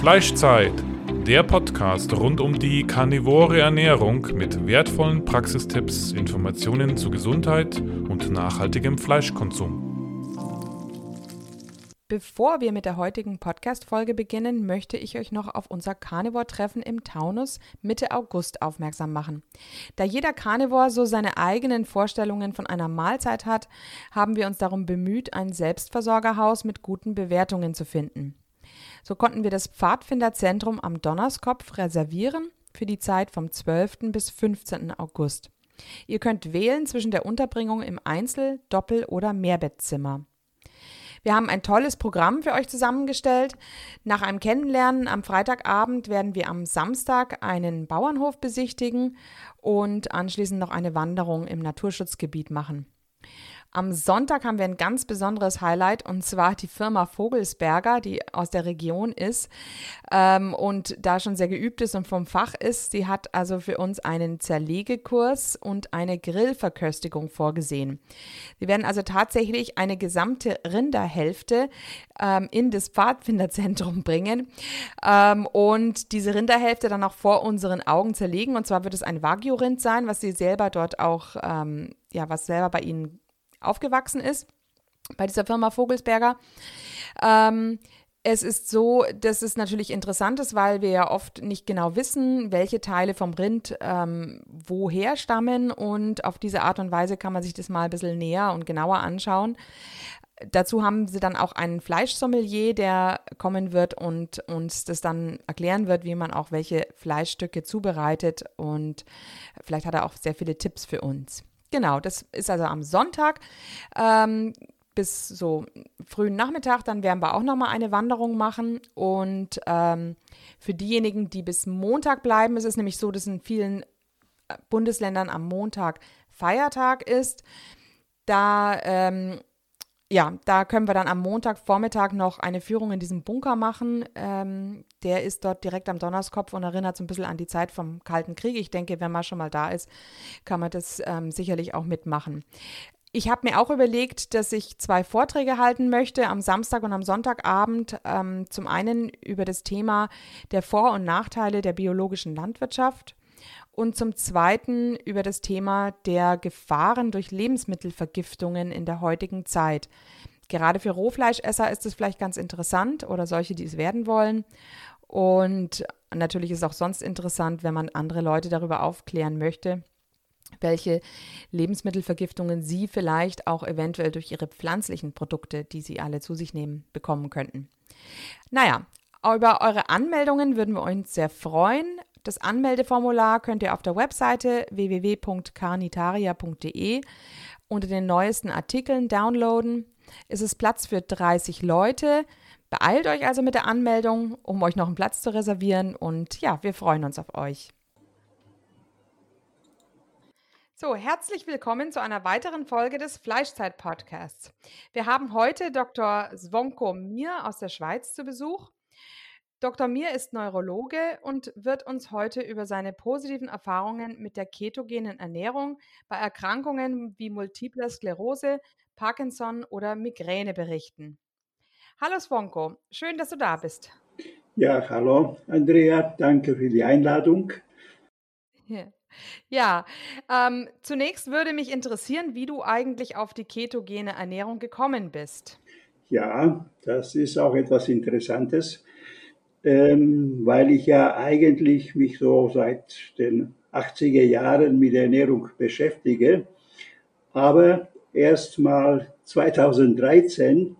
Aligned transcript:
Fleischzeit, 0.00 0.72
der 1.26 1.42
Podcast 1.42 2.14
rund 2.14 2.40
um 2.40 2.58
die 2.58 2.86
karnivore 2.86 3.60
Ernährung 3.60 4.26
mit 4.32 4.66
wertvollen 4.66 5.26
Praxistipps, 5.26 6.12
Informationen 6.12 6.96
zu 6.96 7.10
Gesundheit 7.10 7.78
und 7.78 8.30
nachhaltigem 8.30 8.96
Fleischkonsum. 8.96 9.90
Bevor 12.08 12.62
wir 12.62 12.72
mit 12.72 12.86
der 12.86 12.96
heutigen 12.96 13.38
Podcast-Folge 13.38 14.14
beginnen, 14.14 14.64
möchte 14.64 14.96
ich 14.96 15.18
euch 15.18 15.32
noch 15.32 15.54
auf 15.54 15.66
unser 15.66 15.94
Carnivore-Treffen 15.94 16.80
im 16.80 17.04
Taunus 17.04 17.60
Mitte 17.82 18.10
August 18.10 18.62
aufmerksam 18.62 19.12
machen. 19.12 19.42
Da 19.96 20.04
jeder 20.04 20.32
Carnivore 20.32 20.88
so 20.88 21.04
seine 21.04 21.36
eigenen 21.36 21.84
Vorstellungen 21.84 22.54
von 22.54 22.66
einer 22.66 22.88
Mahlzeit 22.88 23.44
hat, 23.44 23.68
haben 24.12 24.34
wir 24.36 24.46
uns 24.46 24.56
darum 24.56 24.86
bemüht, 24.86 25.34
ein 25.34 25.52
Selbstversorgerhaus 25.52 26.64
mit 26.64 26.80
guten 26.80 27.14
Bewertungen 27.14 27.74
zu 27.74 27.84
finden. 27.84 28.39
So 29.02 29.14
konnten 29.14 29.42
wir 29.42 29.50
das 29.50 29.66
Pfadfinderzentrum 29.66 30.80
am 30.80 31.00
Donnerskopf 31.00 31.78
reservieren 31.78 32.50
für 32.74 32.86
die 32.86 32.98
Zeit 32.98 33.30
vom 33.30 33.50
12. 33.50 34.12
bis 34.12 34.30
15. 34.30 34.92
August. 34.98 35.50
Ihr 36.06 36.18
könnt 36.18 36.52
wählen 36.52 36.86
zwischen 36.86 37.10
der 37.10 37.26
Unterbringung 37.26 37.82
im 37.82 37.98
Einzel-, 38.04 38.60
Doppel- 38.68 39.06
oder 39.06 39.32
Mehrbettzimmer. 39.32 40.24
Wir 41.22 41.34
haben 41.34 41.50
ein 41.50 41.62
tolles 41.62 41.96
Programm 41.96 42.42
für 42.42 42.52
euch 42.52 42.68
zusammengestellt. 42.68 43.54
Nach 44.04 44.22
einem 44.22 44.40
Kennenlernen 44.40 45.06
am 45.06 45.22
Freitagabend 45.22 46.08
werden 46.08 46.34
wir 46.34 46.48
am 46.48 46.64
Samstag 46.64 47.44
einen 47.44 47.86
Bauernhof 47.86 48.40
besichtigen 48.40 49.18
und 49.58 50.12
anschließend 50.12 50.58
noch 50.58 50.70
eine 50.70 50.94
Wanderung 50.94 51.46
im 51.46 51.58
Naturschutzgebiet 51.58 52.50
machen. 52.50 52.86
Am 53.72 53.92
Sonntag 53.92 54.44
haben 54.44 54.58
wir 54.58 54.64
ein 54.64 54.76
ganz 54.76 55.04
besonderes 55.04 55.60
Highlight 55.60 56.04
und 56.08 56.24
zwar 56.24 56.56
die 56.56 56.66
Firma 56.66 57.06
Vogelsberger, 57.06 58.00
die 58.00 58.20
aus 58.32 58.50
der 58.50 58.64
Region 58.64 59.12
ist 59.12 59.48
ähm, 60.10 60.54
und 60.54 60.96
da 60.98 61.20
schon 61.20 61.36
sehr 61.36 61.46
geübt 61.46 61.80
ist 61.80 61.94
und 61.94 62.08
vom 62.08 62.26
Fach 62.26 62.54
ist. 62.54 62.90
Sie 62.90 63.06
hat 63.06 63.32
also 63.32 63.60
für 63.60 63.78
uns 63.78 64.00
einen 64.00 64.40
Zerlegekurs 64.40 65.54
und 65.54 65.94
eine 65.94 66.18
Grillverköstigung 66.18 67.28
vorgesehen. 67.28 68.00
Wir 68.58 68.66
werden 68.66 68.84
also 68.84 69.02
tatsächlich 69.02 69.78
eine 69.78 69.96
gesamte 69.96 70.58
Rinderhälfte 70.66 71.70
ähm, 72.20 72.48
in 72.50 72.72
das 72.72 72.88
Pfadfinderzentrum 72.88 74.02
bringen 74.02 74.48
ähm, 75.06 75.46
und 75.46 76.10
diese 76.10 76.34
Rinderhälfte 76.34 76.88
dann 76.88 77.04
auch 77.04 77.14
vor 77.14 77.44
unseren 77.44 77.82
Augen 77.82 78.14
zerlegen. 78.14 78.56
Und 78.56 78.66
zwar 78.66 78.82
wird 78.82 78.94
es 78.94 79.04
ein 79.04 79.22
Wagyu-Rind 79.22 79.80
sein, 79.80 80.08
was 80.08 80.20
sie 80.20 80.32
selber 80.32 80.70
dort 80.70 80.98
auch, 80.98 81.36
ähm, 81.40 81.94
ja, 82.12 82.28
was 82.28 82.46
selber 82.46 82.68
bei 82.68 82.80
ihnen 82.80 83.19
aufgewachsen 83.60 84.20
ist, 84.20 84.46
bei 85.16 85.26
dieser 85.26 85.44
Firma 85.44 85.70
Vogelsberger. 85.70 86.36
Ähm, 87.22 87.78
es 88.22 88.42
ist 88.42 88.68
so, 88.68 89.04
dass 89.14 89.40
es 89.40 89.56
natürlich 89.56 89.90
interessant 89.90 90.40
ist, 90.40 90.54
weil 90.54 90.82
wir 90.82 90.90
ja 90.90 91.10
oft 91.10 91.42
nicht 91.42 91.66
genau 91.66 91.96
wissen, 91.96 92.52
welche 92.52 92.82
Teile 92.82 93.14
vom 93.14 93.32
Rind 93.32 93.76
ähm, 93.80 94.42
woher 94.46 95.16
stammen 95.16 95.70
und 95.70 96.24
auf 96.24 96.38
diese 96.38 96.60
Art 96.60 96.78
und 96.78 96.90
Weise 96.90 97.16
kann 97.16 97.32
man 97.32 97.42
sich 97.42 97.54
das 97.54 97.70
mal 97.70 97.84
ein 97.84 97.90
bisschen 97.90 98.18
näher 98.18 98.52
und 98.52 98.66
genauer 98.66 98.98
anschauen. 98.98 99.56
Dazu 100.50 100.82
haben 100.82 101.08
sie 101.08 101.20
dann 101.20 101.36
auch 101.36 101.52
einen 101.52 101.80
Fleischsommelier, 101.80 102.74
der 102.74 103.20
kommen 103.38 103.72
wird 103.72 103.94
und 103.94 104.38
uns 104.48 104.84
das 104.84 105.00
dann 105.00 105.38
erklären 105.46 105.86
wird, 105.86 106.04
wie 106.04 106.14
man 106.14 106.30
auch 106.30 106.50
welche 106.50 106.86
Fleischstücke 106.96 107.62
zubereitet 107.62 108.44
und 108.56 109.04
vielleicht 109.62 109.86
hat 109.86 109.94
er 109.94 110.04
auch 110.04 110.14
sehr 110.14 110.34
viele 110.34 110.58
Tipps 110.58 110.84
für 110.84 111.00
uns. 111.00 111.44
Genau, 111.70 112.00
das 112.00 112.24
ist 112.32 112.50
also 112.50 112.64
am 112.64 112.82
Sonntag 112.82 113.40
ähm, 113.96 114.52
bis 114.94 115.28
so 115.28 115.64
frühen 116.04 116.34
Nachmittag. 116.34 116.84
Dann 116.84 117.02
werden 117.02 117.22
wir 117.22 117.34
auch 117.34 117.42
nochmal 117.42 117.68
eine 117.68 117.92
Wanderung 117.92 118.36
machen. 118.36 118.80
Und 118.94 119.60
ähm, 119.66 120.16
für 120.58 120.74
diejenigen, 120.74 121.30
die 121.30 121.42
bis 121.42 121.66
Montag 121.66 122.22
bleiben, 122.22 122.56
ist 122.56 122.64
es 122.64 122.76
nämlich 122.76 122.96
so, 122.96 123.10
dass 123.12 123.26
in 123.26 123.40
vielen 123.40 123.82
äh, 124.48 124.56
Bundesländern 124.68 125.28
am 125.28 125.46
Montag 125.46 126.00
Feiertag 126.28 127.08
ist. 127.08 127.44
Da 128.26 128.78
ähm, 128.82 129.40
ja, 130.12 130.32
da 130.44 130.64
können 130.64 130.88
wir 130.88 130.94
dann 130.94 131.06
am 131.06 131.20
Montagvormittag 131.20 132.12
noch 132.12 132.40
eine 132.40 132.60
Führung 132.60 132.90
in 132.90 132.98
diesem 132.98 133.22
Bunker 133.22 133.54
machen. 133.54 134.04
Ähm, 134.16 134.84
der 135.04 135.22
ist 135.22 135.44
dort 135.44 135.62
direkt 135.62 135.88
am 135.88 136.00
Donnerskopf 136.00 136.52
und 136.52 136.64
erinnert 136.64 136.96
so 136.96 137.04
ein 137.04 137.06
bisschen 137.06 137.24
an 137.24 137.36
die 137.36 137.46
Zeit 137.46 137.70
vom 137.70 138.02
Kalten 138.02 138.34
Krieg. 138.34 138.56
Ich 138.56 138.70
denke, 138.70 138.98
wenn 138.98 139.12
man 139.12 139.22
schon 139.22 139.38
mal 139.38 139.50
da 139.50 139.70
ist, 139.70 139.88
kann 140.44 140.58
man 140.58 140.70
das 140.70 141.00
ähm, 141.06 141.30
sicherlich 141.30 141.74
auch 141.74 141.84
mitmachen. 141.84 142.44
Ich 143.12 143.28
habe 143.28 143.48
mir 143.48 143.60
auch 143.60 143.70
überlegt, 143.70 144.34
dass 144.34 144.52
ich 144.52 144.78
zwei 144.78 145.04
Vorträge 145.04 145.58
halten 145.58 145.90
möchte 145.90 146.26
am 146.26 146.40
Samstag 146.40 146.82
und 146.82 146.92
am 146.92 147.02
Sonntagabend. 147.04 148.00
Ähm, 148.04 148.46
zum 148.50 148.66
einen 148.66 149.10
über 149.24 149.44
das 149.44 149.62
Thema 149.62 150.08
der 150.50 150.62
Vor- 150.62 150.92
und 150.92 151.04
Nachteile 151.04 151.60
der 151.60 151.72
biologischen 151.72 152.34
Landwirtschaft 152.34 153.14
und 153.72 153.96
zum 153.96 154.16
Zweiten 154.16 154.96
über 154.96 155.22
das 155.22 155.40
Thema 155.40 155.92
der 156.06 156.36
Gefahren 156.36 157.10
durch 157.10 157.30
Lebensmittelvergiftungen 157.30 158.72
in 158.72 158.84
der 158.84 159.00
heutigen 159.00 159.46
Zeit. 159.46 159.88
Gerade 160.48 160.80
für 160.80 160.90
Rohfleischesser 160.90 161.70
ist 161.70 161.86
es 161.86 161.94
vielleicht 161.94 162.18
ganz 162.18 162.36
interessant 162.36 163.08
oder 163.08 163.26
solche, 163.26 163.54
die 163.54 163.64
es 163.64 163.76
werden 163.76 164.06
wollen. 164.06 164.44
Und 165.06 165.84
natürlich 166.14 166.50
ist 166.50 166.58
es 166.58 166.64
auch 166.64 166.72
sonst 166.72 167.02
interessant, 167.02 167.62
wenn 167.62 167.74
man 167.74 167.88
andere 167.90 168.20
Leute 168.20 168.48
darüber 168.48 168.82
aufklären 168.82 169.38
möchte, 169.38 169.84
welche 170.60 171.00
Lebensmittelvergiftungen 171.52 172.62
sie 172.62 172.88
vielleicht 172.88 173.46
auch 173.46 173.62
eventuell 173.62 174.10
durch 174.10 174.32
ihre 174.32 174.48
pflanzlichen 174.48 175.12
Produkte, 175.12 175.64
die 175.64 175.80
sie 175.80 176.00
alle 176.00 176.20
zu 176.20 176.34
sich 176.34 176.54
nehmen, 176.54 176.84
bekommen 176.92 177.30
könnten. 177.30 177.68
Naja, 178.50 178.86
über 179.24 179.60
eure 179.60 179.88
Anmeldungen 179.88 180.56
würden 180.56 180.74
wir 180.74 180.82
uns 180.82 181.14
sehr 181.14 181.28
freuen. 181.28 182.00
Das 182.22 182.38
Anmeldeformular 182.38 183.40
könnt 183.40 183.62
ihr 183.62 183.72
auf 183.72 183.80
der 183.82 183.96
Webseite 183.96 184.66
www.carnitaria.de 184.70 187.00
unter 187.68 187.88
den 187.88 188.04
neuesten 188.06 188.50
Artikeln 188.50 189.08
downloaden. 189.08 189.86
Es 190.28 190.42
ist 190.42 190.56
Platz 190.56 190.86
für 190.86 191.00
30 191.00 191.62
Leute. 191.62 192.26
Beeilt 192.68 193.06
euch 193.06 193.26
also 193.26 193.40
mit 193.42 193.54
der 193.54 193.66
Anmeldung, 193.66 194.36
um 194.42 194.62
euch 194.62 194.76
noch 194.76 194.86
einen 194.86 194.96
Platz 194.96 195.22
zu 195.22 195.32
reservieren. 195.32 195.96
Und 195.96 196.38
ja, 196.40 196.62
wir 196.62 196.74
freuen 196.74 197.04
uns 197.04 197.18
auf 197.18 197.34
euch. 197.34 197.70
So, 200.76 200.94
herzlich 200.94 201.46
willkommen 201.46 201.92
zu 201.92 202.00
einer 202.00 202.24
weiteren 202.24 202.64
Folge 202.64 202.96
des 202.98 203.18
Fleischzeit-Podcasts. 203.18 204.52
Wir 204.92 205.06
haben 205.06 205.32
heute 205.32 205.72
Dr. 205.72 206.30
Svonko 206.36 206.92
Mir 206.94 207.46
aus 207.46 207.58
der 207.58 207.68
Schweiz 207.68 208.14
zu 208.14 208.24
Besuch. 208.24 208.70
Dr. 209.60 209.88
Mir 209.88 210.14
ist 210.14 210.32
Neurologe 210.32 211.18
und 211.22 211.52
wird 211.54 211.86
uns 211.86 212.10
heute 212.10 212.40
über 212.40 212.64
seine 212.64 212.94
positiven 212.94 213.48
Erfahrungen 213.48 214.18
mit 214.18 214.38
der 214.38 214.46
ketogenen 214.46 215.20
Ernährung 215.20 215.78
bei 216.08 216.16
Erkrankungen 216.16 217.14
wie 217.18 217.28
Multiple 217.28 217.90
Sklerose, 217.90 218.60
Parkinson 218.96 219.64
oder 219.64 219.96
Migräne 219.96 220.54
berichten. 220.54 221.18
Hallo 222.00 222.18
Svonko, 222.18 222.78
schön, 222.90 223.18
dass 223.18 223.28
du 223.28 223.36
da 223.36 223.56
bist. 223.56 223.90
Ja, 224.56 224.88
hallo 224.88 225.36
Andrea, 225.46 226.14
danke 226.16 226.56
für 226.56 226.70
die 226.70 226.82
Einladung. 226.82 227.52
Ja, 228.66 228.90
ja 229.50 229.84
ähm, 230.30 230.70
zunächst 230.80 231.30
würde 231.30 231.52
mich 231.52 231.70
interessieren, 231.70 232.34
wie 232.34 232.46
du 232.46 232.62
eigentlich 232.62 233.16
auf 233.16 233.34
die 233.34 233.44
ketogene 233.44 234.12
Ernährung 234.12 234.58
gekommen 234.58 235.10
bist. 235.10 235.60
Ja, 236.08 236.64
das 236.80 237.14
ist 237.14 237.36
auch 237.36 237.54
etwas 237.54 237.90
Interessantes 237.90 238.84
ähm, 239.64 240.40
weil 240.44 240.70
ich 240.70 240.86
ja 240.86 241.16
eigentlich 241.16 241.94
mich 241.94 242.18
so 242.18 242.50
seit 242.52 242.94
den 243.18 243.54
80er 243.72 244.22
Jahren 244.22 244.78
mit 244.78 244.94
Ernährung 244.94 245.50
beschäftige, 245.58 246.46
aber 247.32 247.88
erst 248.12 248.58
mal 248.58 249.12
2013 249.24 250.76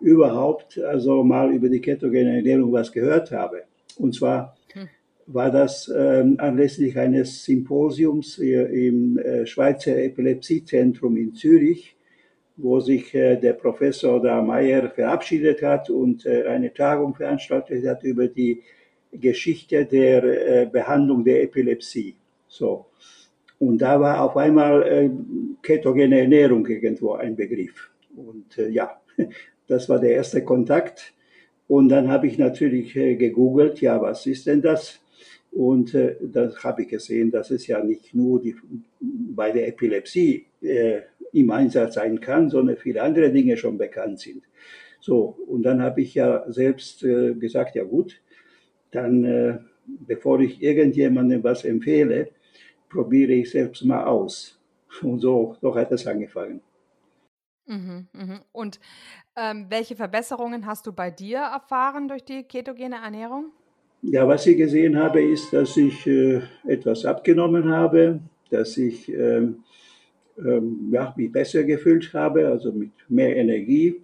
überhaupt 0.00 0.78
also 0.78 1.24
mal 1.24 1.52
über 1.52 1.68
die 1.68 1.80
ketogene 1.80 2.36
Ernährung 2.36 2.72
was 2.72 2.92
gehört 2.92 3.30
habe. 3.30 3.64
Und 3.96 4.14
zwar 4.14 4.56
hm. 4.72 4.88
war 5.26 5.50
das 5.50 5.92
ähm, 5.94 6.36
anlässlich 6.38 6.98
eines 6.98 7.44
Symposiums 7.44 8.38
im 8.38 9.18
äh, 9.18 9.46
Schweizer 9.46 9.96
Epilepsiezentrum 9.96 11.16
in 11.16 11.34
Zürich 11.34 11.96
wo 12.58 12.80
sich 12.80 13.14
äh, 13.14 13.36
der 13.36 13.52
Professor 13.52 14.20
da 14.20 14.42
Meyer 14.42 14.90
verabschiedet 14.90 15.62
hat 15.62 15.88
und 15.90 16.26
äh, 16.26 16.44
eine 16.46 16.74
Tagung 16.74 17.14
veranstaltet 17.14 17.86
hat 17.86 18.02
über 18.02 18.26
die 18.26 18.62
Geschichte 19.12 19.86
der 19.86 20.24
äh, 20.24 20.66
Behandlung 20.66 21.24
der 21.24 21.42
Epilepsie. 21.44 22.16
So. 22.48 22.86
Und 23.60 23.78
da 23.78 24.00
war 24.00 24.22
auf 24.22 24.36
einmal 24.36 25.10
ketogene 25.62 26.20
Ernährung 26.20 26.64
irgendwo 26.64 27.14
ein 27.14 27.34
Begriff. 27.34 27.90
Und 28.14 28.56
ja, 28.70 29.00
das 29.66 29.88
war 29.88 29.98
der 29.98 30.12
erste 30.12 30.44
Kontakt. 30.44 31.12
Und 31.66 31.88
dann 31.88 32.08
habe 32.08 32.28
ich 32.28 32.38
natürlich 32.38 32.92
gegoogelt, 32.92 33.80
ja, 33.80 34.00
was 34.00 34.26
ist 34.26 34.46
denn 34.46 34.62
das? 34.62 35.00
Und 35.58 35.92
äh, 35.92 36.14
dann 36.22 36.54
habe 36.62 36.82
ich 36.82 36.88
gesehen, 36.88 37.32
dass 37.32 37.50
es 37.50 37.66
ja 37.66 37.82
nicht 37.82 38.14
nur 38.14 38.40
die, 38.40 38.54
bei 39.00 39.50
der 39.50 39.66
Epilepsie 39.66 40.46
äh, 40.60 41.00
im 41.32 41.50
Einsatz 41.50 41.94
sein 41.94 42.20
kann, 42.20 42.48
sondern 42.48 42.76
viele 42.76 43.02
andere 43.02 43.32
Dinge 43.32 43.56
schon 43.56 43.76
bekannt 43.76 44.20
sind. 44.20 44.44
So, 45.00 45.36
und 45.48 45.64
dann 45.64 45.82
habe 45.82 46.00
ich 46.02 46.14
ja 46.14 46.44
selbst 46.46 47.02
äh, 47.02 47.34
gesagt, 47.34 47.74
ja 47.74 47.82
gut, 47.82 48.22
dann, 48.92 49.24
äh, 49.24 49.58
bevor 49.84 50.38
ich 50.38 50.62
irgendjemandem 50.62 51.42
was 51.42 51.64
empfehle, 51.64 52.28
probiere 52.88 53.32
ich 53.32 53.50
selbst 53.50 53.84
mal 53.84 54.04
aus. 54.04 54.60
Und 55.02 55.18
so, 55.18 55.56
so 55.60 55.74
hat 55.74 55.90
es 55.90 56.06
angefangen. 56.06 56.60
Mhm, 57.66 58.06
mhm. 58.12 58.40
Und 58.52 58.78
ähm, 59.34 59.66
welche 59.70 59.96
Verbesserungen 59.96 60.66
hast 60.66 60.86
du 60.86 60.92
bei 60.92 61.10
dir 61.10 61.38
erfahren 61.38 62.06
durch 62.06 62.24
die 62.24 62.44
ketogene 62.44 63.02
Ernährung? 63.02 63.50
Ja, 64.02 64.28
was 64.28 64.46
ich 64.46 64.56
gesehen 64.56 64.96
habe, 64.96 65.20
ist, 65.20 65.52
dass 65.52 65.76
ich 65.76 66.06
äh, 66.06 66.40
etwas 66.66 67.04
abgenommen 67.04 67.68
habe, 67.68 68.20
dass 68.48 68.76
ich 68.76 69.12
ähm, 69.12 69.64
ähm, 70.38 70.88
ja, 70.92 71.12
mich 71.16 71.32
besser 71.32 71.64
gefühlt 71.64 72.12
habe, 72.14 72.46
also 72.46 72.72
mit 72.72 72.92
mehr 73.08 73.34
Energie, 73.36 73.96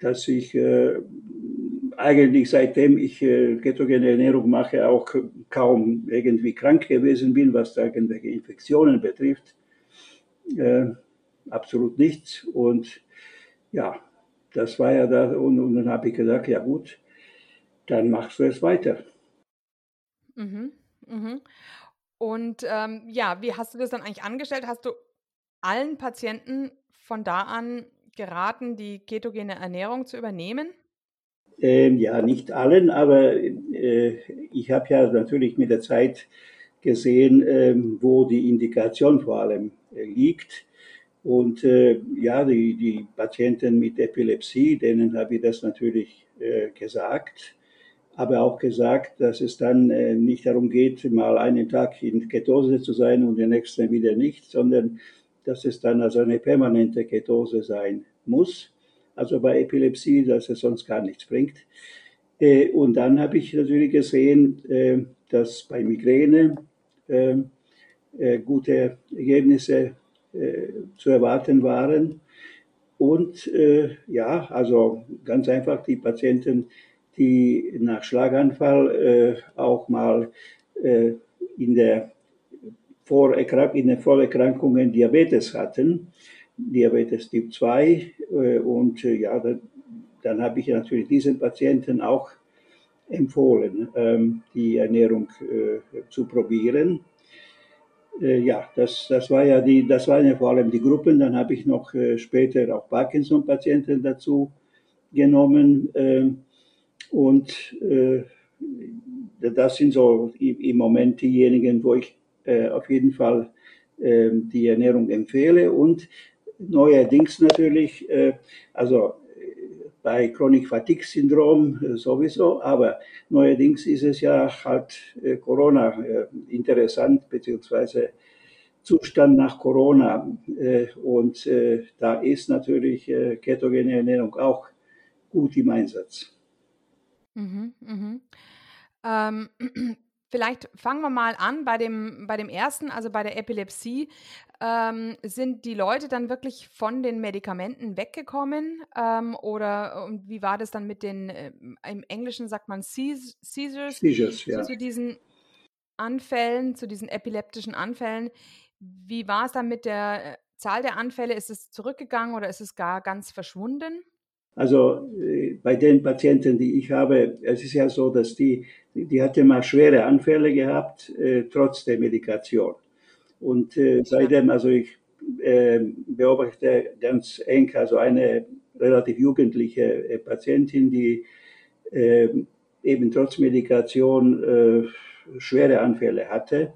dass 0.00 0.26
ich 0.26 0.54
äh, 0.54 0.94
eigentlich 1.96 2.48
seitdem 2.48 2.96
ich 2.96 3.20
äh, 3.20 3.56
ketogene 3.56 4.10
Ernährung 4.10 4.48
mache, 4.48 4.88
auch 4.88 5.14
kaum 5.50 6.04
irgendwie 6.08 6.54
krank 6.54 6.88
gewesen 6.88 7.34
bin, 7.34 7.52
was 7.52 7.76
irgendwelche 7.76 8.28
Infektionen 8.28 9.02
betrifft. 9.02 9.54
Äh, 10.56 10.86
absolut 11.50 11.98
nichts. 11.98 12.44
Und 12.44 13.02
ja, 13.70 13.96
das 14.54 14.78
war 14.78 14.92
ja 14.92 15.06
da. 15.06 15.30
Und, 15.32 15.60
und 15.60 15.74
dann 15.74 15.88
habe 15.90 16.08
ich 16.08 16.14
gesagt, 16.14 16.48
ja 16.48 16.58
gut, 16.58 16.98
dann 17.86 18.10
machst 18.10 18.38
du 18.38 18.44
es 18.44 18.62
weiter. 18.62 19.04
Mhm, 20.34 20.72
mhm. 21.06 21.40
Und 22.18 22.64
ähm, 22.68 23.02
ja, 23.08 23.38
wie 23.40 23.52
hast 23.52 23.74
du 23.74 23.78
das 23.78 23.90
dann 23.90 24.02
eigentlich 24.02 24.22
angestellt? 24.22 24.66
Hast 24.66 24.84
du 24.84 24.92
allen 25.60 25.98
Patienten 25.98 26.70
von 26.92 27.24
da 27.24 27.40
an 27.40 27.86
geraten, 28.16 28.76
die 28.76 29.00
ketogene 29.00 29.56
Ernährung 29.56 30.06
zu 30.06 30.16
übernehmen? 30.16 30.68
Ähm, 31.58 31.98
ja, 31.98 32.20
nicht 32.22 32.50
allen, 32.50 32.90
aber 32.90 33.34
äh, 33.36 34.18
ich 34.52 34.70
habe 34.70 34.86
ja 34.88 35.10
natürlich 35.10 35.56
mit 35.56 35.70
der 35.70 35.80
Zeit 35.80 36.26
gesehen, 36.80 37.44
ähm, 37.46 37.98
wo 38.00 38.24
die 38.24 38.48
Indikation 38.48 39.20
vor 39.20 39.40
allem 39.40 39.70
äh, 39.94 40.04
liegt. 40.04 40.66
Und 41.22 41.64
äh, 41.64 42.00
ja, 42.16 42.44
die, 42.44 42.74
die 42.74 43.06
Patienten 43.16 43.78
mit 43.78 43.98
Epilepsie, 43.98 44.76
denen 44.76 45.16
habe 45.16 45.36
ich 45.36 45.42
das 45.42 45.62
natürlich 45.62 46.26
äh, 46.38 46.68
gesagt, 46.70 47.54
aber 48.16 48.40
auch 48.40 48.58
gesagt, 48.58 49.20
dass 49.20 49.40
es 49.40 49.56
dann 49.56 49.90
äh, 49.90 50.14
nicht 50.14 50.46
darum 50.46 50.70
geht, 50.70 51.10
mal 51.10 51.36
einen 51.36 51.68
Tag 51.68 52.02
in 52.02 52.28
Ketose 52.28 52.80
zu 52.80 52.92
sein 52.92 53.24
und 53.24 53.36
den 53.36 53.50
nächsten 53.50 53.90
wieder 53.90 54.14
nicht, 54.14 54.50
sondern 54.50 55.00
dass 55.44 55.64
es 55.64 55.80
dann 55.80 56.00
also 56.00 56.20
eine 56.20 56.38
permanente 56.38 57.04
Ketose 57.04 57.62
sein 57.62 58.04
muss. 58.24 58.70
Also 59.16 59.40
bei 59.40 59.60
Epilepsie, 59.60 60.24
dass 60.24 60.48
es 60.48 60.60
sonst 60.60 60.86
gar 60.86 61.02
nichts 61.02 61.26
bringt. 61.26 61.54
Äh, 62.38 62.70
und 62.70 62.94
dann 62.94 63.20
habe 63.20 63.38
ich 63.38 63.52
natürlich 63.52 63.90
gesehen, 63.90 64.62
äh, 64.68 64.98
dass 65.30 65.64
bei 65.64 65.82
Migräne 65.82 66.56
gute 68.46 68.96
Ergebnisse 69.14 69.94
zu 70.96 71.10
erwarten 71.10 71.62
waren. 71.62 72.20
Und 72.96 73.50
ja, 74.06 74.46
also 74.46 75.04
ganz 75.22 75.50
einfach 75.50 75.82
die 75.82 75.96
Patienten, 75.96 76.68
die 77.16 77.76
nach 77.80 78.02
Schlaganfall 78.02 79.36
äh, 79.56 79.60
auch 79.60 79.88
mal 79.88 80.30
äh, 80.82 81.12
in, 81.58 81.74
der 81.74 82.12
Vorerkrank 83.04 83.74
in 83.74 83.88
den 83.88 83.98
Vorerkrankungen 83.98 84.92
Diabetes 84.92 85.54
hatten, 85.54 86.08
Diabetes 86.56 87.30
Typ 87.30 87.52
2. 87.52 88.12
Äh, 88.30 88.58
und 88.58 89.04
äh, 89.04 89.14
ja, 89.14 89.38
dann, 89.38 89.60
dann 90.22 90.42
habe 90.42 90.60
ich 90.60 90.68
natürlich 90.68 91.08
diesen 91.08 91.38
Patienten 91.38 92.00
auch 92.00 92.30
empfohlen, 93.08 93.88
ähm, 93.94 94.42
die 94.54 94.78
Ernährung 94.78 95.28
äh, 95.40 96.00
zu 96.08 96.26
probieren 96.26 97.00
äh, 98.20 98.38
ja, 98.40 98.68
das, 98.76 99.06
das 99.08 99.30
war 99.30 99.44
ja 99.44 99.60
die, 99.60 99.86
das 99.86 100.06
waren 100.08 100.26
ja 100.26 100.36
vor 100.36 100.50
allem 100.50 100.70
die 100.70 100.80
Gruppen. 100.80 101.18
Dann 101.18 101.36
habe 101.36 101.54
ich 101.54 101.66
noch 101.66 101.94
äh, 101.94 102.18
später 102.18 102.76
auch 102.76 102.88
Parkinson-Patienten 102.88 104.02
dazu 104.02 104.50
genommen. 105.12 105.90
Äh, 107.14 107.16
und 107.16 107.76
äh, 107.80 108.24
das 109.40 109.76
sind 109.76 109.92
so 109.92 110.32
im 110.38 110.76
Moment 110.76 111.20
diejenigen, 111.20 111.82
wo 111.84 111.94
ich 111.94 112.16
äh, 112.44 112.68
auf 112.68 112.90
jeden 112.90 113.12
Fall 113.12 113.50
ähm, 114.00 114.48
die 114.52 114.66
Ernährung 114.66 115.10
empfehle. 115.10 115.70
Und 115.70 116.08
neuerdings 116.58 117.40
natürlich, 117.40 118.08
äh, 118.10 118.34
also 118.72 119.14
bei 120.02 120.28
Chronic 120.28 120.68
Fatigue 120.68 121.04
Syndrom 121.04 121.80
äh, 121.82 121.96
sowieso, 121.96 122.62
aber 122.62 122.98
neuerdings 123.30 123.86
ist 123.86 124.02
es 124.02 124.20
ja 124.20 124.50
halt 124.64 124.94
äh, 125.22 125.36
Corona 125.36 125.98
äh, 126.02 126.26
interessant, 126.48 127.28
beziehungsweise 127.28 128.10
Zustand 128.82 129.36
nach 129.38 129.58
Corona. 129.58 130.30
Und 131.02 131.48
da 131.98 132.20
ist 132.20 132.50
natürlich 132.50 133.10
ketogene 133.40 133.96
Ernährung 133.96 134.36
auch 134.36 134.66
gut 135.30 135.56
im 135.56 135.70
Einsatz. 135.70 136.33
Mhm, 137.34 137.74
mhm. 137.80 138.22
Ähm, 139.04 139.50
Vielleicht 140.34 140.68
fangen 140.74 141.00
wir 141.00 141.10
mal 141.10 141.36
an 141.38 141.64
bei 141.64 141.78
dem, 141.78 142.26
bei 142.26 142.36
dem 142.36 142.48
ersten, 142.48 142.90
also 142.90 143.08
bei 143.08 143.22
der 143.22 143.36
Epilepsie. 143.38 144.08
Ähm, 144.60 145.16
sind 145.22 145.64
die 145.64 145.74
Leute 145.74 146.08
dann 146.08 146.28
wirklich 146.28 146.68
von 146.70 147.04
den 147.04 147.20
Medikamenten 147.20 147.96
weggekommen? 147.96 148.82
Ähm, 148.96 149.36
oder 149.36 150.04
und 150.04 150.28
wie 150.28 150.42
war 150.42 150.58
das 150.58 150.72
dann 150.72 150.88
mit 150.88 151.04
den, 151.04 151.30
äh, 151.30 151.52
im 151.88 152.02
Englischen 152.08 152.48
sagt 152.48 152.66
man 152.66 152.82
Seizures, 152.82 153.36
Seizures 153.42 154.44
ja. 154.46 154.64
zu 154.64 154.76
diesen 154.76 155.18
Anfällen, 155.98 156.74
zu 156.74 156.88
diesen 156.88 157.08
epileptischen 157.08 157.76
Anfällen. 157.76 158.30
Wie 158.80 159.28
war 159.28 159.46
es 159.46 159.52
dann 159.52 159.68
mit 159.68 159.84
der 159.84 160.32
äh, 160.32 160.36
Zahl 160.56 160.82
der 160.82 160.96
Anfälle? 160.96 161.34
Ist 161.34 161.48
es 161.48 161.70
zurückgegangen 161.70 162.34
oder 162.34 162.48
ist 162.48 162.60
es 162.60 162.74
gar 162.74 163.00
ganz 163.02 163.30
verschwunden? 163.30 164.02
Also 164.56 165.10
äh, 165.20 165.58
bei 165.62 165.76
den 165.76 166.02
Patienten, 166.02 166.58
die 166.58 166.78
ich 166.78 166.90
habe, 166.90 167.38
es 167.42 167.64
ist 167.64 167.72
ja 167.72 167.88
so, 167.88 168.10
dass 168.10 168.36
die, 168.36 168.64
die 168.94 169.20
hatte 169.20 169.42
mal 169.42 169.62
schwere 169.62 170.04
Anfälle 170.04 170.52
gehabt, 170.54 171.12
äh, 171.18 171.44
trotz 171.50 171.84
der 171.84 171.98
Medikation. 171.98 172.74
Und 173.40 173.76
äh, 173.76 174.02
seitdem, 174.04 174.50
also 174.50 174.68
ich 174.68 174.96
äh, 175.42 175.80
beobachte 176.06 176.92
ganz 177.00 177.42
eng, 177.46 177.74
also 177.74 177.96
eine 177.96 178.46
relativ 178.78 179.18
jugendliche 179.18 180.08
äh, 180.08 180.18
Patientin, 180.18 180.90
die 180.90 181.24
äh, 181.90 182.28
eben 182.82 183.10
trotz 183.10 183.38
Medikation 183.38 184.90
schwere 185.38 185.80
Anfälle 185.80 186.28
hatte. 186.28 186.74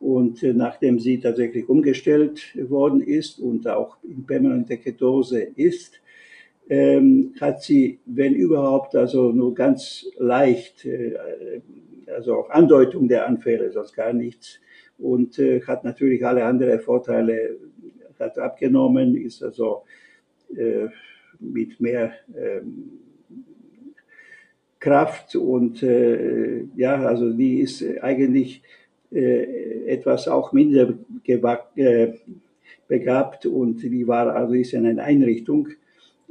Und 0.00 0.42
nachdem 0.42 0.98
sie 0.98 1.20
tatsächlich 1.20 1.68
umgestellt 1.68 2.58
worden 2.68 3.00
ist 3.00 3.38
und 3.38 3.68
auch 3.68 3.96
in 4.02 4.26
permanente 4.26 4.78
Ketose 4.78 5.42
ist, 5.54 6.00
ähm, 6.68 7.34
hat 7.40 7.62
sie, 7.62 7.98
wenn 8.06 8.34
überhaupt, 8.34 8.94
also 8.94 9.32
nur 9.32 9.54
ganz 9.54 10.06
leicht, 10.18 10.84
äh, 10.86 11.14
also 12.14 12.34
auch 12.36 12.50
Andeutung 12.50 13.08
der 13.08 13.26
Anfälle, 13.26 13.70
sonst 13.70 13.94
gar 13.94 14.12
nichts. 14.12 14.60
Und 14.98 15.38
äh, 15.38 15.60
hat 15.62 15.84
natürlich 15.84 16.24
alle 16.24 16.44
anderen 16.44 16.80
Vorteile 16.80 17.56
hat 18.18 18.38
abgenommen, 18.38 19.16
ist 19.16 19.42
also 19.42 19.82
äh, 20.56 20.86
mit 21.40 21.80
mehr 21.80 22.12
ähm, 22.36 23.00
Kraft 24.78 25.34
und 25.34 25.82
äh, 25.82 26.64
ja, 26.76 27.06
also 27.06 27.32
die 27.32 27.60
ist 27.60 27.82
eigentlich 28.02 28.62
äh, 29.10 29.86
etwas 29.86 30.28
auch 30.28 30.52
minder 30.52 30.94
äh, 31.74 32.12
begabt 32.86 33.46
und 33.46 33.82
die 33.82 34.06
war 34.06 34.34
also 34.34 34.54
ist 34.54 34.74
in 34.74 34.86
einer 34.86 35.02
Einrichtung 35.02 35.68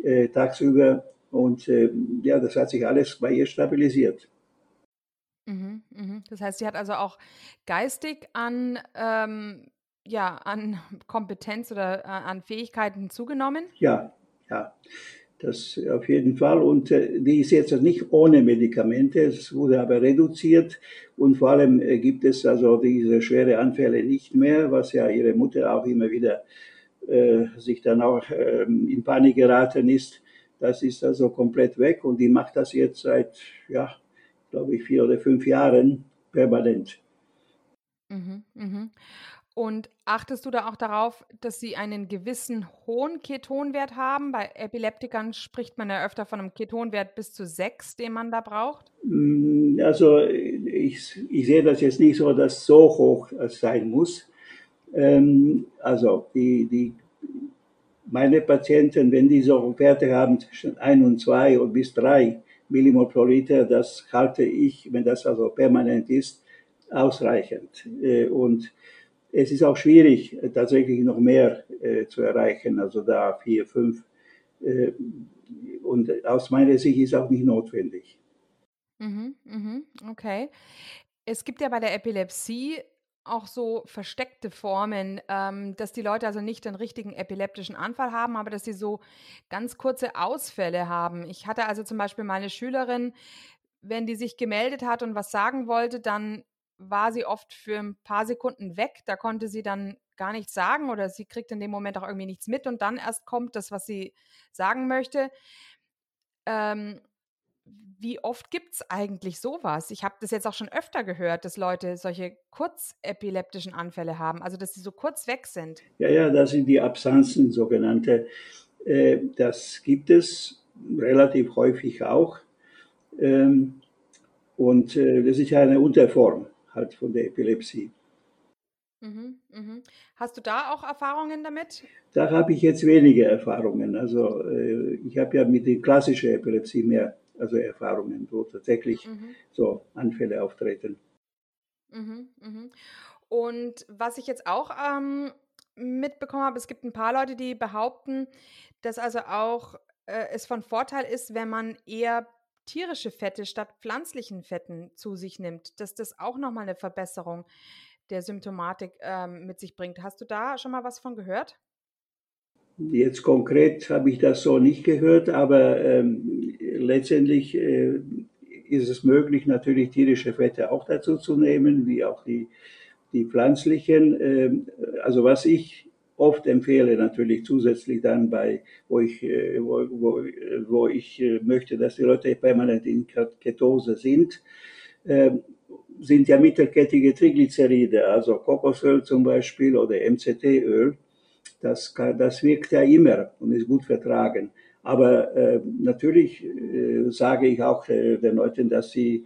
äh, 0.02 0.28
tagsüber. 0.30 1.04
Und 1.32 1.68
äh, 1.68 1.90
ja, 2.22 2.40
das 2.40 2.56
hat 2.56 2.70
sich 2.70 2.86
alles 2.86 3.18
bei 3.20 3.32
ihr 3.32 3.46
stabilisiert. 3.46 4.30
Mhm, 5.46 5.82
mhm. 5.90 6.24
Das 6.30 6.42
heißt, 6.42 6.60
sie 6.60 6.68
hat 6.68 6.76
also 6.76 6.94
auch 6.94 7.18
geistig 7.66 8.30
an, 8.34 8.80
ähm, 8.96 9.66
ja, 10.06 10.36
an 10.38 10.80
Kompetenz 11.08 11.72
oder 11.72 12.06
äh, 12.06 12.08
an 12.08 12.42
Fähigkeiten 12.42 13.10
zugenommen? 13.10 13.66
Ja, 13.80 14.14
ja, 14.50 14.74
das 15.40 15.80
auf 15.92 16.08
jeden 16.08 16.38
Fall. 16.38 16.60
Und 16.60 16.92
äh, 16.92 17.20
die 17.20 17.42
ist 17.42 17.52
jetzt 17.52 17.74
nicht 17.82 18.14
ohne 18.14 18.42
Medikamente, 18.42 19.22
es 19.22 19.54
wurde 19.54 19.82
aber 19.82 20.02
reduziert. 20.02 20.80
Und 21.18 21.38
vor 21.38 21.50
allem 21.50 21.82
äh, 21.82 22.00
gibt 22.00 22.24
es 22.24 22.46
also 22.46 22.78
diese 22.78 23.22
schwere 23.22 23.58
Anfälle 23.58 24.04
nicht 24.04 24.36
mehr, 24.36 24.72
was 24.72 24.94
ja 24.94 25.10
ihre 25.10 25.34
Mutter 25.34 25.74
auch 25.74 25.86
immer 25.86 26.10
wieder 26.10 26.44
sich 27.58 27.82
dann 27.82 28.02
auch 28.02 28.24
ähm, 28.30 28.88
in 28.88 29.04
Panik 29.04 29.36
geraten 29.36 29.90
ist. 29.90 30.22
Das 30.60 30.82
ist 30.82 31.04
also 31.04 31.30
komplett 31.30 31.78
weg 31.78 32.06
und 32.06 32.18
die 32.18 32.30
macht 32.30 32.56
das 32.56 32.72
jetzt 32.74 33.02
seit, 33.02 33.36
ja, 33.68 33.96
glaube 34.50 34.76
ich, 34.76 34.84
vier 34.84 35.04
oder 35.04 35.20
fünf 35.20 35.46
Jahren 35.46 36.06
permanent. 36.32 37.00
Mhm, 38.10 38.44
mhm. 38.54 38.92
Und 39.56 39.90
achtest 40.06 40.46
du 40.46 40.52
da 40.52 40.68
auch 40.68 40.76
darauf, 40.76 41.26
dass 41.42 41.60
sie 41.60 41.76
einen 41.76 42.08
gewissen 42.08 42.66
hohen 42.88 43.22
Ketonwert 43.22 43.96
haben? 43.96 44.32
Bei 44.32 44.50
Epileptikern 44.56 45.34
spricht 45.34 45.78
man 45.78 45.90
ja 45.90 46.04
öfter 46.04 46.26
von 46.26 46.40
einem 46.40 46.54
Ketonwert 46.56 47.14
bis 47.14 47.34
zu 47.34 47.46
6, 47.46 47.96
den 47.98 48.14
man 48.14 48.32
da 48.32 48.42
braucht. 48.42 48.92
Mm, 49.04 49.80
also 49.84 50.20
ich, 50.20 51.24
ich 51.30 51.46
sehe 51.46 51.62
das 51.62 51.82
jetzt 51.82 52.00
nicht 52.00 52.18
so, 52.18 52.34
dass 52.34 52.66
so 52.66 52.90
hoch 52.98 53.30
sein 53.48 53.90
muss. 53.90 54.28
Ähm, 54.94 55.66
also 55.82 56.28
die, 56.34 56.66
die, 56.66 56.94
meine 58.06 58.42
Patienten, 58.42 59.12
wenn 59.12 59.28
die 59.28 59.42
so 59.42 59.74
Werte 59.78 60.14
haben 60.14 60.40
zwischen 60.40 60.78
1 60.78 61.06
und 61.06 61.20
2 61.20 61.60
und 61.60 61.74
bis 61.74 61.94
3 61.94 62.42
Millimol 62.70 63.08
pro 63.08 63.26
Liter, 63.26 63.66
das 63.66 64.06
halte 64.12 64.44
ich, 64.44 64.92
wenn 64.92 65.04
das 65.04 65.26
also 65.26 65.50
permanent 65.50 66.10
ist, 66.10 66.44
ausreichend. 66.92 67.88
Äh, 68.02 68.26
und 68.28 68.72
es 69.32 69.52
ist 69.52 69.64
auch 69.64 69.76
schwierig, 69.76 70.38
tatsächlich 70.54 71.00
noch 71.00 71.18
mehr 71.18 71.64
äh, 71.82 72.06
zu 72.06 72.22
erreichen, 72.22 72.80
also 72.80 73.02
da 73.02 73.34
4, 73.34 73.66
5. 73.66 74.04
Äh, 74.62 74.92
und 75.84 76.26
aus 76.26 76.50
meiner 76.52 76.78
Sicht 76.78 76.98
ist 77.00 77.16
auch 77.16 77.30
nicht 77.30 77.44
notwendig. 77.44 78.18
Mhm, 79.00 79.36
mhm, 79.44 79.84
okay. 80.10 80.50
Es 81.26 81.44
gibt 81.44 81.62
ja 81.62 81.70
bei 81.70 81.80
der 81.80 81.94
Epilepsie 81.96 82.78
auch 83.26 83.48
so 83.48 83.84
versteckte 83.86 84.52
Formen, 84.52 85.22
ähm, 85.28 85.76
dass 85.76 85.92
die 85.94 86.02
Leute 86.02 86.28
also 86.28 86.42
nicht 86.42 86.66
den 86.66 86.76
richtigen 86.76 87.14
epileptischen 87.14 87.76
Anfall 87.76 88.12
haben, 88.12 88.36
aber 88.38 88.50
dass 88.50 88.64
sie 88.66 88.74
so 88.74 89.00
ganz 89.50 89.78
kurze 89.78 90.16
Ausfälle 90.16 90.90
haben. 90.90 91.24
Ich 91.30 91.48
hatte 91.48 91.68
also 91.68 91.84
zum 91.84 91.98
Beispiel 91.98 92.24
meine 92.24 92.50
Schülerin, 92.50 93.14
wenn 93.82 94.06
die 94.06 94.16
sich 94.16 94.38
gemeldet 94.38 94.84
hat 94.84 95.04
und 95.04 95.16
was 95.16 95.32
sagen 95.32 95.68
wollte, 95.68 96.00
dann 96.00 96.44
war 96.78 97.12
sie 97.12 97.26
oft 97.26 97.54
für 97.54 97.80
ein 97.80 97.96
paar 98.04 98.26
Sekunden 98.26 98.78
weg. 98.78 99.04
Da 99.06 99.16
konnte 99.16 99.48
sie 99.48 99.64
dann 99.64 99.98
gar 100.16 100.32
nichts 100.32 100.54
sagen 100.54 100.90
oder 100.90 101.10
sie 101.10 101.26
kriegt 101.26 101.52
in 101.52 101.60
dem 101.60 101.72
Moment 101.72 101.98
auch 101.98 102.04
irgendwie 102.04 102.26
nichts 102.26 102.48
mit 102.48 102.68
und 102.68 102.82
dann 102.82 102.98
erst 102.98 103.26
kommt 103.26 103.56
das, 103.56 103.72
was 103.72 103.86
sie 103.86 104.14
sagen 104.52 104.88
möchte. 104.88 105.32
Ähm, 106.46 107.02
wie 108.04 108.22
oft 108.22 108.52
gibt 108.52 108.74
es 108.74 108.90
eigentlich 108.90 109.40
sowas? 109.40 109.90
Ich 109.90 110.04
habe 110.04 110.16
das 110.20 110.32
jetzt 110.32 110.46
auch 110.46 110.54
schon 110.54 110.68
öfter 110.68 111.06
gehört, 111.06 111.46
dass 111.46 111.56
Leute 111.56 111.96
solche 111.96 112.36
kurzepileptischen 112.52 113.74
Anfälle 113.74 114.20
haben, 114.20 114.42
also 114.44 114.58
dass 114.58 114.74
sie 114.74 114.82
so 114.82 114.92
kurz 114.92 115.26
weg 115.26 115.48
sind. 115.48 115.82
Ja, 116.00 116.10
ja, 116.10 116.30
das 116.30 116.52
sind 116.52 116.66
die 116.66 116.82
Absanzen, 116.82 117.52
sogenannte. 117.52 118.28
Äh, 118.84 119.20
das 119.38 119.82
gibt 119.84 120.10
es 120.10 120.62
relativ 120.98 121.56
häufig 121.56 122.04
auch. 122.04 122.40
Ähm, 123.18 123.82
und 124.58 124.98
äh, 124.98 125.24
das 125.24 125.40
ist 125.40 125.52
ja 125.52 125.62
eine 125.62 125.80
Unterform 125.80 126.48
halt 126.76 126.94
von 126.96 127.14
der 127.14 127.28
Epilepsie. 127.28 127.90
Mhm, 129.00 129.36
mhm. 129.50 129.82
Hast 130.18 130.36
du 130.36 130.42
da 130.42 130.74
auch 130.74 130.84
Erfahrungen 130.84 131.44
damit? 131.44 131.84
Da 132.14 132.30
habe 132.30 132.52
ich 132.54 132.62
jetzt 132.62 132.86
wenige 132.86 133.26
Erfahrungen. 133.26 133.96
Also 133.96 134.44
äh, 134.44 134.96
ich 135.06 135.18
habe 135.18 135.38
ja 135.38 135.46
mit 135.46 135.68
der 135.68 135.82
klassischen 135.82 136.32
Epilepsie 136.32 136.84
mehr 136.84 137.18
also 137.44 137.58
Erfahrungen, 137.58 138.28
wo 138.32 138.44
tatsächlich 138.46 139.06
mhm. 139.06 139.36
so 139.52 139.86
Anfälle 139.94 140.42
auftreten. 140.42 140.98
Mhm, 141.92 142.30
mhm. 142.42 142.72
Und 143.28 143.86
was 143.90 144.18
ich 144.18 144.28
jetzt 144.28 144.48
auch 144.48 144.72
ähm, 144.72 145.32
mitbekommen 145.76 146.44
habe, 146.44 146.58
es 146.58 146.68
gibt 146.68 146.84
ein 146.84 146.94
paar 146.94 147.14
Leute, 147.14 147.36
die 147.36 147.54
behaupten, 147.54 148.28
dass 148.82 148.98
also 148.98 149.20
auch 149.20 149.76
äh, 150.06 150.28
es 150.32 150.46
von 150.46 150.62
Vorteil 150.62 151.04
ist, 151.04 151.34
wenn 151.34 151.50
man 151.50 151.76
eher 151.86 152.28
tierische 152.66 153.12
Fette 153.12 153.46
statt 153.46 153.74
pflanzlichen 153.82 154.42
Fetten 154.42 154.92
zu 154.96 155.16
sich 155.16 155.38
nimmt, 155.38 155.80
dass 155.82 155.96
das 155.96 156.18
auch 156.18 156.38
nochmal 156.38 156.64
eine 156.64 156.76
Verbesserung 156.76 157.46
der 158.10 158.22
Symptomatik 158.22 158.94
ähm, 159.02 159.46
mit 159.46 159.60
sich 159.60 159.76
bringt. 159.76 160.02
Hast 160.02 160.22
du 160.22 160.26
da 160.26 160.58
schon 160.58 160.72
mal 160.72 160.86
was 160.86 161.00
von 161.00 161.16
gehört? 161.16 161.60
Jetzt 162.78 163.22
konkret 163.22 163.90
habe 163.92 164.10
ich 164.10 164.18
das 164.18 164.42
so 164.42 164.58
nicht 164.58 164.84
gehört, 164.84 165.30
aber 165.30 165.80
ähm, 165.84 166.58
letztendlich 166.84 167.56
äh, 167.56 168.00
ist 168.70 168.90
es 168.90 169.04
möglich, 169.04 169.46
natürlich 169.46 169.90
tierische 169.90 170.34
Fette 170.34 170.72
auch 170.72 170.86
dazu 170.86 171.18
zu 171.18 171.38
nehmen, 171.38 171.88
wie 171.88 172.04
auch 172.04 172.24
die, 172.24 172.48
die 173.12 173.26
pflanzlichen. 173.26 174.20
Ähm, 174.22 174.68
also 175.04 175.24
was 175.24 175.46
ich 175.46 175.90
oft 176.18 176.48
empfehle, 176.48 176.96
natürlich 176.96 177.46
zusätzlich 177.46 178.02
dann 178.02 178.30
bei, 178.30 178.64
wo 178.88 179.00
ich, 179.00 179.24
äh, 179.24 179.60
wo, 179.60 179.88
wo, 179.90 180.24
wo 180.68 180.88
ich 180.88 181.22
äh, 181.22 181.40
möchte, 181.44 181.78
dass 181.78 181.96
die 181.96 182.04
Leute 182.04 182.36
permanent 182.36 182.86
in 182.86 183.08
Ketose 183.40 183.96
sind, 183.96 184.42
äh, 185.06 185.32
sind 186.00 186.28
ja 186.28 186.40
mittelkettige 186.40 187.14
Triglyceride, 187.14 188.08
also 188.08 188.36
Kokosöl 188.38 189.04
zum 189.04 189.24
Beispiel 189.24 189.78
oder 189.78 189.96
MCT-Öl 190.10 190.98
das, 191.64 191.94
das 192.18 192.44
wirkt 192.44 192.72
ja 192.74 192.82
immer 192.82 193.32
und 193.40 193.54
ist 193.54 193.68
gut 193.68 193.86
vertragen. 193.86 194.52
Aber 194.84 195.36
äh, 195.36 195.62
natürlich 195.80 196.44
äh, 196.44 197.10
sage 197.10 197.48
ich 197.48 197.64
auch 197.64 197.88
äh, 197.88 198.18
den 198.18 198.36
Leuten, 198.36 198.70
dass 198.70 198.92
sie 198.92 199.26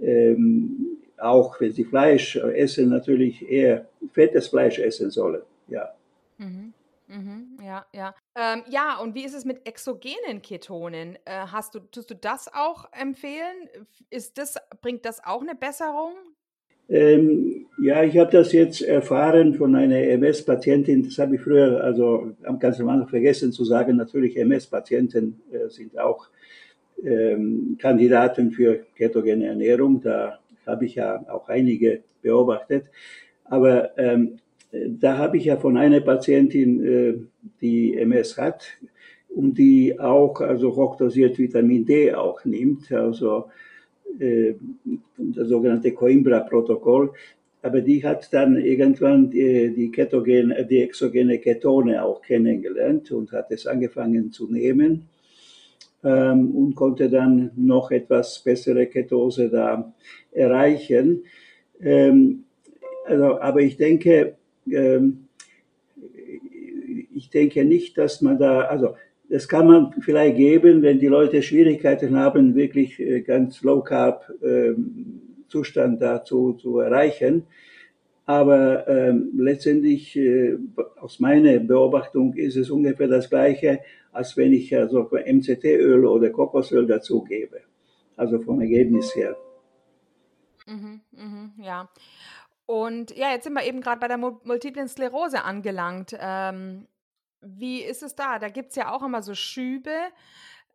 ähm, 0.00 0.98
auch, 1.16 1.60
wenn 1.60 1.72
sie 1.72 1.84
Fleisch 1.84 2.36
essen, 2.36 2.90
natürlich 2.90 3.48
eher 3.48 3.88
fettes 4.12 4.48
Fleisch 4.48 4.78
essen 4.78 5.10
sollen. 5.10 5.42
Ja. 5.68 5.94
Mhm. 6.36 6.72
Mhm, 7.08 7.58
ja, 7.62 7.86
ja. 7.94 8.14
Ähm, 8.34 8.64
ja, 8.68 8.98
und 8.98 9.14
wie 9.14 9.24
ist 9.24 9.34
es 9.34 9.46
mit 9.46 9.66
exogenen 9.66 10.42
Ketonen? 10.42 11.16
Äh, 11.24 11.46
hast 11.50 11.74
du, 11.74 11.80
tust 11.80 12.10
du 12.10 12.14
das 12.14 12.52
auch 12.52 12.92
empfehlen? 12.92 13.70
Ist 14.10 14.36
das, 14.36 14.56
bringt 14.82 15.06
das 15.06 15.24
auch 15.24 15.40
eine 15.40 15.54
Besserung? 15.54 16.12
Ähm, 16.88 17.66
ja, 17.80 18.02
ich 18.02 18.16
habe 18.16 18.30
das 18.30 18.52
jetzt 18.52 18.80
erfahren 18.80 19.54
von 19.54 19.74
einer 19.74 19.98
MS-Patientin. 19.98 21.04
Das 21.04 21.18
habe 21.18 21.34
ich 21.34 21.40
früher, 21.40 21.82
also 21.82 22.32
am 22.44 22.58
Anfang 22.62 23.08
vergessen 23.08 23.52
zu 23.52 23.64
sagen. 23.64 23.96
Natürlich, 23.96 24.36
MS-Patienten 24.36 25.40
äh, 25.52 25.68
sind 25.68 25.98
auch 25.98 26.28
ähm, 27.04 27.76
Kandidaten 27.78 28.50
für 28.50 28.80
ketogene 28.96 29.46
Ernährung. 29.46 30.00
Da 30.00 30.38
habe 30.66 30.86
ich 30.86 30.94
ja 30.94 31.24
auch 31.28 31.48
einige 31.48 32.02
beobachtet. 32.22 32.86
Aber 33.44 33.96
ähm, 33.98 34.38
da 34.72 35.18
habe 35.18 35.36
ich 35.36 35.46
ja 35.46 35.56
von 35.56 35.76
einer 35.76 36.00
Patientin, 36.00 36.84
äh, 36.84 37.14
die 37.60 37.96
MS 37.96 38.36
hat 38.38 38.64
und 39.28 39.56
die 39.58 39.98
auch 39.98 40.40
also 40.40 40.74
hochdosiert 40.74 41.38
Vitamin 41.38 41.86
D 41.86 42.14
auch 42.14 42.44
nimmt. 42.44 42.90
Also 42.92 43.50
das 44.18 45.48
sogenannte 45.48 45.92
Coimbra-Protokoll. 45.92 47.12
Aber 47.62 47.80
die 47.80 48.04
hat 48.04 48.32
dann 48.32 48.56
irgendwann 48.56 49.30
die, 49.30 49.72
die, 49.74 49.90
Ketogen, 49.90 50.54
die 50.70 50.80
exogene 50.80 51.38
Ketone 51.38 52.02
auch 52.02 52.22
kennengelernt 52.22 53.10
und 53.10 53.32
hat 53.32 53.50
es 53.50 53.66
angefangen 53.66 54.30
zu 54.30 54.50
nehmen 54.50 55.08
ähm, 56.04 56.52
und 56.52 56.74
konnte 56.76 57.10
dann 57.10 57.50
noch 57.56 57.90
etwas 57.90 58.38
bessere 58.40 58.86
Ketose 58.86 59.50
da 59.50 59.92
erreichen. 60.30 61.24
Ähm, 61.80 62.44
also, 63.04 63.40
aber 63.40 63.60
ich 63.60 63.76
denke, 63.76 64.36
ähm, 64.70 65.28
ich 67.14 67.30
denke 67.30 67.64
nicht, 67.64 67.98
dass 67.98 68.22
man 68.22 68.38
da, 68.38 68.62
also 68.62 68.94
das 69.28 69.48
kann 69.48 69.66
man 69.66 69.92
vielleicht 70.00 70.36
geben, 70.36 70.82
wenn 70.82 70.98
die 70.98 71.06
Leute 71.06 71.42
Schwierigkeiten 71.42 72.16
haben, 72.16 72.54
wirklich 72.54 72.98
äh, 72.98 73.20
ganz 73.20 73.62
Low 73.62 73.82
Carb 73.82 74.30
ähm, 74.42 75.22
Zustand 75.48 76.00
dazu 76.00 76.54
zu 76.54 76.78
erreichen. 76.78 77.46
Aber 78.24 78.86
ähm, 78.88 79.32
letztendlich, 79.36 80.14
äh, 80.16 80.58
aus 81.00 81.18
meiner 81.18 81.58
Beobachtung, 81.60 82.34
ist 82.34 82.56
es 82.56 82.70
ungefähr 82.70 83.08
das 83.08 83.30
Gleiche, 83.30 83.80
als 84.12 84.36
wenn 84.36 84.52
ich 84.52 84.76
also 84.76 85.10
MCT-Öl 85.10 86.04
oder 86.04 86.30
Kokosöl 86.30 86.86
dazugebe. 86.86 87.62
Also 88.16 88.38
vom 88.40 88.60
Ergebnis 88.60 89.14
her. 89.14 89.36
Mhm, 90.66 91.00
mhm, 91.12 91.52
ja. 91.62 91.88
Und 92.66 93.16
ja, 93.16 93.32
jetzt 93.32 93.44
sind 93.44 93.54
wir 93.54 93.66
eben 93.66 93.80
gerade 93.80 94.00
bei 94.00 94.08
der 94.08 94.18
multiplen 94.18 94.88
Sklerose 94.88 95.42
angelangt. 95.44 96.14
Ähm, 96.20 96.86
wie 97.40 97.82
ist 97.82 98.02
es 98.02 98.14
da? 98.14 98.38
Da 98.38 98.48
gibt 98.48 98.70
es 98.70 98.76
ja 98.76 98.92
auch 98.92 99.04
immer 99.04 99.22
so 99.22 99.34
Schübe, 99.34 99.90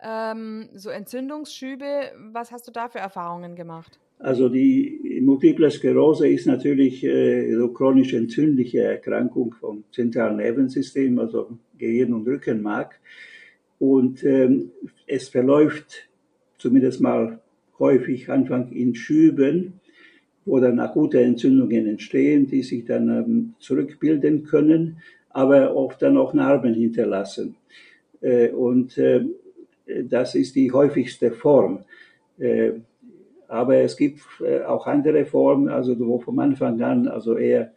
ähm, 0.01 0.69
so 0.73 0.89
Entzündungsschübe. 0.89 2.11
Was 2.31 2.51
hast 2.51 2.67
du 2.67 2.71
da 2.71 2.89
für 2.89 2.99
Erfahrungen 2.99 3.55
gemacht? 3.55 3.99
Also 4.19 4.47
die 4.47 5.19
Multiple 5.21 5.69
Sklerose 5.69 6.29
ist 6.29 6.47
natürlich 6.47 7.03
äh, 7.03 7.53
so 7.55 7.69
chronisch 7.69 8.13
entzündliche 8.13 8.81
Erkrankung 8.81 9.53
vom 9.59 9.83
zentralen 9.91 10.37
Nervensystem, 10.37 11.19
also 11.19 11.57
Gehirn 11.77 12.13
und 12.13 12.27
Rückenmark. 12.27 12.99
Und 13.79 14.23
ähm, 14.23 14.71
es 15.07 15.27
verläuft 15.27 16.09
zumindest 16.57 17.01
mal 17.01 17.41
häufig 17.79 18.29
Anfang 18.29 18.71
in 18.71 18.95
Schüben, 18.95 19.81
wo 20.45 20.59
dann 20.59 20.79
akute 20.79 21.21
Entzündungen 21.21 21.87
entstehen, 21.87 22.47
die 22.47 22.63
sich 22.63 22.85
dann 22.85 23.09
ähm, 23.09 23.53
zurückbilden 23.59 24.43
können 24.43 24.99
aber 25.33 25.75
oft 25.75 26.01
dann 26.01 26.17
auch 26.17 26.33
Narben 26.33 26.73
hinterlassen. 26.73 27.55
Äh, 28.21 28.49
und 28.49 28.97
äh, 28.97 29.25
das 30.03 30.35
ist 30.35 30.55
die 30.55 30.71
häufigste 30.71 31.31
Form. 31.31 31.83
Äh, 32.39 32.71
aber 33.47 33.77
es 33.77 33.97
gibt 33.97 34.21
auch 34.65 34.87
andere 34.87 35.25
Formen, 35.25 35.69
also 35.69 35.99
wo 35.99 36.17
vom 36.17 36.39
Anfang 36.39 36.81
an 36.81 37.07
also 37.07 37.37
eher 37.37 37.71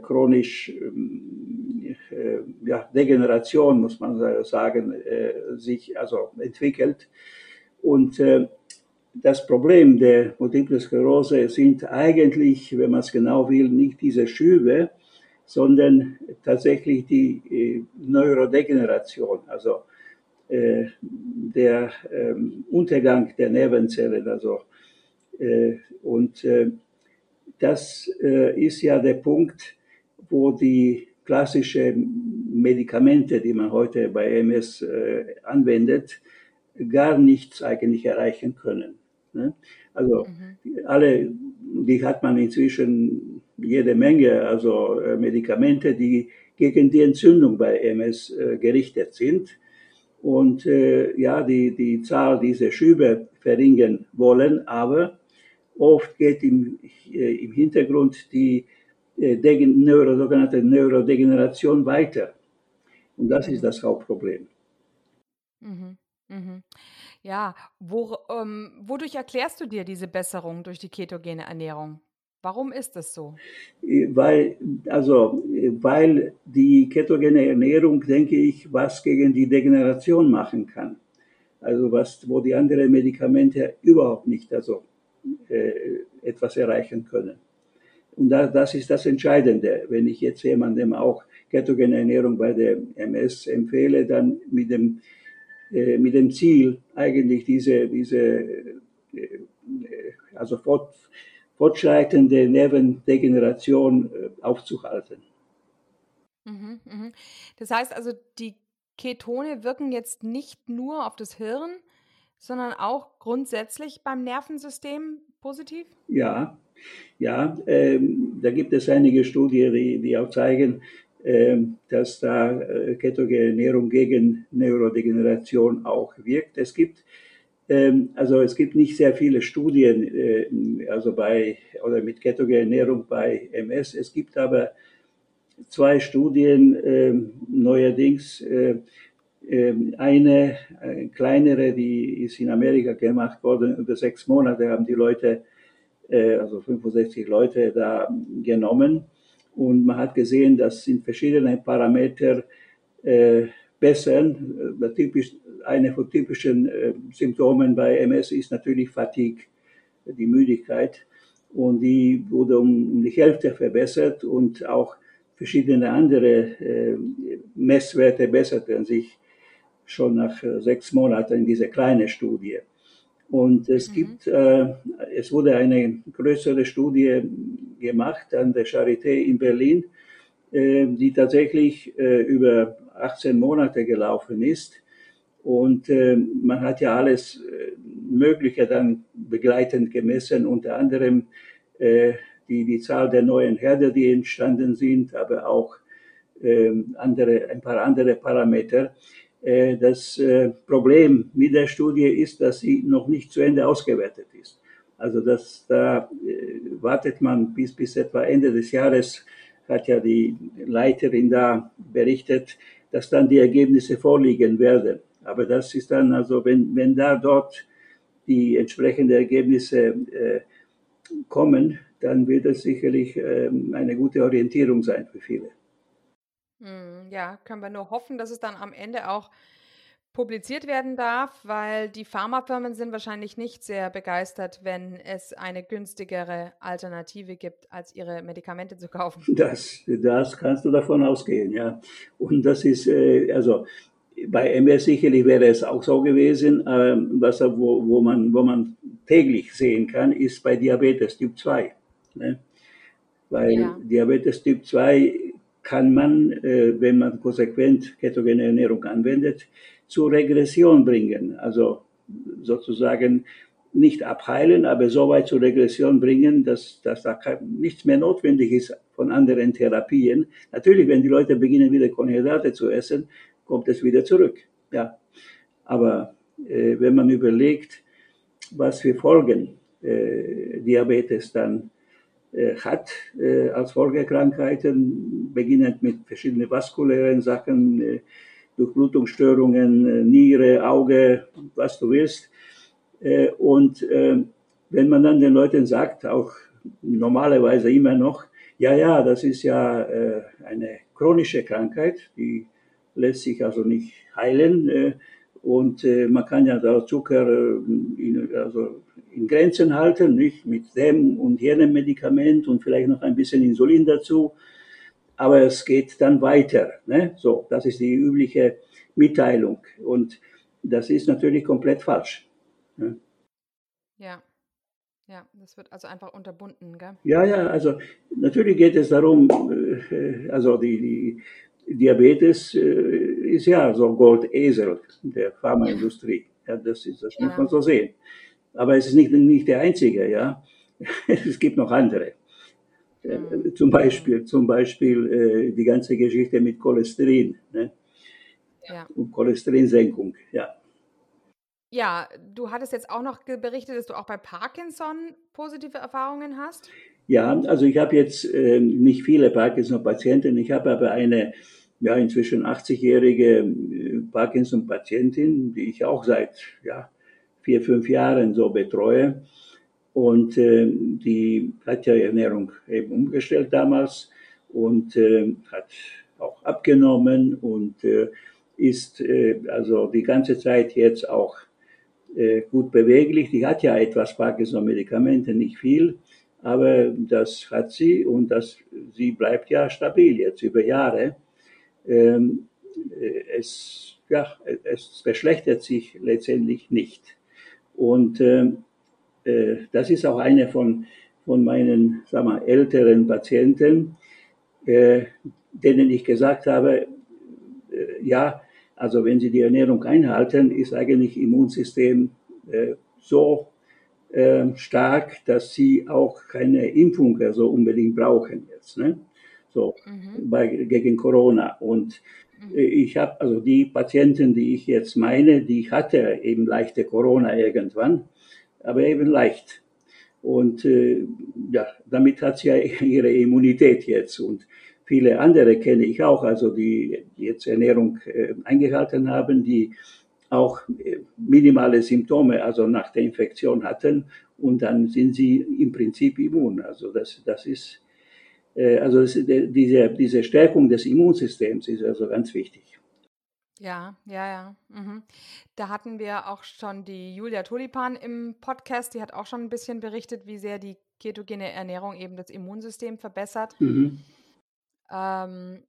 chronisch 0.00 0.70
ähm, 0.70 1.94
äh, 2.10 2.38
ja, 2.64 2.88
Degeneration, 2.94 3.82
muss 3.82 4.00
man 4.00 4.44
sagen, 4.44 4.94
sich 5.56 5.98
also 5.98 6.30
entwickelt. 6.38 7.06
Und 7.82 8.18
das 9.12 9.46
Problem 9.46 9.98
der 9.98 10.34
Multiple 10.38 10.80
Sklerose 10.80 11.50
sind 11.50 11.84
eigentlich, 11.84 12.78
wenn 12.78 12.90
man 12.90 13.00
es 13.00 13.12
genau 13.12 13.50
will, 13.50 13.68
nicht 13.68 14.00
diese 14.00 14.26
Schübe, 14.26 14.88
sondern 15.48 16.18
tatsächlich 16.44 17.06
die 17.06 17.40
äh, 17.50 17.82
Neurodegeneration, 17.96 19.40
also 19.46 19.84
äh, 20.50 20.88
der 21.00 21.90
ähm, 22.12 22.66
Untergang 22.70 23.32
der 23.38 23.48
Nervenzellen. 23.48 24.28
Also, 24.28 24.60
äh, 25.38 25.76
und 26.02 26.46
das 27.58 28.08
ist 28.56 28.82
ja 28.82 28.98
der 29.00 29.14
Punkt, 29.14 29.74
wo 30.30 30.52
die 30.52 31.08
klassischen 31.24 32.50
Medikamente, 32.52 33.40
die 33.40 33.52
man 33.52 33.72
heute 33.72 34.08
bei 34.10 34.38
MS 34.38 34.86
anwendet, 35.42 36.20
gar 36.88 37.18
nichts 37.18 37.62
eigentlich 37.62 38.06
erreichen 38.06 38.54
können. 38.54 38.94
Ne? 39.32 39.54
Also 39.92 40.26
mhm. 40.26 40.86
alle, 40.86 41.32
die 41.60 42.04
hat 42.04 42.22
man 42.22 42.38
inzwischen 42.38 43.37
jede 43.58 43.94
Menge, 43.94 44.42
also 44.42 45.00
äh, 45.00 45.16
Medikamente, 45.16 45.94
die 45.94 46.30
gegen 46.56 46.90
die 46.90 47.02
Entzündung 47.02 47.58
bei 47.58 47.78
MS 47.78 48.30
äh, 48.30 48.56
gerichtet 48.58 49.14
sind 49.14 49.58
und 50.22 50.66
äh, 50.66 51.18
ja, 51.18 51.42
die, 51.42 51.74
die 51.74 52.02
Zahl 52.02 52.40
dieser 52.40 52.72
Schübe 52.72 53.28
verringern 53.40 54.06
wollen, 54.12 54.66
aber 54.66 55.18
oft 55.78 56.16
geht 56.18 56.42
im, 56.42 56.78
im 57.12 57.52
Hintergrund 57.52 58.32
die 58.32 58.66
äh, 59.16 59.66
Neuro, 59.66 60.16
sogenannte 60.16 60.62
Neurodegeneration 60.62 61.84
weiter. 61.86 62.34
Und 63.16 63.28
das 63.28 63.48
ist 63.48 63.62
mhm. 63.62 63.66
das 63.66 63.82
Hauptproblem. 63.82 64.48
Mhm. 65.60 65.96
Mhm. 66.28 66.62
Ja, 67.22 67.54
wo, 67.80 68.16
ähm, 68.30 68.72
wodurch 68.80 69.14
erklärst 69.14 69.60
du 69.60 69.66
dir 69.66 69.84
diese 69.84 70.06
Besserung 70.06 70.62
durch 70.62 70.78
die 70.78 70.88
ketogene 70.88 71.46
Ernährung? 71.46 72.00
Warum 72.40 72.70
ist 72.70 72.94
das 72.94 73.12
so? 73.14 73.34
Weil, 73.82 74.56
also, 74.86 75.42
weil 75.80 76.34
die 76.44 76.88
ketogene 76.88 77.44
Ernährung, 77.46 78.00
denke 78.00 78.36
ich, 78.36 78.72
was 78.72 79.02
gegen 79.02 79.32
die 79.32 79.48
Degeneration 79.48 80.30
machen 80.30 80.66
kann. 80.66 80.96
Also 81.60 81.90
was, 81.90 82.28
wo 82.28 82.40
die 82.40 82.54
anderen 82.54 82.92
Medikamente 82.92 83.74
überhaupt 83.82 84.28
nicht 84.28 84.52
also, 84.54 84.84
äh, 85.48 85.72
etwas 86.22 86.56
erreichen 86.56 87.04
können. 87.04 87.38
Und 88.14 88.30
da, 88.30 88.46
das 88.46 88.74
ist 88.74 88.88
das 88.88 89.06
Entscheidende. 89.06 89.86
Wenn 89.88 90.06
ich 90.06 90.20
jetzt 90.20 90.42
jemandem 90.44 90.92
auch 90.92 91.24
ketogene 91.50 91.98
Ernährung 91.98 92.38
bei 92.38 92.52
der 92.52 92.78
MS 92.94 93.48
empfehle, 93.48 94.06
dann 94.06 94.40
mit 94.50 94.70
dem, 94.70 95.00
äh, 95.72 95.98
mit 95.98 96.14
dem 96.14 96.30
Ziel, 96.30 96.78
eigentlich 96.94 97.44
diese, 97.44 97.88
diese 97.88 98.18
äh, 98.18 99.38
also 100.34 100.56
fort, 100.56 100.94
fortschreitende 101.58 102.48
Nervendegeneration 102.48 104.10
äh, 104.12 104.42
aufzuhalten. 104.42 105.22
Mhm, 106.44 106.80
mhm. 106.84 107.12
Das 107.58 107.70
heißt 107.70 107.94
also, 107.94 108.12
die 108.38 108.54
Ketone 108.96 109.62
wirken 109.64 109.92
jetzt 109.92 110.22
nicht 110.22 110.68
nur 110.68 111.06
auf 111.06 111.16
das 111.16 111.34
Hirn, 111.34 111.70
sondern 112.38 112.72
auch 112.72 113.18
grundsätzlich 113.18 114.02
beim 114.02 114.24
Nervensystem 114.24 115.18
positiv? 115.40 115.86
Ja, 116.06 116.56
ja, 117.18 117.56
ähm, 117.66 118.38
da 118.40 118.50
gibt 118.50 118.72
es 118.72 118.88
einige 118.88 119.24
Studien, 119.24 119.72
die, 119.72 119.98
die 119.98 120.16
auch 120.16 120.30
zeigen, 120.30 120.82
ähm, 121.24 121.78
dass 121.88 122.20
da 122.20 122.60
äh, 122.60 122.94
ketogene 122.94 123.48
Ernährung 123.48 123.90
gegen 123.90 124.46
Neurodegeneration 124.52 125.84
auch 125.84 126.14
wirkt. 126.18 126.58
Es 126.58 126.74
gibt 126.74 127.04
ähm, 127.68 128.10
also 128.14 128.40
es 128.40 128.56
gibt 128.56 128.74
nicht 128.74 128.96
sehr 128.96 129.14
viele 129.14 129.42
Studien, 129.42 130.02
äh, 130.14 130.88
also 130.88 131.12
bei 131.12 131.58
oder 131.84 132.02
mit 132.02 132.20
ketogener 132.20 132.60
Ernährung 132.60 133.04
bei 133.08 133.48
MS. 133.52 133.94
Es 133.94 134.12
gibt 134.12 134.36
aber 134.38 134.72
zwei 135.68 136.00
Studien 136.00 136.76
ähm, 136.82 137.30
neuerdings. 137.48 138.40
Äh, 138.40 138.76
ähm, 139.46 139.94
eine, 139.98 140.58
eine 140.80 141.08
kleinere, 141.08 141.72
die 141.72 142.24
ist 142.24 142.40
in 142.40 142.50
Amerika 142.50 142.92
gemacht 142.92 143.42
worden. 143.42 143.76
Über 143.76 143.96
sechs 143.96 144.26
Monate 144.26 144.68
haben 144.68 144.84
die 144.84 144.94
Leute, 144.94 145.42
äh, 146.08 146.36
also 146.36 146.60
65 146.60 147.26
Leute, 147.28 147.72
da 147.72 148.08
genommen. 148.42 149.04
Und 149.56 149.84
man 149.84 149.96
hat 149.96 150.14
gesehen, 150.14 150.56
dass 150.56 150.86
in 150.86 151.02
verschiedenen 151.02 151.62
Parametern 151.62 152.42
bessern. 153.80 154.92
Typisch, 154.94 155.34
eine 155.64 155.92
von 155.92 156.10
typischen 156.10 156.66
äh, 156.66 156.92
Symptomen 157.12 157.74
bei 157.74 157.98
MS 157.98 158.32
ist 158.32 158.50
natürlich 158.50 158.90
Fatigue, 158.90 159.44
die 160.06 160.26
Müdigkeit. 160.26 161.04
Und 161.54 161.80
die 161.80 162.24
wurde 162.28 162.58
um, 162.58 163.02
die 163.02 163.10
Hälfte 163.10 163.52
verbessert 163.54 164.24
und 164.24 164.66
auch 164.66 164.96
verschiedene 165.36 165.90
andere 165.90 166.60
äh, 166.60 166.96
Messwerte 167.54 168.28
besserten 168.28 168.84
sich 168.84 169.16
schon 169.86 170.16
nach 170.16 170.42
äh, 170.42 170.60
sechs 170.60 170.92
Monaten 170.92 171.34
in 171.34 171.46
dieser 171.46 171.68
kleinen 171.68 172.08
Studie. 172.08 172.58
Und 173.30 173.68
es 173.68 173.88
mhm. 173.90 173.94
gibt, 173.94 174.26
äh, 174.26 174.74
es 175.14 175.32
wurde 175.32 175.56
eine 175.56 176.00
größere 176.12 176.64
Studie 176.64 177.22
gemacht 177.80 178.34
an 178.34 178.52
der 178.52 178.66
Charité 178.66 179.22
in 179.22 179.38
Berlin, 179.38 179.84
äh, 179.84 180.07
die 180.52 181.12
tatsächlich 181.12 181.98
äh, 181.98 182.22
über 182.22 182.76
18 182.94 183.38
Monate 183.38 183.84
gelaufen 183.84 184.42
ist. 184.42 184.74
Und 185.42 185.88
äh, 185.88 186.16
man 186.16 186.60
hat 186.60 186.80
ja 186.80 186.96
alles 186.96 187.40
äh, 187.40 187.72
Mögliche 188.10 188.66
dann 188.66 189.04
begleitend 189.14 189.90
gemessen, 189.90 190.46
unter 190.46 190.76
anderem 190.76 191.26
äh, 191.78 192.14
die, 192.48 192.64
die 192.64 192.80
Zahl 192.80 193.08
der 193.10 193.22
neuen 193.22 193.56
Herde, 193.56 193.92
die 193.92 194.12
entstanden 194.12 194.74
sind, 194.74 195.14
aber 195.14 195.46
auch 195.46 195.76
äh, 196.42 196.70
andere, 196.96 197.48
ein 197.50 197.60
paar 197.60 197.82
andere 197.82 198.14
Parameter. 198.14 198.94
Das 199.40 200.20
Problem 200.66 201.30
mit 201.32 201.54
der 201.54 201.68
Studie 201.68 202.08
ist, 202.08 202.40
dass 202.40 202.58
sie 202.58 202.82
noch 202.84 203.06
nicht 203.06 203.30
zu 203.30 203.40
Ende 203.40 203.68
ausgewertet 203.68 204.26
ist. 204.32 204.60
Also 204.96 205.20
das, 205.20 205.64
da 205.68 206.10
wartet 206.80 207.20
man 207.20 207.54
bis, 207.54 207.72
bis 207.72 207.94
etwa 207.94 208.24
Ende 208.24 208.52
des 208.52 208.72
Jahres, 208.72 209.24
hat 209.68 209.86
ja 209.88 210.00
die 210.00 210.36
Leiterin 210.66 211.30
da 211.30 211.70
berichtet, 211.76 212.58
dass 212.90 213.10
dann 213.10 213.28
die 213.28 213.38
Ergebnisse 213.38 213.98
vorliegen 213.98 214.58
werden. 214.58 215.00
Aber 215.24 215.44
das 215.44 215.74
ist 215.74 215.90
dann 215.90 216.12
also, 216.12 216.44
wenn, 216.44 216.74
wenn 216.74 216.94
da 216.94 217.16
dort 217.16 217.66
die 218.26 218.56
entsprechenden 218.56 219.16
Ergebnisse 219.16 219.88
äh, 219.88 220.40
kommen, 221.28 221.78
dann 222.00 222.26
wird 222.28 222.46
es 222.46 222.62
sicherlich 222.62 223.16
äh, 223.16 223.50
eine 223.72 223.96
gute 223.96 224.22
Orientierung 224.22 224.82
sein 224.82 225.06
für 225.06 225.20
viele. 225.20 225.50
Hm, 226.60 227.10
ja, 227.10 227.38
können 227.44 227.62
wir 227.62 227.70
nur 227.70 227.90
hoffen, 227.90 228.18
dass 228.18 228.30
es 228.30 228.40
dann 228.40 228.56
am 228.56 228.72
Ende 228.72 229.08
auch 229.08 229.30
publiziert 230.18 230.66
werden 230.66 230.96
darf, 230.96 231.30
weil 231.44 231.88
die 231.88 232.04
Pharmafirmen 232.04 232.74
sind 232.74 232.90
wahrscheinlich 232.90 233.36
nicht 233.36 233.62
sehr 233.62 233.88
begeistert, 233.88 234.58
wenn 234.64 234.96
es 234.96 235.32
eine 235.32 235.62
günstigere 235.62 236.54
Alternative 236.58 237.36
gibt, 237.36 237.72
als 237.72 237.94
ihre 237.94 238.20
Medikamente 238.24 238.76
zu 238.76 238.88
kaufen. 238.88 239.22
Das, 239.36 239.84
das 239.86 240.36
kannst 240.36 240.64
du 240.64 240.72
davon 240.72 241.04
ausgehen, 241.04 241.52
ja. 241.52 241.80
Und 242.18 242.42
das 242.42 242.64
ist, 242.64 242.88
äh, 242.88 243.30
also 243.30 243.64
bei 244.26 244.52
MS 244.54 244.86
sicherlich 244.86 245.24
wäre 245.24 245.46
es 245.46 245.62
auch 245.62 245.84
so 245.84 246.02
gewesen, 246.02 246.66
äh, 246.66 246.96
was, 247.20 247.40
wo, 247.40 247.86
wo, 247.86 248.00
man, 248.00 248.34
wo 248.34 248.42
man 248.42 248.76
täglich 249.06 249.54
sehen 249.54 249.86
kann, 249.86 250.10
ist 250.10 250.42
bei 250.42 250.56
Diabetes 250.56 251.16
Typ 251.16 251.38
2. 251.38 251.72
Ne? 252.16 252.40
Weil 253.30 253.52
ja. 253.52 253.78
Diabetes 253.84 254.42
Typ 254.42 254.66
2 254.66 255.28
kann 255.62 255.94
man, 255.94 256.32
äh, 256.32 256.80
wenn 256.80 256.98
man 256.98 257.20
konsequent 257.20 257.96
ketogene 258.00 258.46
Ernährung 258.46 258.82
anwendet, 258.84 259.46
zur 259.88 260.12
Regression 260.12 260.84
bringen. 260.84 261.36
Also 261.38 261.82
sozusagen 262.42 263.24
nicht 263.72 264.02
abheilen, 264.02 264.64
aber 264.64 264.88
so 264.88 265.08
weit 265.08 265.26
zur 265.26 265.40
Regression 265.40 266.00
bringen, 266.00 266.44
dass, 266.44 266.80
dass 266.82 267.02
da 267.02 267.18
nichts 267.40 267.84
mehr 267.84 267.98
notwendig 267.98 268.52
ist 268.52 268.74
von 268.92 269.12
anderen 269.12 269.52
Therapien. 269.52 270.26
Natürlich, 270.52 270.88
wenn 270.88 271.02
die 271.02 271.08
Leute 271.08 271.36
beginnen, 271.36 271.70
wieder 271.70 271.88
Kohlenhydrate 271.88 272.52
zu 272.52 272.70
essen, 272.70 273.08
kommt 273.44 273.68
es 273.68 273.82
wieder 273.82 274.04
zurück. 274.04 274.38
Ja. 274.72 274.96
Aber 275.64 276.14
äh, 276.46 276.76
wenn 276.78 276.94
man 276.94 277.10
überlegt, 277.10 277.82
was 278.52 278.80
für 278.80 278.94
Folgen 278.94 279.58
äh, 279.82 280.60
Diabetes 280.60 281.32
dann 281.32 281.70
äh, 282.32 282.56
hat 282.56 282.90
äh, 283.18 283.50
als 283.50 283.72
Folgekrankheiten, 283.72 285.32
beginnend 285.32 285.82
mit 285.82 286.06
verschiedenen 286.06 286.50
vaskulären 286.50 287.20
Sachen, 287.20 287.80
äh, 287.80 288.00
Durchblutungsstörungen, 288.58 289.86
äh, 289.86 290.04
Niere, 290.04 290.68
Auge, 290.68 291.28
was 291.54 291.78
du 291.78 291.90
willst. 291.90 292.28
Äh, 293.00 293.30
und 293.38 293.82
äh, 293.82 294.18
wenn 294.70 294.88
man 294.88 295.02
dann 295.02 295.20
den 295.20 295.32
Leuten 295.32 295.64
sagt, 295.64 296.04
auch 296.04 296.32
normalerweise 296.82 297.70
immer 297.70 297.94
noch, 297.94 298.26
Ja, 298.60 298.74
ja, 298.74 299.02
das 299.04 299.22
ist 299.22 299.44
ja 299.44 299.86
eine 300.44 300.80
chronische 300.92 301.44
Krankheit, 301.44 302.10
die 302.16 302.46
lässt 302.96 303.22
sich 303.22 303.44
also 303.44 303.62
nicht 303.62 303.94
heilen. 304.16 304.94
Und 305.42 305.84
man 305.84 306.24
kann 306.26 306.44
ja 306.44 306.58
da 306.58 306.84
Zucker 306.84 307.24
in, 307.28 308.28
also 308.34 308.82
in 309.12 309.28
Grenzen 309.28 309.72
halten, 309.72 310.16
nicht 310.16 310.44
mit 310.44 310.74
dem 310.74 311.20
und 311.20 311.40
jenem 311.40 311.72
Medikament 311.72 312.48
und 312.48 312.64
vielleicht 312.64 312.88
noch 312.88 313.02
ein 313.02 313.14
bisschen 313.14 313.44
Insulin 313.44 313.86
dazu. 313.86 314.32
Aber 315.18 315.42
es 315.42 315.64
geht 315.64 316.00
dann 316.00 316.22
weiter. 316.22 316.74
Ne? 316.86 317.14
So, 317.16 317.46
das 317.50 317.66
ist 317.66 317.80
die 317.80 317.94
übliche 317.94 318.58
Mitteilung. 318.94 319.58
Und 319.84 320.20
das 320.62 320.90
ist 320.90 321.08
natürlich 321.08 321.44
komplett 321.44 321.82
falsch. 321.82 322.28
Ne? 322.76 322.96
Ja. 323.98 324.22
Ja, 325.08 325.26
das 325.40 325.56
wird 325.56 325.72
also 325.72 325.88
einfach 325.88 326.12
unterbunden, 326.12 326.76
gell? 326.76 326.98
Ja, 327.02 327.24
ja, 327.24 327.46
also 327.46 327.78
natürlich 328.14 328.58
geht 328.58 328.76
es 328.76 328.90
darum, 328.90 329.26
äh, 329.90 330.28
also 330.28 330.58
die, 330.58 330.78
die 331.66 331.76
Diabetes 331.78 332.54
äh, 332.54 332.60
ist 332.60 333.46
ja 333.46 333.72
so 333.74 333.96
Goldesel 333.96 334.80
der 335.02 335.32
Pharmaindustrie. 335.32 336.26
Ja, 336.46 336.58
das 336.58 336.84
ist, 336.84 337.02
das 337.02 337.16
ja. 337.18 337.26
muss 337.26 337.38
man 337.38 337.48
so 337.48 337.62
sehen. 337.62 337.94
Aber 338.52 338.76
es 338.76 338.86
ist 338.86 338.94
nicht, 338.94 339.10
nicht 339.10 339.48
der 339.48 339.60
einzige, 339.60 340.10
ja. 340.10 340.42
Es 341.08 341.38
gibt 341.38 341.56
noch 341.56 341.70
andere. 341.70 342.12
Mhm. 343.02 343.54
Zum 343.54 343.70
Beispiel, 343.70 344.24
zum 344.24 344.46
Beispiel 344.46 345.12
äh, 345.12 345.52
die 345.52 345.64
ganze 345.64 345.96
Geschichte 345.96 346.40
mit 346.40 346.58
Cholesterin 346.58 347.36
ne? 347.52 347.72
ja. 348.68 348.86
und 348.94 349.12
Cholesterinsenkung, 349.12 350.14
ja. 350.32 350.48
Ja, 351.70 352.08
du 352.34 352.50
hattest 352.50 352.72
jetzt 352.72 352.88
auch 352.88 353.02
noch 353.02 353.22
berichtet, 353.24 353.76
dass 353.76 353.86
du 353.86 353.94
auch 353.94 354.06
bei 354.06 354.16
Parkinson 354.16 355.14
positive 355.34 355.76
Erfahrungen 355.76 356.38
hast. 356.38 356.70
Ja, 357.06 357.38
also 357.42 357.66
ich 357.66 357.76
habe 357.76 357.94
jetzt 357.94 358.24
äh, 358.24 358.58
nicht 358.58 359.02
viele 359.02 359.30
Parkinson-Patienten, 359.30 360.38
ich 360.38 360.50
habe 360.50 360.70
aber 360.70 360.90
eine 360.90 361.34
ja, 361.80 361.94
inzwischen 361.94 362.44
80-jährige 362.44 363.38
äh, 363.38 364.00
Parkinson-Patientin, 364.10 365.54
die 365.54 365.68
ich 365.68 365.84
auch 365.84 366.04
seit 366.04 366.30
ja, 366.64 366.90
vier, 367.42 367.60
fünf 367.60 367.88
Jahren 367.88 368.34
so 368.34 368.50
betreue. 368.50 369.22
Und 369.98 370.38
äh, 370.38 370.64
die 370.70 371.52
hat 371.66 371.86
ja 371.86 371.94
Ernährung 371.96 372.52
eben 372.68 372.92
umgestellt 372.92 373.48
damals 373.50 374.08
und 374.48 374.94
äh, 374.94 375.34
hat 375.50 375.70
auch 376.20 376.40
abgenommen 376.44 377.34
und 377.34 377.82
äh, 377.82 378.06
ist 378.56 379.00
äh, 379.00 379.40
also 379.48 379.88
die 379.88 380.04
ganze 380.04 380.38
Zeit 380.38 380.76
jetzt 380.76 381.08
auch 381.08 381.36
äh, 382.14 382.42
gut 382.42 382.70
beweglich. 382.70 383.30
Die 383.30 383.44
hat 383.44 383.64
ja 383.64 383.76
etwas 383.76 384.16
Parkinson-Medikamente, 384.16 385.34
nicht 385.34 385.58
viel, 385.58 385.98
aber 386.44 386.94
das 386.96 387.50
hat 387.50 387.72
sie 387.72 388.06
und 388.06 388.28
das, 388.28 388.56
sie 388.94 389.10
bleibt 389.10 389.50
ja 389.50 389.68
stabil 389.68 390.20
jetzt 390.20 390.42
über 390.42 390.64
Jahre. 390.64 391.16
Ähm, 391.88 392.46
äh, 393.00 393.36
es, 393.36 393.96
ja, 394.08 394.28
es 394.62 395.00
verschlechtert 395.02 395.64
sich 395.64 395.98
letztendlich 396.00 396.70
nicht. 396.70 397.02
Und 397.74 398.20
ähm, 398.20 398.58
äh, 398.58 398.67
das 399.72 399.90
ist 399.90 400.06
auch 400.06 400.18
eine 400.18 400.48
von, 400.48 400.86
von 401.24 401.44
meinen 401.44 402.02
sag 402.10 402.24
mal, 402.24 402.42
älteren 402.46 403.06
Patienten, 403.06 403.96
äh, 404.66 405.02
denen 405.52 405.90
ich 405.90 406.04
gesagt 406.04 406.46
habe, 406.46 406.86
äh, 407.70 408.02
ja, 408.02 408.40
also 408.76 409.04
wenn 409.04 409.18
Sie 409.18 409.30
die 409.30 409.40
Ernährung 409.40 409.82
einhalten, 409.84 410.50
ist 410.50 410.72
eigentlich 410.72 411.16
Immunsystem 411.16 412.10
äh, 412.50 412.74
so 413.00 413.48
äh, 414.10 414.46
stark, 414.54 415.18
dass 415.26 415.52
Sie 415.52 415.88
auch 415.88 416.28
keine 416.28 416.66
Impfung 416.68 417.20
so 417.32 417.48
unbedingt 417.48 417.96
brauchen 417.96 418.48
jetzt. 418.50 418.78
Ne? 418.78 418.98
So 419.50 419.74
mhm. 419.84 420.30
bei, 420.30 420.46
gegen 420.46 420.96
Corona. 420.96 421.56
Und 421.60 422.00
mhm. 422.40 422.56
Äh, 422.56 422.62
ich 422.62 422.96
habe 422.96 423.20
also 423.20 423.40
die 423.40 423.66
Patienten, 423.66 424.32
die 424.32 424.54
ich 424.54 424.66
jetzt 424.66 424.96
meine, 424.96 425.42
die 425.42 425.70
hatte 425.70 426.20
eben 426.22 426.46
leichte 426.46 426.84
Corona 426.84 427.36
irgendwann, 427.36 428.04
aber 428.62 428.82
eben 428.84 429.06
leicht. 429.06 429.62
Und 430.22 430.64
äh, 430.64 431.06
ja, 431.52 431.66
damit 431.86 432.20
hat 432.22 432.38
sie 432.38 432.48
ja 432.48 432.56
ihre 432.80 433.10
Immunität 433.12 433.86
jetzt. 433.86 434.18
Und 434.20 434.46
Viele 434.88 435.20
andere 435.20 435.58
kenne 435.58 435.84
ich 435.84 436.02
auch, 436.02 436.24
also 436.24 436.48
die 436.48 437.04
jetzt 437.18 437.46
Ernährung 437.46 437.98
äh, 438.06 438.32
eingehalten 438.44 439.10
haben, 439.10 439.44
die 439.44 439.72
auch 440.30 440.62
äh, 440.82 441.00
minimale 441.18 441.82
Symptome, 441.82 442.42
also 442.42 442.66
nach 442.66 442.90
der 442.92 443.02
Infektion 443.02 443.64
hatten 443.64 444.06
und 444.38 444.62
dann 444.62 444.88
sind 444.88 445.14
sie 445.14 445.44
im 445.58 445.72
Prinzip 445.72 446.18
immun. 446.18 446.62
Also 446.62 446.90
das, 446.90 447.20
das 447.26 447.44
ist, 447.44 447.82
äh, 448.54 448.78
also 448.78 449.02
das, 449.02 449.12
diese, 449.12 449.90
diese 449.90 450.22
Stärkung 450.22 450.70
des 450.70 450.86
Immunsystems 450.86 451.68
ist 451.68 451.82
also 451.82 452.08
ganz 452.08 452.32
wichtig. 452.32 452.77
Ja, 453.58 453.96
ja, 454.06 454.28
ja. 454.28 454.56
Mhm. 454.68 455.02
Da 455.56 455.68
hatten 455.68 455.98
wir 455.98 456.28
auch 456.28 456.44
schon 456.44 456.84
die 456.84 457.14
Julia 457.14 457.42
Tulipan 457.42 457.96
im 457.96 458.36
Podcast, 458.40 458.94
die 458.94 459.02
hat 459.02 459.12
auch 459.12 459.26
schon 459.26 459.42
ein 459.42 459.48
bisschen 459.48 459.80
berichtet, 459.80 460.26
wie 460.26 460.38
sehr 460.38 460.58
die 460.58 460.76
ketogene 461.00 461.50
Ernährung 461.52 461.96
eben 461.96 462.16
das 462.16 462.30
Immunsystem 462.30 462.98
verbessert. 462.98 463.54
Mhm. 463.60 464.00
Ähm, 464.90 465.62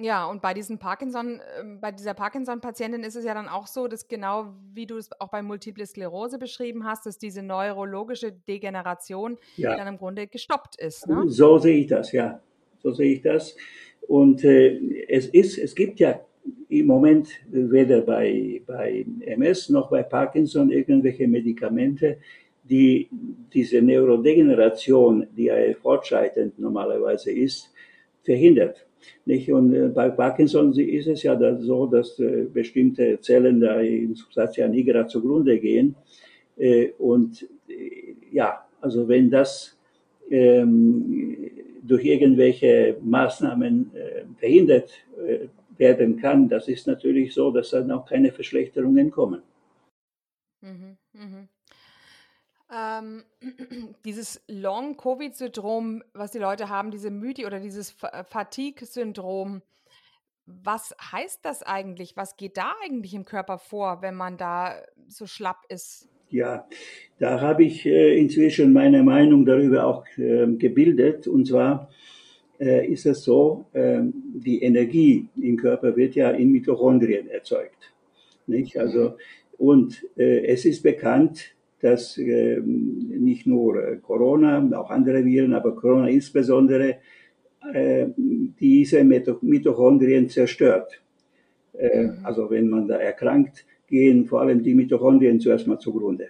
ja, 0.00 0.26
und 0.26 0.42
bei 0.42 0.54
diesen 0.54 0.78
Parkinson, 0.78 1.40
äh, 1.40 1.64
bei 1.80 1.92
dieser 1.92 2.14
Parkinson-Patientin 2.14 3.04
ist 3.04 3.14
es 3.14 3.24
ja 3.24 3.34
dann 3.34 3.48
auch 3.48 3.66
so, 3.66 3.86
dass 3.86 4.08
genau 4.08 4.52
wie 4.72 4.86
du 4.86 4.96
es 4.96 5.08
auch 5.20 5.28
bei 5.28 5.40
Multiple 5.42 5.86
Sklerose 5.86 6.38
beschrieben 6.38 6.84
hast, 6.84 7.06
dass 7.06 7.18
diese 7.18 7.42
neurologische 7.42 8.32
Degeneration 8.32 9.38
ja. 9.56 9.76
dann 9.76 9.86
im 9.86 9.98
Grunde 9.98 10.26
gestoppt 10.26 10.80
ist. 10.80 11.06
Ne? 11.06 11.24
So 11.28 11.58
sehe 11.58 11.78
ich 11.78 11.86
das, 11.86 12.10
ja. 12.10 12.40
So 12.82 12.92
sehe 12.92 13.14
ich 13.14 13.22
das. 13.22 13.56
Und 14.08 14.42
äh, 14.44 15.06
es 15.08 15.26
ist, 15.28 15.58
es 15.58 15.74
gibt 15.74 16.00
ja 16.00 16.20
im 16.68 16.86
Moment 16.86 17.28
weder 17.50 18.00
bei, 18.00 18.60
bei 18.66 19.04
MS 19.20 19.68
noch 19.70 19.90
bei 19.90 20.02
Parkinson 20.02 20.70
irgendwelche 20.70 21.28
Medikamente, 21.28 22.18
die 22.62 23.08
diese 23.52 23.80
Neurodegeneration, 23.82 25.26
die 25.36 25.44
ja 25.44 25.56
fortschreitend 25.80 26.58
normalerweise 26.58 27.30
ist, 27.30 27.70
verhindert. 28.22 28.86
Nicht? 29.26 29.52
Und 29.52 29.74
äh, 29.74 29.88
bei 29.88 30.08
Parkinson 30.08 30.72
ist 30.72 31.06
es 31.06 31.22
ja 31.22 31.38
so, 31.60 31.86
dass 31.86 32.18
äh, 32.18 32.46
bestimmte 32.52 33.20
Zellen 33.20 33.60
da 33.60 33.80
in 33.80 34.14
Substantia 34.14 34.66
nigra 34.66 35.06
zugrunde 35.06 35.58
gehen. 35.58 35.94
Äh, 36.56 36.90
und 36.98 37.46
ja, 38.32 38.66
also 38.80 39.06
wenn 39.08 39.30
das 39.30 39.76
ähm, 40.30 41.36
durch 41.82 42.04
irgendwelche 42.04 42.96
Maßnahmen 43.02 43.90
verhindert 44.38 44.90
werden 45.78 46.16
kann, 46.16 46.48
das 46.48 46.68
ist 46.68 46.86
natürlich 46.86 47.34
so, 47.34 47.50
dass 47.50 47.70
dann 47.70 47.90
auch 47.90 48.06
keine 48.06 48.32
Verschlechterungen 48.32 49.10
kommen. 49.10 49.42
Mhm, 50.60 50.96
mh. 51.12 51.48
Ähm, 52.72 53.24
dieses 54.04 54.42
Long-Covid-Syndrom, 54.48 56.02
was 56.14 56.32
die 56.32 56.38
Leute 56.38 56.68
haben, 56.68 56.90
diese 56.90 57.10
Mythi 57.10 57.46
oder 57.46 57.60
dieses 57.60 57.94
äh, 58.02 58.24
Fatigue-Syndrom, 58.24 59.62
was 60.46 60.94
heißt 61.12 61.40
das 61.44 61.62
eigentlich? 61.62 62.16
Was 62.16 62.36
geht 62.36 62.56
da 62.56 62.72
eigentlich 62.84 63.14
im 63.14 63.24
Körper 63.24 63.58
vor, 63.58 64.02
wenn 64.02 64.14
man 64.14 64.36
da 64.36 64.74
so 65.08 65.26
schlapp 65.26 65.64
ist? 65.68 66.08
Ja, 66.28 66.66
da 67.18 67.40
habe 67.40 67.64
ich 67.64 67.86
äh, 67.86 68.18
inzwischen 68.18 68.72
meine 68.72 69.02
Meinung 69.02 69.46
darüber 69.46 69.86
auch 69.86 70.04
äh, 70.18 70.46
gebildet. 70.56 71.26
Und 71.26 71.46
zwar 71.46 71.90
ist 72.58 73.06
es 73.06 73.24
so, 73.24 73.66
ähm, 73.74 74.12
die 74.34 74.62
Energie 74.62 75.26
im 75.40 75.56
Körper 75.56 75.96
wird 75.96 76.14
ja 76.14 76.30
in 76.30 76.50
Mitochondrien 76.50 77.28
erzeugt. 77.28 77.92
Nicht? 78.46 78.78
Also, 78.78 79.10
mhm. 79.10 79.14
und 79.58 80.06
äh, 80.16 80.46
es 80.46 80.64
ist 80.64 80.82
bekannt, 80.82 81.54
dass 81.80 82.16
äh, 82.16 82.60
nicht 82.60 83.46
nur 83.46 83.76
äh, 83.76 83.96
Corona, 83.96 84.66
auch 84.78 84.90
andere 84.90 85.24
Viren, 85.24 85.52
aber 85.52 85.74
Corona 85.74 86.08
insbesondere, 86.08 86.96
äh, 87.72 88.06
diese 88.16 89.04
Mitochondrien 89.04 90.28
zerstört. 90.28 91.02
Äh, 91.76 92.04
mhm. 92.04 92.18
Also 92.22 92.50
wenn 92.50 92.68
man 92.68 92.88
da 92.88 92.96
erkrankt, 92.96 93.66
gehen 93.86 94.26
vor 94.26 94.40
allem 94.40 94.62
die 94.62 94.74
Mitochondrien 94.74 95.40
zuerst 95.40 95.66
mal 95.66 95.78
zugrunde. 95.78 96.28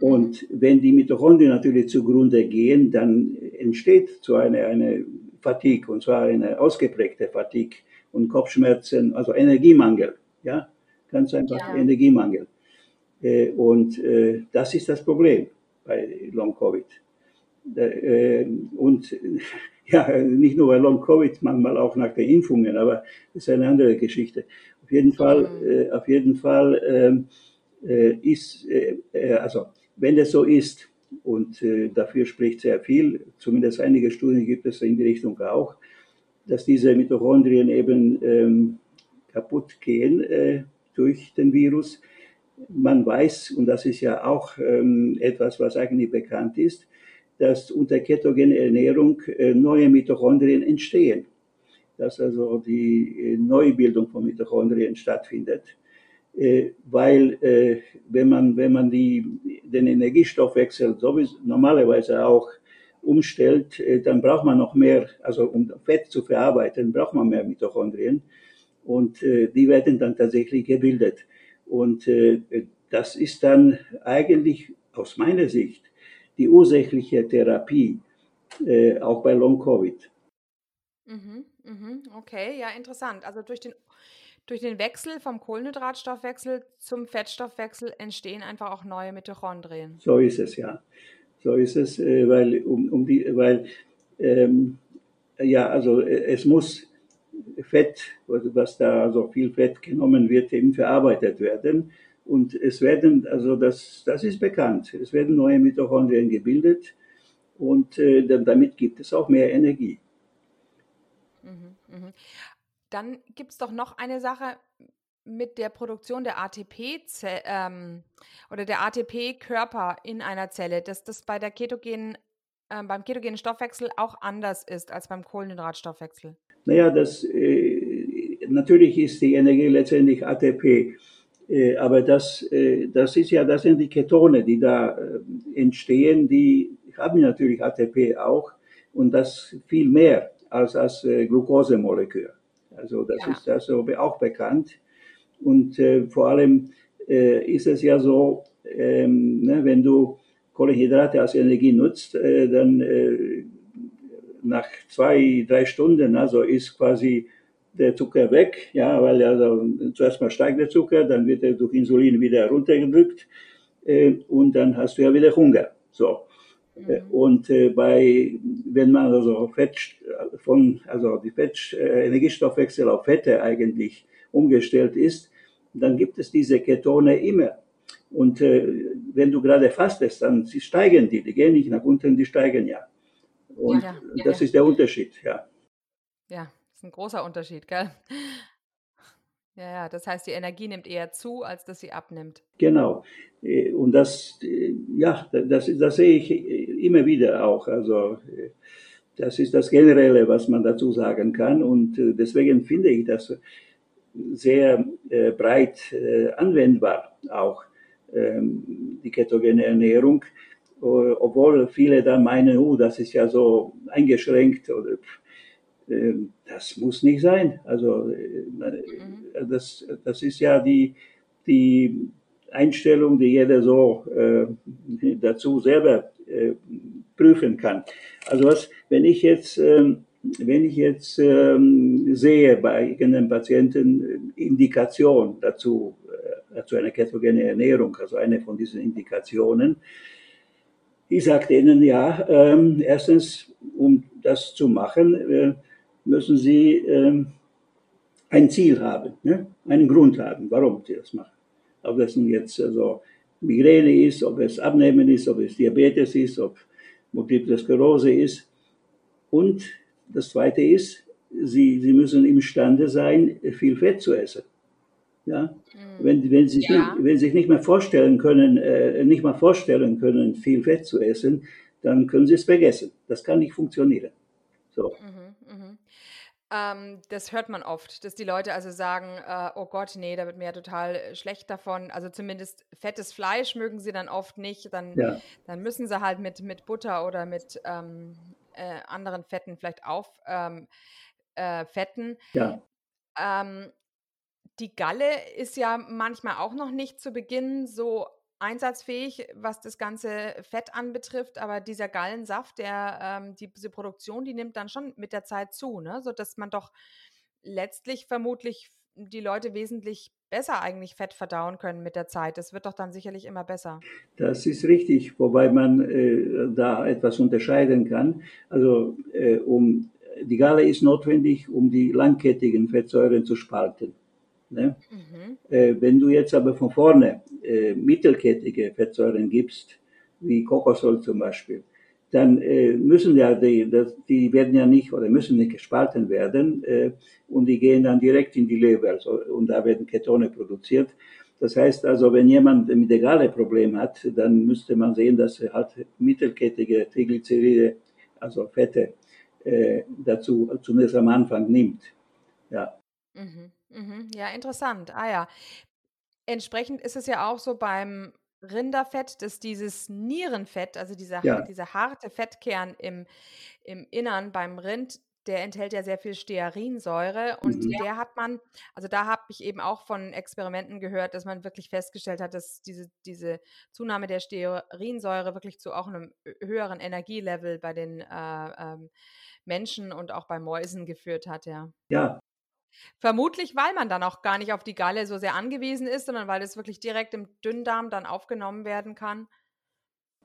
Und 0.00 0.46
wenn 0.50 0.80
die 0.80 0.92
Mitochondrien 0.92 1.50
natürlich 1.50 1.88
zugrunde 1.88 2.44
gehen, 2.46 2.90
dann 2.90 3.36
entsteht 3.58 4.08
so 4.22 4.36
eine, 4.36 4.64
eine 4.66 5.04
Fatigue, 5.40 5.92
und 5.92 6.02
zwar 6.02 6.22
eine 6.22 6.58
ausgeprägte 6.58 7.28
Fatigue 7.28 7.78
und 8.12 8.28
Kopfschmerzen, 8.28 9.14
also 9.14 9.34
Energiemangel, 9.34 10.14
ja, 10.42 10.68
ganz 11.10 11.34
einfach 11.34 11.58
ja. 11.58 11.76
Energiemangel. 11.76 12.46
Äh, 13.22 13.50
und 13.50 13.98
äh, 14.02 14.42
das 14.52 14.74
ist 14.74 14.88
das 14.88 15.04
Problem 15.04 15.48
bei 15.84 16.30
Long 16.32 16.54
Covid. 16.54 16.86
Äh, 17.76 18.46
und 18.76 19.14
ja, 19.86 20.08
nicht 20.18 20.56
nur 20.56 20.68
bei 20.68 20.78
Long 20.78 21.00
Covid, 21.00 21.42
manchmal 21.42 21.76
auch 21.76 21.94
nach 21.96 22.14
den 22.14 22.28
Impfungen, 22.28 22.76
aber 22.76 23.02
das 23.34 23.42
ist 23.42 23.50
eine 23.50 23.68
andere 23.68 23.96
Geschichte. 23.96 24.44
Auf 24.82 24.92
jeden 24.92 25.12
Fall, 25.12 25.90
auf 25.92 26.08
jeden 26.08 26.34
Fall 26.34 26.82
ähm, 26.84 28.18
ist, 28.22 28.66
also 29.40 29.66
wenn 30.00 30.18
es 30.18 30.32
so 30.32 30.44
ist, 30.44 30.90
Und 31.24 31.60
äh, 31.62 31.88
dafür 31.88 32.24
spricht 32.24 32.60
sehr 32.60 32.80
viel, 32.80 33.26
zumindest 33.38 33.80
einige 33.80 34.10
Studien 34.10 34.46
gibt 34.46 34.66
es 34.66 34.80
in 34.82 34.96
die 34.96 35.02
Richtung 35.02 35.40
auch, 35.40 35.74
dass 36.46 36.64
diese 36.64 36.94
Mitochondrien 36.94 37.68
eben 37.68 38.22
ähm, 38.22 38.78
kaputt 39.32 39.80
gehen 39.80 40.22
äh, 40.22 40.64
durch 40.94 41.32
den 41.34 41.52
Virus. 41.52 42.00
Man 42.68 43.04
weiß, 43.04 43.52
und 43.52 43.66
das 43.66 43.86
ist 43.86 44.00
ja 44.00 44.24
auch 44.24 44.56
ähm, 44.58 45.18
etwas, 45.20 45.58
was 45.60 45.76
eigentlich 45.76 46.10
bekannt 46.10 46.58
ist, 46.58 46.86
dass 47.38 47.70
unter 47.70 47.98
ketogener 48.00 48.56
Ernährung 48.56 49.20
äh, 49.26 49.54
neue 49.54 49.88
Mitochondrien 49.88 50.62
entstehen. 50.62 51.26
Dass 51.96 52.20
also 52.20 52.58
die 52.58 53.32
äh, 53.32 53.36
Neubildung 53.36 54.08
von 54.08 54.24
Mitochondrien 54.24 54.94
stattfindet. 54.94 55.62
Äh, 56.36 56.72
weil 56.84 57.38
äh, 57.42 57.82
wenn 58.08 58.28
man, 58.28 58.56
wenn 58.56 58.72
man 58.72 58.90
die, 58.90 59.24
den 59.64 59.86
Energiestoffwechsel 59.86 60.98
sowieso 60.98 61.36
normalerweise 61.44 62.24
auch 62.24 62.48
umstellt, 63.02 63.80
äh, 63.80 64.00
dann 64.00 64.22
braucht 64.22 64.44
man 64.44 64.58
noch 64.58 64.74
mehr, 64.74 65.08
also 65.22 65.48
um 65.50 65.72
Fett 65.84 66.06
zu 66.06 66.22
verarbeiten, 66.22 66.92
braucht 66.92 67.14
man 67.14 67.28
mehr 67.28 67.44
Mitochondrien 67.44 68.22
und 68.84 69.20
die 69.20 69.68
werden 69.68 69.98
dann 69.98 70.16
tatsächlich 70.16 70.64
gebildet. 70.64 71.26
Und 71.66 72.10
das 72.88 73.14
ist 73.14 73.42
dann 73.42 73.78
eigentlich 74.04 74.72
aus 74.94 75.18
meiner 75.18 75.48
Sicht 75.50 75.84
die 76.38 76.48
ursächliche 76.48 77.28
Therapie, 77.28 78.00
auch 79.02 79.22
bei 79.22 79.34
Long-Covid. 79.34 80.10
Mhm, 81.06 81.44
mhm, 81.62 82.02
okay, 82.16 82.58
ja, 82.58 82.70
interessant. 82.70 83.24
Also 83.24 83.42
durch 83.42 83.60
den 83.60 83.74
durch 84.46 84.60
den 84.60 84.78
Wechsel 84.78 85.20
vom 85.20 85.40
Kohlenhydratstoffwechsel 85.40 86.64
zum 86.78 87.06
Fettstoffwechsel 87.06 87.92
entstehen 87.98 88.42
einfach 88.42 88.70
auch 88.72 88.84
neue 88.84 89.12
Mitochondrien. 89.12 89.96
So 89.98 90.18
ist 90.18 90.38
es, 90.38 90.56
ja. 90.56 90.82
So 91.42 91.54
ist 91.54 91.76
es, 91.76 91.98
äh, 91.98 92.28
weil, 92.28 92.62
um, 92.62 92.88
um 92.92 93.06
die, 93.06 93.24
weil 93.34 93.66
ähm, 94.18 94.78
ja, 95.38 95.68
also 95.68 96.00
äh, 96.00 96.24
es 96.24 96.44
muss 96.44 96.86
Fett, 97.62 98.02
was 98.26 98.76
da 98.76 99.04
also 99.04 99.28
viel 99.28 99.52
Fett 99.52 99.80
genommen 99.82 100.28
wird, 100.28 100.52
eben 100.52 100.74
verarbeitet 100.74 101.40
werden. 101.40 101.92
Und 102.24 102.54
es 102.54 102.80
werden, 102.80 103.26
also 103.26 103.56
das, 103.56 104.02
das 104.04 104.22
ist 104.24 104.38
bekannt, 104.38 104.94
es 104.94 105.12
werden 105.12 105.36
neue 105.36 105.58
Mitochondrien 105.58 106.28
gebildet 106.28 106.94
und 107.58 107.98
äh, 107.98 108.22
damit 108.22 108.76
gibt 108.76 109.00
es 109.00 109.12
auch 109.12 109.28
mehr 109.28 109.52
Energie. 109.52 109.98
Mhm, 111.42 111.76
mh. 111.88 112.12
Dann 112.90 113.18
gibt 113.34 113.52
es 113.52 113.58
doch 113.58 113.70
noch 113.70 113.98
eine 113.98 114.20
Sache 114.20 114.56
mit 115.24 115.58
der 115.58 115.68
Produktion 115.68 116.24
der 116.24 116.42
ATP 116.42 117.02
ähm, 117.44 118.02
oder 118.50 118.64
der 118.64 118.82
ATP-Körper 118.84 119.96
in 120.02 120.22
einer 120.22 120.50
Zelle, 120.50 120.82
dass 120.82 121.04
das 121.04 121.22
bei 121.22 121.38
der 121.38 121.50
ketogenen, 121.50 122.16
äh, 122.68 122.82
beim 122.82 123.04
ketogenen 123.04 123.36
Stoffwechsel 123.36 123.90
auch 123.96 124.20
anders 124.22 124.64
ist 124.64 124.92
als 124.92 125.08
beim 125.08 125.24
Kohlenhydratstoffwechsel. 125.24 126.36
Naja, 126.64 126.90
das, 126.90 127.24
äh, 127.24 128.38
natürlich 128.48 128.98
ist 128.98 129.20
die 129.22 129.34
Energie 129.34 129.68
letztendlich 129.68 130.26
ATP, 130.26 130.96
äh, 131.48 131.76
aber 131.76 132.02
das, 132.02 132.42
äh, 132.52 132.88
das 132.88 133.16
ist 133.16 133.30
ja, 133.30 133.44
das 133.44 133.62
sind 133.62 133.78
die 133.78 133.88
Ketone, 133.88 134.44
die 134.44 134.58
da 134.58 134.96
äh, 134.96 135.20
entstehen, 135.54 136.28
die 136.28 136.78
haben 136.96 137.20
natürlich 137.20 137.62
ATP 137.62 138.16
auch 138.16 138.52
und 138.92 139.12
das 139.12 139.56
viel 139.66 139.88
mehr 139.88 140.30
als 140.48 140.72
das 140.72 141.02
Glukosemolekül. 141.02 142.32
Also 142.80 143.04
das 143.04 143.18
ja. 143.26 143.32
ist 143.32 143.48
also 143.48 143.86
auch 143.98 144.18
bekannt. 144.18 144.78
Und 145.42 145.78
äh, 145.78 146.06
vor 146.06 146.28
allem 146.28 146.70
äh, 147.08 147.44
ist 147.44 147.66
es 147.66 147.82
ja 147.82 147.98
so, 147.98 148.44
ähm, 148.64 149.40
ne, 149.40 149.64
wenn 149.64 149.82
du 149.82 150.18
Kohlenhydrate 150.52 151.20
als 151.20 151.34
Energie 151.34 151.72
nutzt, 151.72 152.14
äh, 152.14 152.48
dann 152.48 152.80
äh, 152.80 153.44
nach 154.42 154.66
zwei, 154.88 155.44
drei 155.48 155.64
Stunden, 155.64 156.16
also 156.16 156.42
ist 156.42 156.76
quasi 156.76 157.26
der 157.72 157.94
Zucker 157.94 158.30
weg, 158.30 158.68
ja, 158.72 159.00
weil 159.00 159.22
also 159.22 159.64
zuerst 159.94 160.20
mal 160.20 160.30
steigt 160.30 160.58
der 160.58 160.68
Zucker, 160.68 161.04
dann 161.04 161.26
wird 161.26 161.42
er 161.42 161.52
durch 161.52 161.74
Insulin 161.74 162.20
wieder 162.20 162.48
runtergedrückt 162.48 163.26
äh, 163.84 164.14
und 164.28 164.52
dann 164.52 164.76
hast 164.76 164.98
du 164.98 165.02
ja 165.02 165.14
wieder 165.14 165.34
Hunger. 165.34 165.68
So. 165.90 166.26
Mhm. 166.86 167.10
Und 167.10 167.50
äh, 167.50 167.70
bei, 167.70 168.34
wenn 168.66 168.90
man 168.90 169.12
also 169.12 169.48
Fett 169.48 169.76
von, 170.38 170.80
also 170.86 171.16
die 171.16 171.30
Fett, 171.30 171.72
äh, 171.72 172.06
Energiestoffwechsel 172.06 172.88
auf 172.88 173.04
Fette 173.04 173.42
eigentlich 173.42 174.06
umgestellt 174.32 174.96
ist, 174.96 175.30
dann 175.72 175.96
gibt 175.96 176.18
es 176.18 176.30
diese 176.30 176.60
Ketone 176.60 177.18
immer. 177.20 177.58
Und 178.10 178.40
äh, 178.40 178.66
wenn 179.14 179.30
du 179.30 179.40
gerade 179.40 179.70
fastest, 179.70 180.22
dann 180.22 180.44
sie 180.44 180.60
steigen 180.60 181.08
die, 181.08 181.22
die 181.22 181.34
gehen 181.34 181.52
nicht 181.52 181.70
nach 181.70 181.84
unten, 181.84 182.16
die 182.16 182.26
steigen 182.26 182.66
ja. 182.66 182.80
Und 183.56 183.82
ja, 183.82 183.94
ja, 184.14 184.24
das 184.24 184.40
ja. 184.40 184.44
ist 184.44 184.54
der 184.54 184.64
Unterschied, 184.64 185.12
ja. 185.22 185.46
Ja, 186.28 186.44
das 186.44 186.76
ist 186.76 186.84
ein 186.84 186.90
großer 186.90 187.24
Unterschied, 187.24 187.66
gell? 187.68 187.90
Ja, 189.60 189.72
ja, 189.72 189.88
das 189.90 190.06
heißt, 190.06 190.26
die 190.26 190.30
Energie 190.30 190.68
nimmt 190.68 190.86
eher 190.86 191.12
zu, 191.12 191.42
als 191.42 191.66
dass 191.66 191.80
sie 191.80 191.92
abnimmt. 191.92 192.42
Genau. 192.56 193.04
Äh, 193.42 193.72
und 193.72 193.92
das, 193.92 194.38
äh, 194.42 194.72
ja, 194.96 195.26
das, 195.32 195.70
das 195.78 195.96
sehe 195.96 196.16
ich 196.16 196.30
immer 196.82 197.04
wieder 197.04 197.44
auch. 197.44 197.68
Also, 197.68 198.16
äh, 198.34 198.50
das 199.16 199.38
ist 199.38 199.52
das 199.52 199.68
Generelle, 199.68 200.26
was 200.28 200.48
man 200.48 200.62
dazu 200.62 200.92
sagen 200.92 201.34
kann. 201.34 201.62
Und 201.62 201.96
deswegen 201.98 202.64
finde 202.64 202.88
ich 202.88 203.04
das 203.04 203.38
sehr 204.32 204.82
breit 205.36 205.94
anwendbar, 206.38 207.18
auch 207.28 207.64
ähm, 208.14 208.98
die 209.04 209.10
ketogene 209.10 209.66
Ernährung. 209.66 210.24
Obwohl 210.80 211.66
viele 211.66 212.02
da 212.02 212.18
meinen, 212.18 212.56
oh, 212.56 212.76
das 212.76 212.98
ist 212.98 213.12
ja 213.12 213.28
so 213.28 213.74
eingeschränkt 213.88 214.70
oder 214.70 214.92
ähm, 214.92 214.98
das 216.46 216.76
muss 216.76 217.02
nicht 217.02 217.20
sein. 217.20 217.60
Also 217.64 218.04
mhm. 218.04 219.48
das, 219.48 219.86
das 220.04 220.22
ist 220.22 220.40
ja 220.40 220.60
die, 220.60 220.94
die 221.46 222.10
Einstellung, 222.52 223.18
die 223.18 223.26
jeder 223.26 223.62
so 223.62 224.04
äh, 224.14 224.46
dazu 225.20 225.60
selber 225.60 226.10
äh, 226.26 226.52
prüfen 227.16 227.56
kann. 227.56 227.84
Also 228.26 228.44
was, 228.44 228.70
wenn 228.88 229.04
ich 229.04 229.22
jetzt, 229.22 229.58
ähm, 229.58 230.04
wenn 230.38 230.64
ich 230.64 230.76
jetzt 230.76 231.18
ähm, 231.18 232.14
sehe 232.14 232.56
bei 232.56 232.72
eigenen 232.72 233.28
Patienten 233.28 234.32
Indikation 234.36 235.38
dazu, 235.40 235.96
äh, 236.08 236.54
dazu 236.54 236.76
eine 236.76 236.90
ketogene 236.90 237.42
Ernährung, 237.42 237.96
also 238.00 238.16
eine 238.16 238.40
von 238.40 238.56
diesen 238.56 238.80
Indikationen, 238.80 239.76
ich 241.08 241.24
sage 241.24 241.58
ihnen 241.58 241.82
ja, 241.82 242.24
ähm, 242.28 242.80
erstens, 242.80 243.52
um 243.76 244.04
das 244.22 244.54
zu 244.54 244.68
machen, 244.68 245.14
äh, 245.14 245.54
müssen 246.04 246.36
Sie 246.36 246.76
ähm, 246.78 247.26
ein 248.28 248.48
Ziel 248.48 248.80
haben, 248.80 249.14
ne? 249.22 249.46
einen 249.66 249.88
Grund 249.88 250.18
haben, 250.18 250.50
warum 250.50 250.82
Sie 250.86 250.94
das 250.94 251.12
machen. 251.12 251.32
Ob 251.82 251.98
das 251.98 252.16
nun 252.16 252.28
jetzt 252.28 252.60
also 252.60 253.02
Migräne 253.40 254.06
ist, 254.06 254.22
ob 254.22 254.38
es 254.40 254.58
Abnehmen 254.58 255.08
ist, 255.08 255.28
ob 255.28 255.40
es 255.40 255.56
Diabetes 255.56 256.14
ist, 256.14 256.38
ob 256.38 256.58
Multiple 257.12 257.58
Sklerose 257.58 258.12
ist. 258.12 258.46
Und 259.30 259.64
das 260.08 260.28
Zweite 260.28 260.62
ist, 260.62 261.02
Sie, 261.42 261.80
Sie 261.80 261.92
müssen 261.92 262.24
imstande 262.24 262.88
sein, 262.88 263.40
viel 263.52 263.76
Fett 263.76 264.02
zu 264.02 264.14
essen. 264.14 264.42
Ja? 265.26 265.42
Mhm. 265.42 266.04
Wenn, 266.04 266.30
wenn, 266.30 266.48
Sie 266.48 266.60
ja. 266.60 266.94
nicht, 266.94 267.04
wenn 267.04 267.16
Sie 267.16 267.26
sich 267.26 267.34
nicht 267.34 267.48
mehr 267.48 267.60
vorstellen 267.60 268.18
können, 268.18 268.56
äh, 268.58 269.04
nicht 269.04 269.22
mal 269.22 269.34
vorstellen 269.34 269.98
können, 270.00 270.34
viel 270.34 270.62
Fett 270.62 270.86
zu 270.86 271.00
essen, 271.00 271.44
dann 271.82 272.06
können 272.06 272.26
Sie 272.26 272.34
es 272.34 272.44
vergessen. 272.44 272.90
Das 273.06 273.24
kann 273.24 273.38
nicht 273.38 273.54
funktionieren. 273.54 274.10
So. 274.74 274.88
Mhm, 275.00 275.56
mh. 275.56 275.76
Ähm, 276.52 277.00
das 277.08 277.30
hört 277.30 277.48
man 277.48 277.62
oft, 277.62 278.04
dass 278.04 278.16
die 278.16 278.24
Leute 278.24 278.52
also 278.52 278.70
sagen, 278.70 279.18
äh, 279.26 279.50
oh 279.54 279.66
Gott, 279.66 279.92
nee, 279.94 280.16
da 280.16 280.26
wird 280.26 280.36
mir 280.36 280.46
ja 280.46 280.52
total 280.52 280.96
äh, 280.96 281.14
schlecht 281.14 281.48
davon. 281.48 281.90
Also 281.92 282.08
zumindest 282.08 282.66
fettes 282.78 283.12
Fleisch 283.12 283.54
mögen 283.54 283.78
sie 283.78 283.92
dann 283.92 284.08
oft 284.08 284.36
nicht. 284.36 284.72
Dann, 284.72 284.94
ja. 284.94 285.20
dann 285.44 285.62
müssen 285.62 285.86
sie 285.86 286.00
halt 286.00 286.18
mit, 286.18 286.40
mit 286.40 286.66
Butter 286.66 287.06
oder 287.06 287.24
mit 287.24 287.60
ähm, 287.64 288.16
äh, 288.54 288.80
anderen 288.88 289.22
Fetten 289.22 289.56
vielleicht 289.56 289.84
auffetten. 289.84 290.66
Ähm, 291.36 292.16
äh, 292.34 292.38
ja. 292.38 292.60
Ähm, 293.18 293.72
die 294.58 294.74
Galle 294.74 295.30
ist 295.36 295.56
ja 295.56 295.78
manchmal 295.78 296.36
auch 296.36 296.52
noch 296.52 296.70
nicht 296.70 297.00
zu 297.00 297.12
Beginn 297.12 297.66
so 297.66 298.06
einsatzfähig, 298.40 299.28
was 299.34 299.60
das 299.60 299.78
ganze 299.78 300.34
Fett 300.42 300.74
anbetrifft, 300.74 301.38
aber 301.38 301.60
dieser 301.60 301.88
Gallensaft, 301.88 302.58
der 302.58 302.98
ähm, 303.02 303.36
die, 303.36 303.48
diese 303.48 303.70
Produktion, 303.70 304.24
die 304.24 304.34
nimmt 304.34 304.56
dann 304.56 304.68
schon 304.68 304.92
mit 304.96 305.12
der 305.12 305.24
Zeit 305.24 305.54
zu, 305.54 305.80
ne? 305.80 306.00
sodass 306.02 306.36
man 306.36 306.50
doch 306.50 306.72
letztlich 307.42 308.06
vermutlich 308.06 308.70
die 308.96 309.20
Leute 309.20 309.54
wesentlich 309.54 310.12
besser 310.30 310.62
eigentlich 310.62 310.94
Fett 310.94 311.12
verdauen 311.12 311.58
können 311.58 311.82
mit 311.82 311.96
der 311.96 312.08
Zeit. 312.08 312.38
Das 312.38 312.52
wird 312.52 312.66
doch 312.66 312.72
dann 312.72 312.92
sicherlich 312.92 313.24
immer 313.24 313.44
besser. 313.44 313.80
Das 314.16 314.46
ist 314.46 314.64
richtig, 314.64 315.18
wobei 315.18 315.50
man 315.50 315.80
äh, 315.80 316.54
da 316.54 316.86
etwas 316.86 317.18
unterscheiden 317.20 317.88
kann. 317.88 318.22
Also 318.48 318.96
äh, 319.12 319.38
um 319.38 319.90
die 320.22 320.36
Galle 320.36 320.62
ist 320.62 320.82
notwendig, 320.82 321.48
um 321.48 321.70
die 321.70 321.92
langkettigen 321.92 322.68
Fettsäuren 322.68 323.24
zu 323.24 323.36
spalten. 323.36 323.94
Ne? 324.50 324.76
Mhm. 324.90 325.38
Äh, 325.48 325.76
wenn 325.80 325.98
du 326.00 326.08
jetzt 326.08 326.34
aber 326.34 326.54
von 326.54 326.70
vorne 326.70 327.22
äh, 327.50 327.74
mittelkettige 327.74 328.72
Fettsäuren 328.76 329.28
gibst, 329.28 329.78
wie 330.20 330.44
Kokosöl 330.44 331.00
zum 331.00 331.18
Beispiel, 331.18 331.62
dann 332.10 332.38
äh, 332.42 332.72
müssen 332.72 333.16
ja 333.16 333.34
die, 333.34 333.68
das, 333.70 333.94
die 334.08 334.32
werden 334.32 334.54
ja 334.54 334.66
nicht 334.66 334.92
oder 334.92 335.08
müssen 335.08 335.36
nicht 335.36 335.52
gespalten 335.52 336.08
werden 336.08 336.64
äh, 336.64 336.90
und 337.28 337.46
die 337.46 337.58
gehen 337.58 337.84
dann 337.84 338.00
direkt 338.00 338.36
in 338.36 338.46
die 338.48 338.58
Leber 338.58 338.90
also, 338.90 339.12
und 339.36 339.46
da 339.46 339.64
werden 339.64 339.86
Ketone 339.86 340.28
produziert. 340.28 340.90
Das 341.38 341.56
heißt 341.56 341.86
also, 341.86 342.12
wenn 342.12 342.28
jemand 342.28 342.68
mit 342.68 342.90
der 342.90 343.28
Problem 343.28 343.76
hat, 343.76 344.06
dann 344.14 344.44
müsste 344.44 344.76
man 344.76 344.94
sehen, 344.94 345.16
dass 345.16 345.40
er 345.40 345.52
halt 345.52 345.86
mittelkettige 345.98 346.86
Triglyceride, 346.92 347.76
also 348.18 348.46
Fette, 348.48 348.94
äh, 349.44 349.82
dazu 350.04 350.50
zumindest 350.62 350.96
am 350.96 351.08
Anfang 351.08 351.50
nimmt. 351.50 351.82
Ja. 352.50 352.74
Mhm, 353.14 353.50
mhm. 353.70 354.08
Ja, 354.14 354.28
interessant. 354.34 354.94
Ah 354.94 355.10
ja. 355.10 355.28
Entsprechend 356.30 356.80
ist 356.80 356.96
es 356.96 357.06
ja 357.06 357.28
auch 357.30 357.38
so 357.38 357.56
beim 357.56 358.12
Rinderfett, 358.42 359.20
dass 359.22 359.40
dieses 359.40 359.88
Nierenfett, 359.88 360.76
also 360.76 360.94
dieser, 360.94 361.24
Ja. 361.24 361.44
dieser 361.46 361.74
harte 361.74 362.08
Fettkern 362.10 362.74
im, 362.78 363.06
im 363.64 363.86
Innern 363.90 364.32
beim 364.32 364.58
Rind, 364.58 365.00
der 365.26 365.42
enthält 365.42 365.72
ja 365.74 365.82
sehr 365.82 365.98
viel 365.98 366.14
Stearinsäure 366.14 367.38
und 367.42 367.64
Mhm. 367.64 367.72
der 367.78 367.96
hat 367.96 368.16
man, 368.16 368.40
also 368.74 368.88
da 368.88 369.06
habe 369.06 369.22
ich 369.28 369.42
eben 369.44 369.60
auch 369.60 369.86
von 369.86 370.12
Experimenten 370.12 370.80
gehört, 370.80 371.14
dass 371.14 371.24
man 371.26 371.44
wirklich 371.44 371.68
festgestellt 371.70 372.20
hat, 372.20 372.34
dass 372.34 372.62
diese, 372.62 372.90
diese 373.06 373.40
Zunahme 373.72 374.06
der 374.06 374.20
Stearinsäure 374.20 375.34
wirklich 375.34 375.60
zu 375.60 375.72
auch 375.74 375.88
einem 375.88 376.14
höheren 376.40 376.80
Energielevel 376.80 377.58
bei 377.58 377.74
den 377.74 378.00
äh, 378.00 378.04
ähm, 378.58 378.90
Menschen 379.44 379.92
und 379.92 380.12
auch 380.12 380.26
bei 380.26 380.40
Mäusen 380.40 380.86
geführt 380.86 381.26
hat, 381.26 381.46
ja. 381.46 381.70
Ja, 381.88 382.19
Vermutlich, 382.98 383.56
weil 383.56 383.74
man 383.74 383.88
dann 383.88 384.02
auch 384.02 384.22
gar 384.22 384.38
nicht 384.38 384.52
auf 384.52 384.64
die 384.64 384.74
Galle 384.74 385.06
so 385.06 385.18
sehr 385.18 385.34
angewiesen 385.34 385.86
ist, 385.86 386.06
sondern 386.06 386.28
weil 386.28 386.42
es 386.42 386.56
wirklich 386.56 386.80
direkt 386.80 387.14
im 387.14 387.28
Dünndarm 387.44 387.90
dann 387.90 388.06
aufgenommen 388.06 388.64
werden 388.64 388.94
kann. 388.94 389.26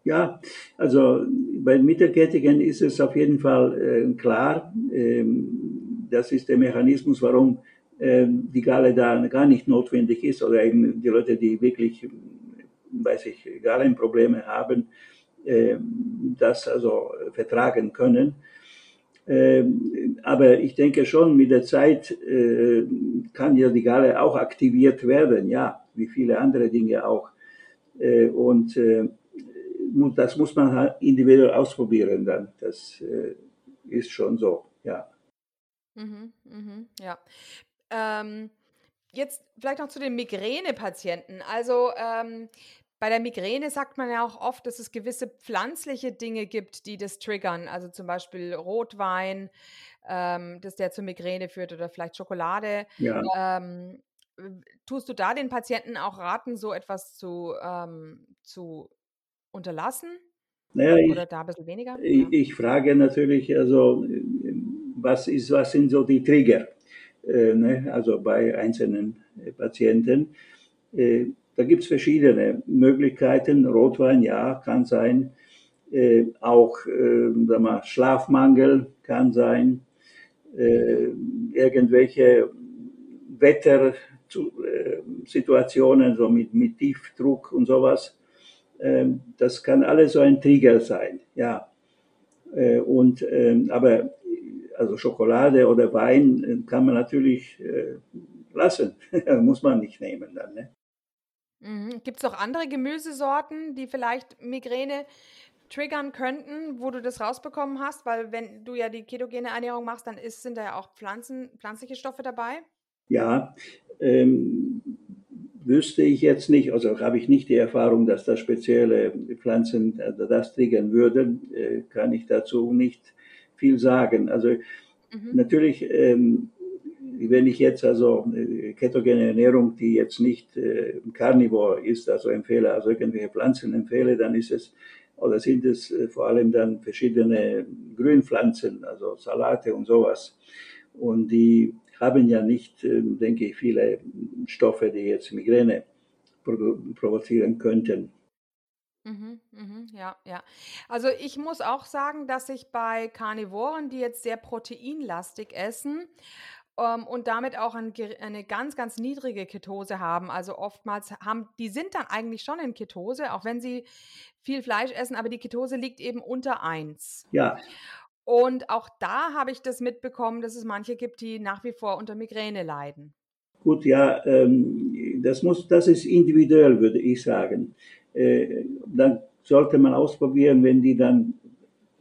Ja, 0.03 0.39
also 0.77 1.25
bei 1.59 1.79
Mittelkettigen 1.79 2.61
ist 2.61 2.81
es 2.81 3.01
auf 3.01 3.15
jeden 3.15 3.39
Fall 3.39 3.81
äh, 3.81 4.13
klar. 4.13 4.71
Ähm, 4.91 6.07
das 6.11 6.31
ist 6.31 6.47
der 6.47 6.57
Mechanismus, 6.57 7.21
warum 7.23 7.57
ähm, 7.99 8.51
die 8.51 8.61
Galle 8.61 8.93
da 8.93 9.25
gar 9.27 9.47
nicht 9.47 9.67
notwendig 9.67 10.23
ist 10.23 10.43
oder 10.43 10.63
eben 10.63 11.01
die 11.01 11.07
Leute, 11.07 11.37
die 11.37 11.59
wirklich, 11.59 12.07
weiß 12.91 13.25
ich, 13.25 13.49
Gallenprobleme 13.63 14.45
haben, 14.45 14.89
ähm, 15.45 16.35
das 16.37 16.67
also 16.67 17.11
vertragen 17.33 17.91
können. 17.91 18.35
Ähm, 19.27 20.19
aber 20.23 20.59
ich 20.59 20.75
denke 20.75 21.05
schon, 21.05 21.35
mit 21.35 21.49
der 21.49 21.63
Zeit 21.63 22.11
äh, 22.11 22.85
kann 23.33 23.57
ja 23.57 23.69
die 23.69 23.81
Galle 23.81 24.21
auch 24.21 24.35
aktiviert 24.35 25.05
werden, 25.07 25.49
ja, 25.49 25.83
wie 25.95 26.07
viele 26.07 26.39
andere 26.39 26.69
Dinge 26.69 27.05
auch. 27.07 27.29
Äh, 27.97 28.27
und 28.27 28.77
äh, 28.77 29.09
das 30.15 30.37
muss 30.37 30.55
man 30.55 30.75
halt 30.75 30.95
individuell 31.01 31.51
ausprobieren 31.51 32.25
dann. 32.25 32.51
Das 32.59 33.01
äh, 33.01 33.35
ist 33.89 34.11
schon 34.11 34.37
so, 34.37 34.65
ja. 34.83 35.09
Mhm, 35.95 36.33
mhm, 36.43 36.87
ja. 36.99 37.17
Ähm, 37.89 38.49
jetzt 39.13 39.43
vielleicht 39.57 39.79
noch 39.79 39.87
zu 39.87 39.99
den 39.99 40.15
Migränepatienten. 40.15 41.41
Also 41.49 41.91
ähm, 41.97 42.49
bei 42.99 43.09
der 43.09 43.19
Migräne 43.19 43.69
sagt 43.69 43.97
man 43.97 44.09
ja 44.09 44.25
auch 44.25 44.39
oft, 44.39 44.65
dass 44.65 44.79
es 44.79 44.91
gewisse 44.91 45.27
pflanzliche 45.27 46.11
Dinge 46.11 46.45
gibt, 46.45 46.85
die 46.85 46.97
das 46.97 47.19
triggern. 47.19 47.67
Also 47.67 47.89
zum 47.89 48.07
Beispiel 48.07 48.53
Rotwein, 48.53 49.49
ähm, 50.07 50.61
dass 50.61 50.75
der 50.75 50.91
zur 50.91 51.03
Migräne 51.03 51.49
führt 51.49 51.73
oder 51.73 51.89
vielleicht 51.89 52.15
Schokolade. 52.17 52.85
ja. 52.97 53.21
Ähm, 53.35 54.01
tust 54.85 55.07
du 55.09 55.13
da 55.13 55.33
den 55.33 55.49
Patienten 55.49 55.97
auch 55.97 56.17
raten, 56.17 56.57
so 56.57 56.73
etwas 56.73 57.15
zu, 57.17 57.53
ähm, 57.61 58.27
zu 58.43 58.89
unterlassen? 59.51 60.09
Naja, 60.73 60.97
ich, 60.97 61.11
Oder 61.11 61.25
da 61.25 61.41
ein 61.41 61.45
bisschen 61.45 61.67
weniger? 61.67 61.97
ich, 62.01 62.17
Ja. 62.21 62.27
ich 62.31 62.53
frage 62.55 62.95
natürlich, 62.95 63.55
also, 63.57 64.05
was, 64.97 65.27
ist, 65.27 65.51
was 65.51 65.71
sind 65.71 65.89
so 65.89 66.03
die 66.03 66.21
Trigger? 66.21 66.67
Äh, 67.25 67.53
ne? 67.53 67.89
Also 67.91 68.19
bei 68.19 68.57
einzelnen 68.57 69.23
Patienten. 69.57 70.35
Äh, 70.93 71.27
da 71.55 71.63
gibt 71.63 71.83
es 71.83 71.87
verschiedene 71.87 72.61
Möglichkeiten. 72.65 73.65
Rotwein, 73.65 74.23
ja, 74.23 74.61
kann 74.63 74.85
sein. 74.85 75.31
Äh, 75.91 76.25
auch 76.41 76.77
äh, 76.87 77.31
sag 77.47 77.59
mal, 77.59 77.83
Schlafmangel 77.83 78.87
kann 79.03 79.33
sein. 79.33 79.81
Äh, 80.57 81.09
irgendwelche 81.53 82.49
Wettersituationen, 83.39 86.15
so 86.15 86.29
mit, 86.29 86.53
mit 86.53 86.77
Tiefdruck 86.77 87.51
und 87.51 87.65
sowas. 87.65 88.15
Ähm, 88.79 89.21
das 89.37 89.63
kann 89.63 89.83
alles 89.83 90.13
so 90.13 90.19
ein 90.19 90.39
Trigger 90.41 90.79
sein, 90.79 91.19
ja. 91.35 91.67
Äh, 92.53 92.79
und, 92.79 93.25
ähm, 93.29 93.69
aber 93.71 94.11
also 94.77 94.97
Schokolade 94.97 95.67
oder 95.67 95.93
Wein 95.93 96.43
äh, 96.43 96.57
kann 96.69 96.85
man 96.85 96.95
natürlich 96.95 97.59
äh, 97.59 97.95
lassen, 98.53 98.95
muss 99.41 99.63
man 99.63 99.79
nicht 99.79 100.01
nehmen 100.01 100.35
dann. 100.35 100.53
Ne? 100.53 100.69
Mhm. 101.59 102.01
Gibt 102.03 102.17
es 102.17 102.25
auch 102.25 102.37
andere 102.37 102.67
Gemüsesorten, 102.67 103.75
die 103.75 103.87
vielleicht 103.87 104.41
Migräne 104.41 105.05
triggern 105.69 106.11
könnten, 106.11 106.79
wo 106.79 106.91
du 106.91 107.01
das 107.01 107.19
rausbekommen 107.19 107.79
hast? 107.79 108.05
Weil 108.05 108.31
wenn 108.31 108.63
du 108.63 108.75
ja 108.75 108.89
die 108.89 109.03
ketogene 109.03 109.49
Ernährung 109.49 109.85
machst, 109.85 110.07
dann 110.07 110.17
ist, 110.17 110.43
sind 110.43 110.57
da 110.57 110.63
ja 110.63 110.75
auch 110.75 110.93
Pflanzen, 110.93 111.49
pflanzliche 111.57 111.95
Stoffe 111.95 112.23
dabei. 112.23 112.59
Ja, 113.07 113.55
ähm, 113.99 114.81
wüsste 115.63 116.03
ich 116.03 116.21
jetzt 116.21 116.49
nicht, 116.49 116.71
also 116.71 116.99
habe 116.99 117.17
ich 117.17 117.27
nicht 117.27 117.49
die 117.49 117.55
Erfahrung, 117.55 118.05
dass 118.05 118.25
da 118.25 118.37
spezielle 118.37 119.11
Pflanzen 119.37 119.99
äh, 119.99 120.13
das 120.15 120.53
triggern 120.53 120.91
würden, 120.91 121.51
äh, 121.53 121.81
kann 121.89 122.13
ich 122.13 122.27
dazu 122.27 122.71
nicht 122.71 123.13
viel 123.55 123.79
sagen. 123.79 124.29
Also 124.29 124.55
Mhm. 125.15 125.29
natürlich, 125.33 125.89
ähm, 125.89 126.49
wenn 127.17 127.47
ich 127.47 127.59
jetzt 127.59 127.83
also 127.83 128.27
ketogene 128.75 129.27
Ernährung, 129.27 129.75
die 129.75 129.93
jetzt 129.95 130.19
nicht 130.19 130.55
äh, 130.57 130.99
Carnivore 131.13 131.85
ist, 131.85 132.09
also 132.09 132.29
empfehle, 132.29 132.73
also 132.73 132.89
irgendwelche 132.89 133.29
Pflanzen 133.29 133.73
empfehle, 133.73 134.17
dann 134.17 134.35
ist 134.35 134.51
es 134.51 134.73
oder 135.17 135.39
sind 135.39 135.65
es 135.65 135.91
äh, 135.91 136.07
vor 136.07 136.27
allem 136.27 136.51
dann 136.51 136.81
verschiedene 136.81 137.65
Grünpflanzen, 137.95 138.83
also 138.83 139.15
Salate 139.15 139.73
und 139.73 139.85
sowas. 139.85 140.37
Und 140.93 141.29
die 141.29 141.73
haben 141.99 142.27
ja 142.27 142.41
nicht, 142.41 142.83
äh, 142.83 143.01
denke 143.01 143.45
ich, 143.45 143.55
viele 143.55 143.99
Stoffe, 144.47 144.89
die 144.91 144.99
jetzt 144.99 145.31
Migräne 145.31 145.83
provo 146.43 146.77
provozieren 146.95 147.57
könnten. 147.57 148.11
Mhm, 149.05 149.39
mhm, 149.51 149.87
ja, 149.93 150.15
ja. 150.25 150.43
Also 150.89 151.09
ich 151.09 151.37
muss 151.37 151.61
auch 151.61 151.85
sagen, 151.85 152.25
dass 152.25 152.49
ich 152.49 152.71
bei 152.71 153.07
Karnivoren, 153.07 153.89
die 153.89 153.99
jetzt 153.99 154.23
sehr 154.23 154.35
proteinlastig 154.35 155.53
essen 155.53 156.07
ähm, 156.77 157.05
und 157.07 157.27
damit 157.27 157.57
auch 157.57 157.75
ein, 157.75 157.93
eine 158.19 158.43
ganz, 158.43 158.75
ganz 158.75 158.97
niedrige 158.97 159.45
Ketose 159.45 159.99
haben, 159.99 160.29
also 160.29 160.57
oftmals 160.57 161.11
haben, 161.23 161.47
die 161.59 161.69
sind 161.69 161.93
dann 161.93 162.05
eigentlich 162.09 162.43
schon 162.43 162.59
in 162.59 162.73
Ketose, 162.73 163.33
auch 163.33 163.45
wenn 163.45 163.59
sie 163.59 163.85
viel 164.41 164.61
Fleisch 164.61 164.91
essen, 164.91 165.15
aber 165.15 165.29
die 165.29 165.37
Ketose 165.37 165.77
liegt 165.77 165.99
eben 165.99 166.19
unter 166.21 166.63
1. 166.63 167.27
Ja, 167.31 167.57
Und 168.23 168.69
auch 168.69 168.89
da 168.99 169.33
habe 169.33 169.51
ich 169.51 169.61
das 169.61 169.81
mitbekommen, 169.81 170.41
dass 170.41 170.55
es 170.55 170.65
manche 170.65 170.95
gibt, 170.95 171.21
die 171.21 171.39
nach 171.39 171.63
wie 171.63 171.73
vor 171.73 171.97
unter 171.97 172.15
Migräne 172.15 172.63
leiden. 172.63 173.13
gut, 173.63 173.85
ja, 173.85 174.25
ähm, 174.25 175.21
das 175.23 175.43
muss, 175.43 175.67
das 175.67 175.87
ist 175.87 176.05
individuell, 176.05 176.79
würde 176.79 176.99
ich 176.99 177.23
sagen. 177.23 177.73
Äh, 178.13 178.65
dann 178.85 179.19
sollte 179.43 179.77
man 179.77 179.93
ausprobieren, 179.93 180.63
wenn 180.63 180.81
die 180.81 180.95
dann 180.95 181.35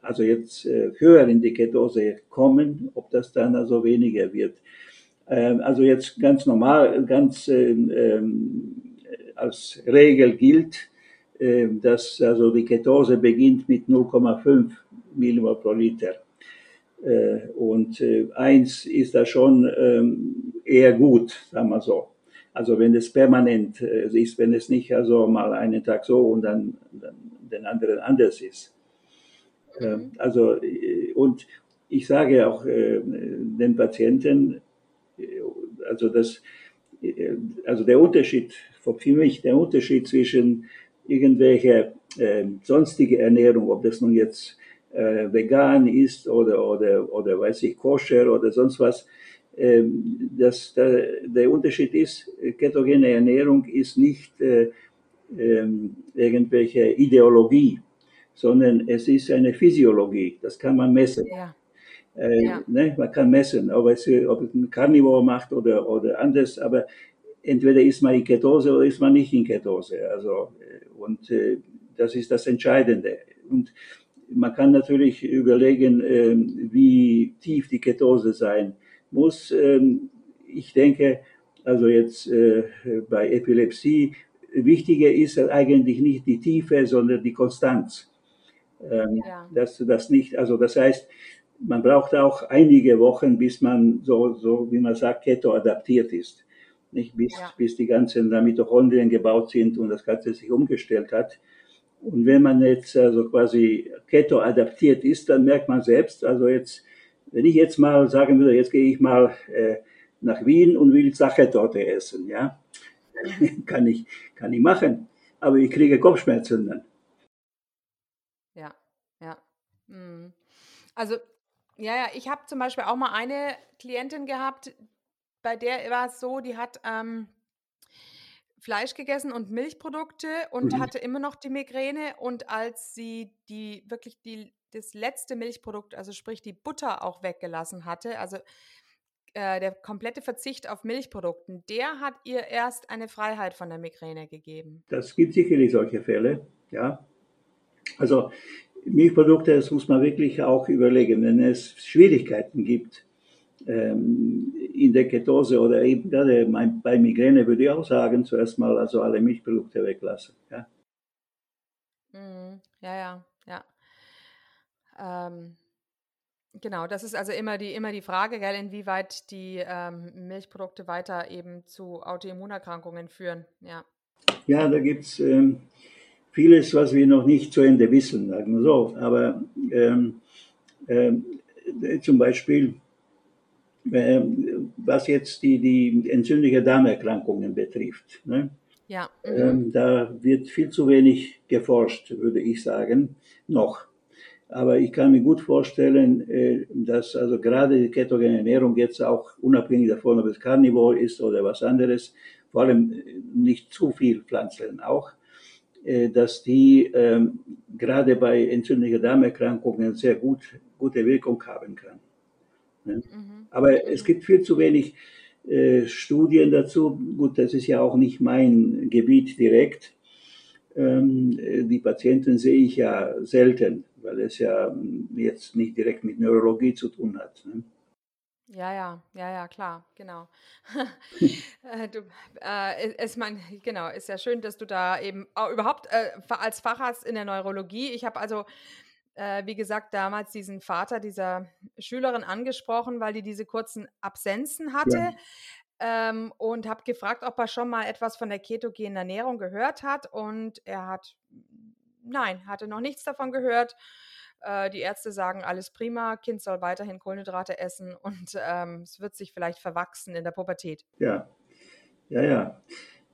also 0.04 0.22
jetzt 0.22 0.66
äh, 0.66 0.92
höher 0.98 1.26
in 1.28 1.40
die 1.40 1.52
Ketose 1.52 2.16
kommen, 2.28 2.90
ob 2.94 3.10
das 3.10 3.32
dann 3.32 3.56
also 3.56 3.82
weniger 3.82 4.32
wird. 4.32 4.54
Ähm, 5.28 5.60
also 5.60 5.82
jetzt 5.82 6.20
ganz 6.20 6.46
normal, 6.46 7.04
ganz 7.04 7.48
ähm, 7.48 7.90
ähm, 7.94 8.74
als 9.34 9.82
Regel 9.86 10.36
gilt, 10.36 10.76
dass 11.82 12.22
also 12.22 12.52
die 12.54 12.64
Ketose 12.64 13.16
beginnt 13.16 13.68
mit 13.68 13.88
0,5 13.88 14.70
Millimol 15.16 15.56
pro 15.56 15.72
Liter. 15.72 16.14
Äh, 17.02 17.48
und 17.56 18.00
äh, 18.00 18.28
eins 18.36 18.86
ist 18.86 19.16
da 19.16 19.26
schon 19.26 19.68
eher 20.64 20.92
gut, 20.92 21.32
sagen 21.50 21.70
wir 21.70 21.80
so. 21.80 22.06
Also 22.52 22.78
wenn 22.78 22.94
es 22.94 23.12
permanent 23.12 23.80
ist, 23.80 24.38
wenn 24.38 24.54
es 24.54 24.68
nicht 24.68 24.94
also 24.94 25.26
mal 25.26 25.52
einen 25.52 25.82
Tag 25.82 26.04
so 26.04 26.20
und 26.20 26.42
dann, 26.42 26.74
dann 26.92 27.16
den 27.50 27.66
anderen 27.66 27.98
anders 27.98 28.40
ist. 28.40 28.72
Äh, 29.78 29.96
Mhm. 29.96 30.12
Also, 30.18 30.54
äh, 30.62 31.12
und 31.14 31.46
ich 31.88 32.06
sage 32.06 32.46
auch 32.46 32.64
äh, 32.64 33.00
den 33.04 33.76
Patienten, 33.76 34.60
äh, 35.18 35.24
also 35.88 36.08
das, 36.08 36.42
äh, 37.02 37.32
also 37.66 37.84
der 37.84 38.00
Unterschied, 38.00 38.54
für 38.82 39.12
mich 39.12 39.42
der 39.42 39.56
Unterschied 39.56 40.06
zwischen 40.06 40.68
irgendwelcher 41.06 41.92
äh, 42.18 42.44
sonstige 42.62 43.18
Ernährung, 43.18 43.70
ob 43.70 43.82
das 43.82 44.00
nun 44.00 44.12
jetzt 44.12 44.56
äh, 44.92 45.32
vegan 45.32 45.86
ist 45.88 46.28
oder, 46.28 46.64
oder, 46.64 47.12
oder 47.12 47.38
weiß 47.38 47.62
ich, 47.64 47.76
koscher 47.76 48.32
oder 48.32 48.50
sonst 48.52 48.78
was, 48.80 49.06
ähm, 49.56 50.30
das, 50.36 50.74
der, 50.74 51.26
der 51.26 51.50
Unterschied 51.50 51.94
ist, 51.94 52.30
ketogene 52.58 53.08
Ernährung 53.08 53.64
ist 53.64 53.96
nicht 53.96 54.40
äh, 54.40 54.70
ähm, 55.38 55.96
irgendwelche 56.14 56.92
Ideologie, 56.92 57.80
sondern 58.34 58.88
es 58.88 59.08
ist 59.08 59.30
eine 59.30 59.54
Physiologie. 59.54 60.38
Das 60.42 60.58
kann 60.58 60.76
man 60.76 60.92
messen. 60.92 61.26
Ja. 61.26 61.54
Äh, 62.16 62.44
ja. 62.44 62.62
ne, 62.66 62.94
man 62.96 63.10
kann 63.10 63.30
messen, 63.30 63.70
ob 63.70 63.88
es, 63.88 64.08
ob 64.28 64.42
es 64.42 64.54
ein 64.54 64.70
Carnivore 64.70 65.24
macht 65.24 65.52
oder, 65.52 65.88
oder 65.88 66.20
anders, 66.20 66.58
aber 66.58 66.86
entweder 67.42 67.80
ist 67.80 68.02
man 68.02 68.14
in 68.14 68.24
Ketose 68.24 68.72
oder 68.72 68.84
ist 68.84 69.00
man 69.00 69.12
nicht 69.12 69.32
in 69.32 69.44
Ketose. 69.44 70.08
Also, 70.10 70.52
äh, 70.60 70.84
und 70.98 71.30
äh, 71.30 71.58
das 71.96 72.14
ist 72.14 72.30
das 72.30 72.46
Entscheidende. 72.46 73.18
Und 73.48 73.72
man 74.28 74.54
kann 74.54 74.72
natürlich 74.72 75.22
überlegen, 75.22 76.00
äh, 76.02 76.34
wie 76.72 77.34
tief 77.40 77.68
die 77.68 77.80
Ketose 77.80 78.32
sein 78.32 78.74
muss. 79.10 79.50
Ähm, 79.50 80.10
ich 80.46 80.72
denke, 80.72 81.20
also 81.64 81.88
jetzt 81.88 82.26
äh, 82.28 82.64
bei 83.08 83.30
Epilepsie, 83.30 84.14
wichtiger 84.52 85.10
ist 85.10 85.38
eigentlich 85.38 86.00
nicht 86.00 86.26
die 86.26 86.38
Tiefe, 86.38 86.86
sondern 86.86 87.22
die 87.22 87.32
Konstanz. 87.32 88.10
Ähm, 88.90 89.22
ja. 89.26 89.48
dass 89.54 89.78
das 89.78 90.10
nicht, 90.10 90.36
also 90.36 90.56
das 90.56 90.76
heißt, 90.76 91.08
man 91.58 91.82
braucht 91.82 92.14
auch 92.14 92.42
einige 92.50 92.98
Wochen, 92.98 93.38
bis 93.38 93.60
man 93.60 94.00
so, 94.02 94.34
so 94.34 94.70
wie 94.70 94.78
man 94.78 94.94
sagt, 94.94 95.24
keto 95.24 95.54
adaptiert 95.54 96.12
ist. 96.12 96.44
Nicht 96.92 97.16
bis, 97.16 97.32
ja. 97.38 97.52
bis 97.56 97.76
die 97.76 97.86
ganzen 97.86 98.28
Mitochondrien 98.28 99.08
gebaut 99.08 99.50
sind 99.50 99.78
und 99.78 99.88
das 99.88 100.04
Ganze 100.04 100.34
sich 100.34 100.50
umgestellt 100.50 101.12
hat. 101.12 101.38
Und 102.00 102.26
wenn 102.26 102.42
man 102.42 102.60
jetzt 102.60 102.96
also 102.96 103.28
quasi 103.30 103.90
keto 104.06 104.40
adaptiert 104.40 105.04
ist, 105.04 105.28
dann 105.28 105.44
merkt 105.44 105.68
man 105.68 105.82
selbst, 105.82 106.24
also 106.24 106.48
jetzt, 106.48 106.84
wenn 107.32 107.46
ich 107.46 107.54
jetzt 107.54 107.78
mal 107.78 108.08
sagen 108.08 108.38
würde, 108.38 108.54
jetzt 108.54 108.70
gehe 108.70 108.92
ich 108.92 109.00
mal 109.00 109.34
äh, 109.52 109.76
nach 110.20 110.44
Wien 110.44 110.76
und 110.76 110.92
will 110.92 111.14
Sachertorte 111.14 111.84
essen, 111.86 112.28
ja, 112.28 112.58
kann 113.66 113.86
ich, 113.86 114.04
kann 114.34 114.52
ich 114.52 114.60
machen, 114.60 115.08
aber 115.40 115.56
ich 115.56 115.70
kriege 115.70 115.98
Kopfschmerzen 115.98 116.66
dann. 116.66 116.82
Mhm. 119.86 120.32
Also 120.94 121.16
ja, 121.76 121.96
ja, 121.96 122.06
ich 122.14 122.28
habe 122.28 122.42
zum 122.46 122.58
Beispiel 122.58 122.84
auch 122.84 122.96
mal 122.96 123.12
eine 123.12 123.56
Klientin 123.78 124.26
gehabt, 124.26 124.74
bei 125.42 125.56
der 125.56 125.90
war 125.90 126.06
es 126.06 126.20
so, 126.20 126.40
die 126.40 126.56
hat 126.56 126.80
ähm, 126.84 127.28
Fleisch 128.58 128.94
gegessen 128.94 129.30
und 129.30 129.50
Milchprodukte 129.50 130.28
und 130.50 130.72
mhm. 130.72 130.80
hatte 130.80 130.98
immer 130.98 131.18
noch 131.18 131.34
die 131.34 131.50
Migräne. 131.50 132.14
Und 132.18 132.48
als 132.48 132.94
sie 132.94 133.30
die 133.50 133.84
wirklich 133.86 134.20
die, 134.22 134.54
das 134.72 134.94
letzte 134.94 135.36
Milchprodukt, 135.36 135.94
also 135.94 136.12
sprich 136.12 136.40
die 136.40 136.54
Butter 136.54 137.04
auch 137.04 137.22
weggelassen 137.22 137.84
hatte, 137.84 138.18
also 138.18 138.38
äh, 139.34 139.60
der 139.60 139.72
komplette 139.72 140.22
Verzicht 140.22 140.68
auf 140.68 140.82
Milchprodukten, 140.82 141.62
der 141.68 142.00
hat 142.00 142.14
ihr 142.24 142.46
erst 142.46 142.88
eine 142.88 143.08
Freiheit 143.08 143.52
von 143.52 143.68
der 143.68 143.78
Migräne 143.78 144.28
gegeben. 144.28 144.82
Das 144.88 145.14
gibt 145.14 145.34
sicherlich 145.34 145.72
solche 145.72 146.02
Fälle, 146.02 146.46
ja. 146.70 147.06
Also 147.98 148.32
Milchprodukte, 148.84 149.56
das 149.56 149.70
muss 149.70 149.88
man 149.88 150.02
wirklich 150.02 150.42
auch 150.42 150.68
überlegen, 150.68 151.22
wenn 151.22 151.40
es 151.40 151.74
Schwierigkeiten 151.78 152.64
gibt 152.64 153.04
ähm, 153.66 154.54
in 154.74 154.92
der 154.92 155.08
Ketose 155.08 155.60
oder 155.60 155.82
eben 155.82 156.10
gerade 156.10 156.46
bei 156.82 156.98
Migräne 156.98 157.46
würde 157.46 157.64
ich 157.64 157.70
auch 157.70 157.84
sagen, 157.84 158.24
zuerst 158.24 158.58
mal 158.58 158.76
also 158.78 159.02
alle 159.02 159.20
Milchprodukte 159.20 159.84
weglassen. 159.84 160.34
Ja, 160.50 160.66
mhm. 162.12 162.60
ja, 162.80 162.96
ja. 162.96 163.24
ja. 163.46 165.28
Ähm, 165.28 165.56
genau, 166.60 166.86
das 166.86 167.04
ist 167.04 167.14
also 167.14 167.32
immer 167.32 167.56
die, 167.56 167.72
immer 167.72 167.92
die 167.92 168.02
Frage, 168.02 168.38
gell, 168.38 168.54
inwieweit 168.54 169.30
die 169.30 169.62
ähm, 169.66 170.12
Milchprodukte 170.26 170.86
weiter 170.86 171.30
eben 171.30 171.66
zu 171.66 172.02
Autoimmunerkrankungen 172.02 173.08
führen. 173.08 173.46
Ja, 173.60 173.84
ja 174.46 174.68
da 174.68 174.78
gibt 174.78 175.04
es 175.04 175.20
ähm, 175.20 175.60
vieles, 176.34 176.74
was 176.74 176.92
wir 176.92 177.06
noch 177.06 177.24
nicht 177.24 177.52
zu 177.52 177.62
Ende 177.62 177.90
wissen, 177.90 178.28
sagen 178.28 178.56
wir 178.56 178.62
so. 178.62 178.94
Aber 178.98 179.42
ähm, 179.70 180.20
ähm, 180.88 181.24
zum 182.02 182.18
Beispiel, 182.18 182.74
ähm, 183.90 184.72
was 184.76 185.06
jetzt 185.06 185.42
die, 185.42 185.58
die 185.58 186.10
entzündliche 186.10 186.62
Darmerkrankungen 186.62 187.54
betrifft. 187.54 188.20
Ne? 188.24 188.50
Ja. 188.88 189.08
Mhm. 189.24 189.36
Ähm, 189.36 189.72
da 189.72 190.12
wird 190.20 190.48
viel 190.48 190.70
zu 190.70 190.88
wenig 190.88 191.40
geforscht, 191.48 192.10
würde 192.10 192.40
ich 192.40 192.62
sagen, 192.62 193.14
noch. 193.46 193.86
Aber 194.48 194.78
ich 194.78 194.92
kann 194.92 195.12
mir 195.12 195.20
gut 195.20 195.40
vorstellen, 195.40 196.28
äh, 196.28 196.66
dass 196.74 197.14
also 197.14 197.40
gerade 197.40 197.80
die 197.80 197.90
ketogene 197.90 198.38
Ernährung 198.38 198.76
jetzt 198.76 199.00
auch 199.00 199.38
unabhängig 199.40 199.88
davon, 199.88 200.18
ob 200.18 200.26
es 200.26 200.40
Carnivore 200.40 200.98
ist 200.98 201.20
oder 201.20 201.44
was 201.44 201.62
anderes, 201.62 202.12
vor 202.50 202.62
allem 202.62 203.02
nicht 203.34 203.72
zu 203.72 203.92
viel 203.92 204.22
Pflanzen 204.22 204.80
auch, 204.80 205.10
äh, 205.10 205.23
dass 206.12 206.42
die 206.42 206.86
ähm, 206.94 207.40
gerade 207.76 208.16
bei 208.16 208.46
entzündlicher 208.46 208.98
Darmerkrankungen 208.98 209.94
sehr 209.94 210.14
gut, 210.14 210.58
gute 210.78 211.04
Wirkung 211.04 211.42
haben 211.46 211.74
kann. 211.74 211.98
Ne? 212.84 212.96
Mhm. 212.96 213.46
Aber 213.50 213.70
mhm. 213.70 213.78
es 213.86 214.04
gibt 214.04 214.24
viel 214.24 214.42
zu 214.42 214.58
wenig 214.58 214.94
äh, 215.48 215.86
Studien 215.86 216.50
dazu. 216.50 216.98
Gut, 217.16 217.38
das 217.38 217.54
ist 217.54 217.66
ja 217.66 217.80
auch 217.80 217.96
nicht 217.96 218.20
mein 218.20 218.88
Gebiet 218.90 219.38
direkt. 219.38 219.92
Ähm, 220.76 221.38
die 221.68 221.78
Patienten 221.78 222.38
sehe 222.38 222.64
ich 222.64 222.76
ja 222.76 223.14
selten, 223.22 223.84
weil 224.02 224.20
es 224.20 224.38
ja 224.38 224.74
jetzt 225.14 225.54
nicht 225.54 225.76
direkt 225.76 226.02
mit 226.02 226.18
Neurologie 226.18 226.74
zu 226.74 226.88
tun 226.88 227.18
hat. 227.18 227.44
Ne? 227.46 227.62
Ja, 228.54 228.72
ja, 228.72 229.02
ja, 229.14 229.30
ja, 229.30 229.48
klar, 229.48 229.84
genau. 229.94 230.28
Äh, 231.64 231.88
du, 231.88 232.06
äh, 232.42 232.92
ist 233.02 233.16
man, 233.16 233.40
genau, 233.62 233.88
ist 233.88 234.08
ja 234.08 234.18
schön, 234.18 234.42
dass 234.42 234.58
du 234.58 234.66
da 234.66 235.00
eben 235.00 235.26
auch 235.34 235.48
überhaupt 235.48 235.86
äh, 235.90 236.12
als 236.28 236.60
Facharzt 236.60 237.04
in 237.04 237.14
der 237.14 237.24
Neurologie, 237.24 237.90
ich 237.90 238.04
habe 238.04 238.20
also, 238.20 238.44
äh, 239.14 239.46
wie 239.46 239.54
gesagt, 239.54 239.94
damals 239.94 240.30
diesen 240.30 240.60
Vater 240.60 241.00
dieser 241.00 241.46
Schülerin 241.78 242.22
angesprochen, 242.22 243.00
weil 243.00 243.14
die 243.14 243.22
diese 243.22 243.46
kurzen 243.46 243.88
Absenzen 244.02 244.74
hatte. 244.74 244.98
Ja. 244.98 245.12
Ähm, 245.80 246.32
und 246.38 246.68
habe 246.68 246.82
gefragt, 246.84 247.24
ob 247.24 247.38
er 247.38 247.48
schon 247.48 247.68
mal 247.68 247.86
etwas 247.86 248.16
von 248.16 248.28
der 248.28 248.38
ketogenen 248.38 248.96
Ernährung 248.96 249.38
gehört 249.38 249.82
hat. 249.82 250.06
Und 250.12 250.60
er 250.66 250.86
hat, 250.86 251.16
nein, 252.04 252.46
hatte 252.46 252.68
noch 252.68 252.80
nichts 252.80 253.04
davon 253.04 253.32
gehört. 253.32 253.74
Äh, 254.44 254.70
die 254.70 254.80
Ärzte 254.80 255.12
sagen, 255.12 255.42
alles 255.42 255.70
prima, 255.70 256.16
Kind 256.16 256.42
soll 256.42 256.60
weiterhin 256.60 256.98
Kohlenhydrate 256.98 257.58
essen 257.58 257.94
und 258.02 258.36
ähm, 258.46 258.80
es 258.82 259.00
wird 259.00 259.14
sich 259.16 259.32
vielleicht 259.32 259.58
verwachsen 259.58 260.14
in 260.14 260.24
der 260.24 260.32
Pubertät. 260.32 260.84
Ja, 260.98 261.28
ja, 262.08 262.22
ja. 262.22 262.60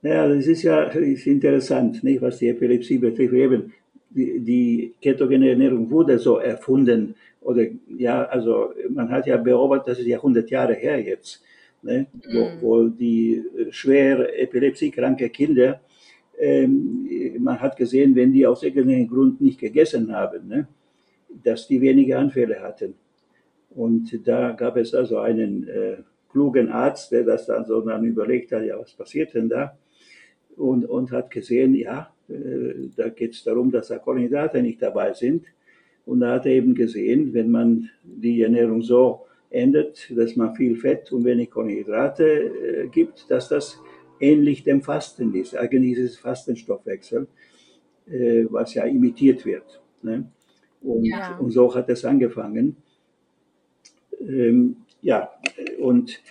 Naja, 0.01 0.27
das 0.27 0.47
ist 0.47 0.63
ja 0.63 0.83
ist 0.83 1.27
interessant, 1.27 2.03
nicht, 2.03 2.21
was 2.21 2.39
die 2.39 2.49
Epilepsie 2.49 2.97
betrifft. 2.97 3.33
Eben, 3.33 3.71
die, 4.09 4.39
die 4.39 4.95
ketogene 4.99 5.49
Ernährung 5.51 5.89
wurde 5.89 6.17
so 6.19 6.37
erfunden. 6.37 7.15
Oder 7.39 7.67
ja, 7.87 8.25
also 8.25 8.73
man 8.89 9.09
hat 9.09 9.27
ja 9.27 9.37
beobachtet, 9.37 9.89
das 9.89 9.99
ist 9.99 10.07
ja 10.07 10.17
100 10.17 10.49
Jahre 10.49 10.73
her 10.73 10.99
jetzt, 11.01 11.43
ne, 11.81 12.07
mm. 12.11 12.33
wo, 12.33 12.39
mhm. 12.39 12.61
wo 12.61 12.87
die 12.89 13.43
schwer 13.69 14.39
epilepsiekranke 14.39 15.29
Kinder, 15.29 15.81
ähm, 16.39 17.07
man 17.39 17.59
hat 17.59 17.77
gesehen, 17.77 18.15
wenn 18.15 18.33
die 18.33 18.45
aus 18.45 18.63
irgendeinem 18.63 19.07
Grund 19.07 19.39
nicht 19.39 19.59
gegessen 19.59 20.11
haben, 20.11 20.47
ne, 20.47 20.67
dass 21.43 21.67
die 21.67 21.81
wenige 21.81 22.17
Anfälle 22.17 22.61
hatten. 22.61 22.95
Und 23.69 24.27
da 24.27 24.51
gab 24.51 24.77
es 24.77 24.93
also 24.93 25.19
einen 25.19 25.67
äh, 25.67 25.97
klugen 26.29 26.69
Arzt, 26.69 27.11
der 27.11 27.23
das 27.23 27.45
dann 27.45 27.65
so 27.65 27.81
dann 27.81 28.03
überlegt 28.03 28.51
hat, 28.51 28.63
ja, 28.65 28.79
was 28.79 28.93
passiert 28.93 29.33
denn 29.33 29.49
da? 29.49 29.77
Und, 30.57 30.85
und 30.85 31.11
hat 31.11 31.31
gesehen, 31.31 31.75
ja, 31.75 32.13
äh, 32.29 32.89
da 32.95 33.09
geht 33.09 33.33
es 33.33 33.43
darum, 33.43 33.71
dass 33.71 33.87
da 33.87 33.97
Kohlenhydrate 33.97 34.61
nicht 34.61 34.81
dabei 34.81 35.13
sind. 35.13 35.45
Und 36.05 36.21
da 36.21 36.33
hat 36.33 36.45
er 36.45 36.53
eben 36.53 36.75
gesehen, 36.75 37.33
wenn 37.33 37.51
man 37.51 37.89
die 38.03 38.41
Ernährung 38.41 38.81
so 38.81 39.25
ändert, 39.49 40.11
dass 40.15 40.35
man 40.35 40.55
viel 40.55 40.75
Fett 40.75 41.11
und 41.11 41.25
wenig 41.25 41.51
Kohlenhydrate 41.51 42.25
äh, 42.25 42.87
gibt, 42.87 43.29
dass 43.29 43.49
das 43.49 43.79
ähnlich 44.19 44.63
dem 44.63 44.81
Fasten 44.81 45.33
ist. 45.35 45.55
Eigentlich 45.55 45.97
ist 45.97 46.11
es 46.13 46.17
Fastenstoffwechsel, 46.17 47.27
äh, 48.07 48.45
was 48.49 48.73
ja 48.73 48.83
imitiert 48.85 49.45
wird. 49.45 49.81
Ne? 50.01 50.25
Und, 50.81 51.05
ja. 51.05 51.37
und 51.37 51.51
so 51.51 51.73
hat 51.73 51.89
es 51.89 52.05
angefangen. 52.05 52.77
Ähm, 54.19 54.77
ja, 55.01 55.31
und 55.79 56.21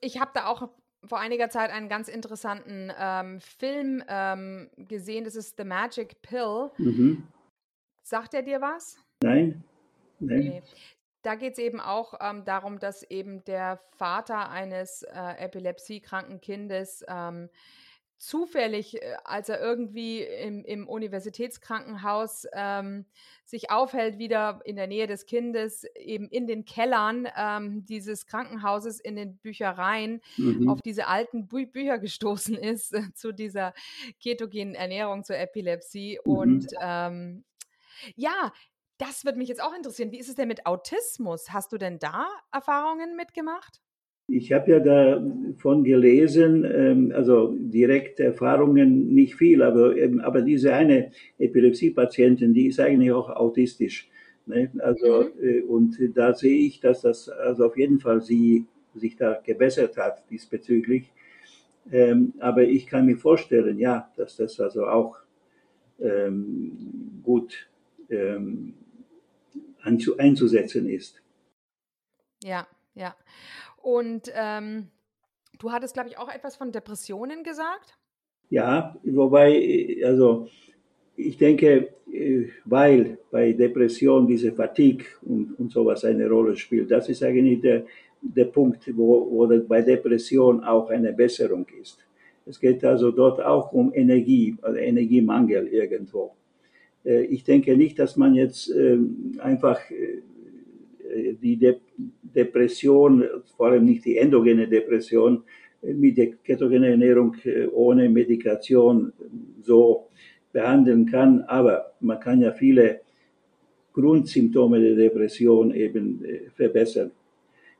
ich 0.00 0.20
habe 0.20 0.30
da 0.34 0.46
auch 0.46 0.68
vor 1.06 1.18
einiger 1.18 1.50
Zeit 1.50 1.70
einen 1.70 1.88
ganz 1.88 2.08
interessanten 2.08 2.92
ähm, 2.98 3.40
Film 3.40 4.02
ähm, 4.08 4.70
gesehen. 4.76 5.24
Das 5.24 5.36
ist 5.36 5.56
The 5.56 5.64
Magic 5.64 6.22
Pill. 6.22 6.70
Mhm. 6.78 7.26
Sagt 8.02 8.34
er 8.34 8.42
dir 8.42 8.60
was? 8.60 8.98
Nein. 9.22 9.64
Nein. 10.20 10.38
Okay. 10.38 10.62
Da 11.22 11.36
geht 11.36 11.54
es 11.54 11.58
eben 11.58 11.80
auch 11.80 12.14
ähm, 12.20 12.44
darum, 12.44 12.78
dass 12.78 13.02
eben 13.02 13.44
der 13.44 13.80
Vater 13.96 14.50
eines 14.50 15.02
äh, 15.02 15.44
epilepsiekranken 15.44 16.40
Kindes 16.40 17.04
ähm, 17.08 17.48
zufällig, 18.24 19.02
äh, 19.02 19.16
als 19.24 19.48
er 19.48 19.60
irgendwie 19.60 20.22
im, 20.22 20.64
im 20.64 20.88
Universitätskrankenhaus 20.88 22.46
ähm, 22.52 23.04
sich 23.44 23.70
aufhält, 23.70 24.18
wieder 24.18 24.60
in 24.64 24.76
der 24.76 24.86
Nähe 24.86 25.06
des 25.06 25.26
Kindes, 25.26 25.84
eben 25.94 26.28
in 26.28 26.46
den 26.46 26.64
Kellern 26.64 27.28
ähm, 27.36 27.84
dieses 27.84 28.26
Krankenhauses, 28.26 29.00
in 29.00 29.16
den 29.16 29.36
Büchereien, 29.36 30.22
mhm. 30.36 30.68
auf 30.68 30.80
diese 30.80 31.06
alten 31.06 31.46
Bü 31.46 31.66
Bücher 31.66 31.98
gestoßen 31.98 32.56
ist 32.56 32.94
äh, 32.94 33.12
zu 33.14 33.32
dieser 33.32 33.74
ketogenen 34.20 34.74
Ernährung, 34.74 35.24
zur 35.24 35.38
Epilepsie. 35.38 36.18
Mhm. 36.24 36.32
Und 36.32 36.66
ähm, 36.80 37.44
ja, 38.16 38.52
das 38.98 39.24
würde 39.24 39.38
mich 39.38 39.48
jetzt 39.48 39.62
auch 39.62 39.74
interessieren. 39.74 40.12
Wie 40.12 40.18
ist 40.18 40.28
es 40.28 40.36
denn 40.36 40.48
mit 40.48 40.66
Autismus? 40.66 41.52
Hast 41.52 41.72
du 41.72 41.78
denn 41.78 41.98
da 41.98 42.28
Erfahrungen 42.52 43.16
mitgemacht? 43.16 43.83
Ich 44.26 44.52
habe 44.52 44.70
ja 44.70 44.80
davon 44.80 45.84
gelesen, 45.84 46.64
ähm, 46.64 47.12
also 47.14 47.54
direkte 47.58 48.24
Erfahrungen 48.24 49.14
nicht 49.14 49.36
viel, 49.36 49.62
aber, 49.62 49.94
aber 50.22 50.40
diese 50.40 50.72
eine 50.72 51.10
Epilepsie-Patientin, 51.38 52.54
die 52.54 52.68
ist 52.68 52.80
eigentlich 52.80 53.12
auch 53.12 53.28
autistisch. 53.28 54.08
Ne? 54.46 54.70
Also, 54.78 55.30
mhm. 55.38 55.46
Äh, 55.46 55.60
und 55.62 55.98
da 56.14 56.34
sehe 56.34 56.66
ich, 56.66 56.80
dass 56.80 57.02
das 57.02 57.28
also 57.28 57.66
auf 57.66 57.76
jeden 57.76 58.00
Fall 58.00 58.22
sie 58.22 58.66
sich 58.94 59.16
da 59.16 59.40
gebessert 59.44 59.96
hat 59.98 60.24
diesbezüglich. 60.30 61.12
Ähm, 61.92 62.32
aber 62.38 62.62
ich 62.62 62.86
kann 62.86 63.04
mir 63.04 63.18
vorstellen, 63.18 63.78
ja, 63.78 64.10
dass 64.16 64.36
das 64.36 64.58
also 64.58 64.86
auch 64.86 65.16
ähm, 66.00 67.20
gut 67.22 67.68
einzusetzen 70.16 70.88
ist. 70.88 71.20
Ja, 72.42 72.66
ja. 72.94 73.14
Und 73.84 74.32
ähm, 74.34 74.88
du 75.58 75.70
hattest, 75.70 75.92
glaube 75.92 76.08
ich, 76.08 76.16
auch 76.16 76.34
etwas 76.34 76.56
von 76.56 76.72
Depressionen 76.72 77.44
gesagt? 77.44 77.98
Ja, 78.48 78.96
wobei, 79.04 80.00
also 80.02 80.48
ich 81.16 81.36
denke, 81.36 81.90
äh, 82.10 82.46
weil 82.64 83.18
bei 83.30 83.52
Depression 83.52 84.26
diese 84.26 84.52
Fatigue 84.52 85.04
und, 85.20 85.58
und 85.58 85.70
sowas 85.70 86.02
eine 86.06 86.26
Rolle 86.26 86.56
spielt, 86.56 86.90
das 86.90 87.10
ist 87.10 87.22
eigentlich 87.22 87.60
der, 87.60 87.84
der 88.22 88.46
Punkt, 88.46 88.90
wo, 88.96 89.30
wo 89.30 89.46
bei 89.68 89.82
Depression 89.82 90.64
auch 90.64 90.88
eine 90.88 91.12
Besserung 91.12 91.66
ist. 91.78 91.98
Es 92.46 92.58
geht 92.58 92.82
also 92.86 93.10
dort 93.10 93.42
auch 93.42 93.70
um 93.72 93.92
Energie, 93.92 94.56
also 94.62 94.78
Energiemangel 94.78 95.68
irgendwo. 95.68 96.32
Äh, 97.04 97.24
ich 97.24 97.44
denke 97.44 97.76
nicht, 97.76 97.98
dass 97.98 98.16
man 98.16 98.34
jetzt 98.34 98.70
ähm, 98.70 99.38
einfach 99.40 99.78
äh, 99.90 100.22
die 101.14 101.56
De 101.56 101.76
Depression, 102.22 103.24
vor 103.56 103.68
allem 103.68 103.84
nicht 103.84 104.04
die 104.04 104.18
endogene 104.18 104.66
Depression, 104.66 105.44
mit 105.82 106.16
der 106.16 106.32
ketogenen 106.42 106.90
Ernährung 106.90 107.36
äh, 107.44 107.66
ohne 107.66 108.08
Medikation 108.08 109.12
so 109.62 110.08
behandeln 110.52 111.06
kann. 111.06 111.42
Aber 111.42 111.92
man 112.00 112.20
kann 112.20 112.40
ja 112.40 112.52
viele 112.52 113.00
Grundsymptome 113.92 114.80
der 114.80 114.94
Depression 114.96 115.74
eben 115.74 116.24
äh, 116.24 116.50
verbessern. 116.54 117.10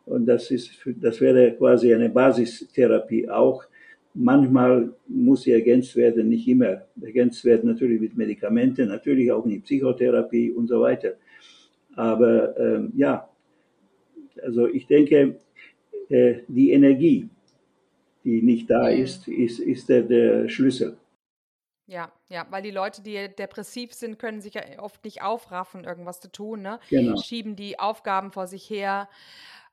Und 0.07 0.27
das 0.27 0.51
ist, 0.51 0.71
das 1.01 1.21
wäre 1.21 1.53
quasi 1.53 1.95
eine 1.95 2.11
Basistherapie 2.11 3.29
auch. 3.29 3.65
Manchmal 4.13 4.93
muss 5.09 5.43
sie 5.43 5.53
ergänzt 5.53 5.97
werden, 5.97 6.29
nicht 6.29 6.47
immer 6.47 6.83
ergänzt 7.03 7.45
werden, 7.45 7.71
natürlich 7.71 8.01
mit 8.01 8.17
Medikamenten, 8.17 8.89
natürlich 8.89 9.33
auch 9.33 9.45
mit 9.45 9.65
Psychotherapie 9.65 10.53
und 10.53 10.69
so 10.69 10.81
weiter. 10.81 11.15
Aber 11.97 12.59
ähm, 12.59 12.93
ja, 12.97 13.29
also 14.43 14.67
ich 14.67 14.87
denke, 14.87 15.39
äh, 16.09 16.41
die 16.49 16.73
Energie, 16.73 17.29
die 18.25 18.43
nicht 18.43 18.71
da 18.71 18.91
mhm. 18.91 19.03
ist, 19.03 19.29
ist, 19.29 19.61
ist 19.61 19.89
der, 19.89 20.03
der 20.03 20.49
Schlüssel. 20.49 20.97
Ja, 21.87 22.11
ja, 22.31 22.47
weil 22.49 22.63
die 22.63 22.71
Leute, 22.71 23.03
die 23.03 23.29
depressiv 23.29 23.93
sind, 23.93 24.19
können 24.19 24.41
sich 24.41 24.55
ja 24.55 24.63
oft 24.79 25.05
nicht 25.05 25.21
aufraffen, 25.23 25.85
irgendwas 25.85 26.19
zu 26.21 26.33
tun, 26.33 26.63
ne? 26.63 26.81
Genau. 26.89 27.21
Schieben 27.21 27.57
die 27.57 27.79
Aufgaben 27.79 28.33
vor 28.33 28.47
sich 28.47 28.69
her. 28.71 29.09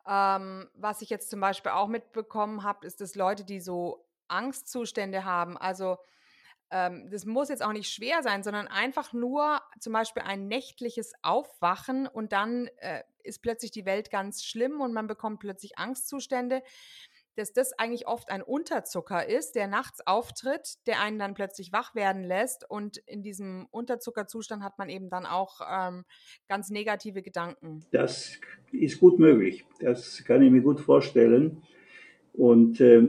Ähm, 0.05 0.67
was 0.73 1.01
ich 1.01 1.09
jetzt 1.09 1.29
zum 1.29 1.39
Beispiel 1.39 1.71
auch 1.71 1.87
mitbekommen 1.87 2.63
habe, 2.63 2.85
ist, 2.85 2.99
dass 2.99 3.15
Leute, 3.15 3.45
die 3.45 3.61
so 3.61 4.03
Angstzustände 4.27 5.23
haben, 5.23 5.57
also 5.57 5.97
ähm, 6.71 7.09
das 7.09 7.25
muss 7.25 7.49
jetzt 7.49 7.63
auch 7.63 7.73
nicht 7.73 7.91
schwer 7.91 8.23
sein, 8.23 8.43
sondern 8.43 8.67
einfach 8.67 9.13
nur 9.13 9.61
zum 9.79 9.93
Beispiel 9.93 10.23
ein 10.23 10.47
nächtliches 10.47 11.13
Aufwachen 11.21 12.07
und 12.07 12.31
dann 12.31 12.67
äh, 12.77 13.03
ist 13.23 13.41
plötzlich 13.41 13.71
die 13.71 13.85
Welt 13.85 14.09
ganz 14.09 14.43
schlimm 14.43 14.81
und 14.81 14.93
man 14.93 15.07
bekommt 15.07 15.39
plötzlich 15.39 15.77
Angstzustände, 15.77 16.63
dass 17.35 17.53
das 17.53 17.73
eigentlich 17.73 18.07
oft 18.07 18.29
ein 18.29 18.41
Unterzucker 18.41 19.27
ist, 19.27 19.55
der 19.55 19.67
nachts 19.67 20.05
auftritt, 20.05 20.85
der 20.87 21.01
einen 21.01 21.19
dann 21.19 21.33
plötzlich 21.33 21.71
wach 21.71 21.95
werden 21.95 22.23
lässt 22.23 22.69
und 22.69 22.97
in 22.97 23.21
diesem 23.21 23.67
Unterzuckerzustand 23.71 24.63
hat 24.63 24.77
man 24.77 24.89
eben 24.89 25.09
dann 25.09 25.25
auch 25.25 25.61
ähm, 25.69 26.05
ganz 26.47 26.69
negative 26.69 27.21
Gedanken. 27.21 27.85
Das 27.91 28.39
ist 28.71 28.99
gut 28.99 29.19
möglich. 29.19 29.65
Das 29.79 30.23
kann 30.25 30.41
ich 30.41 30.51
mir 30.51 30.61
gut 30.61 30.81
vorstellen. 30.81 31.63
Und 32.33 32.79
äh, 32.79 33.03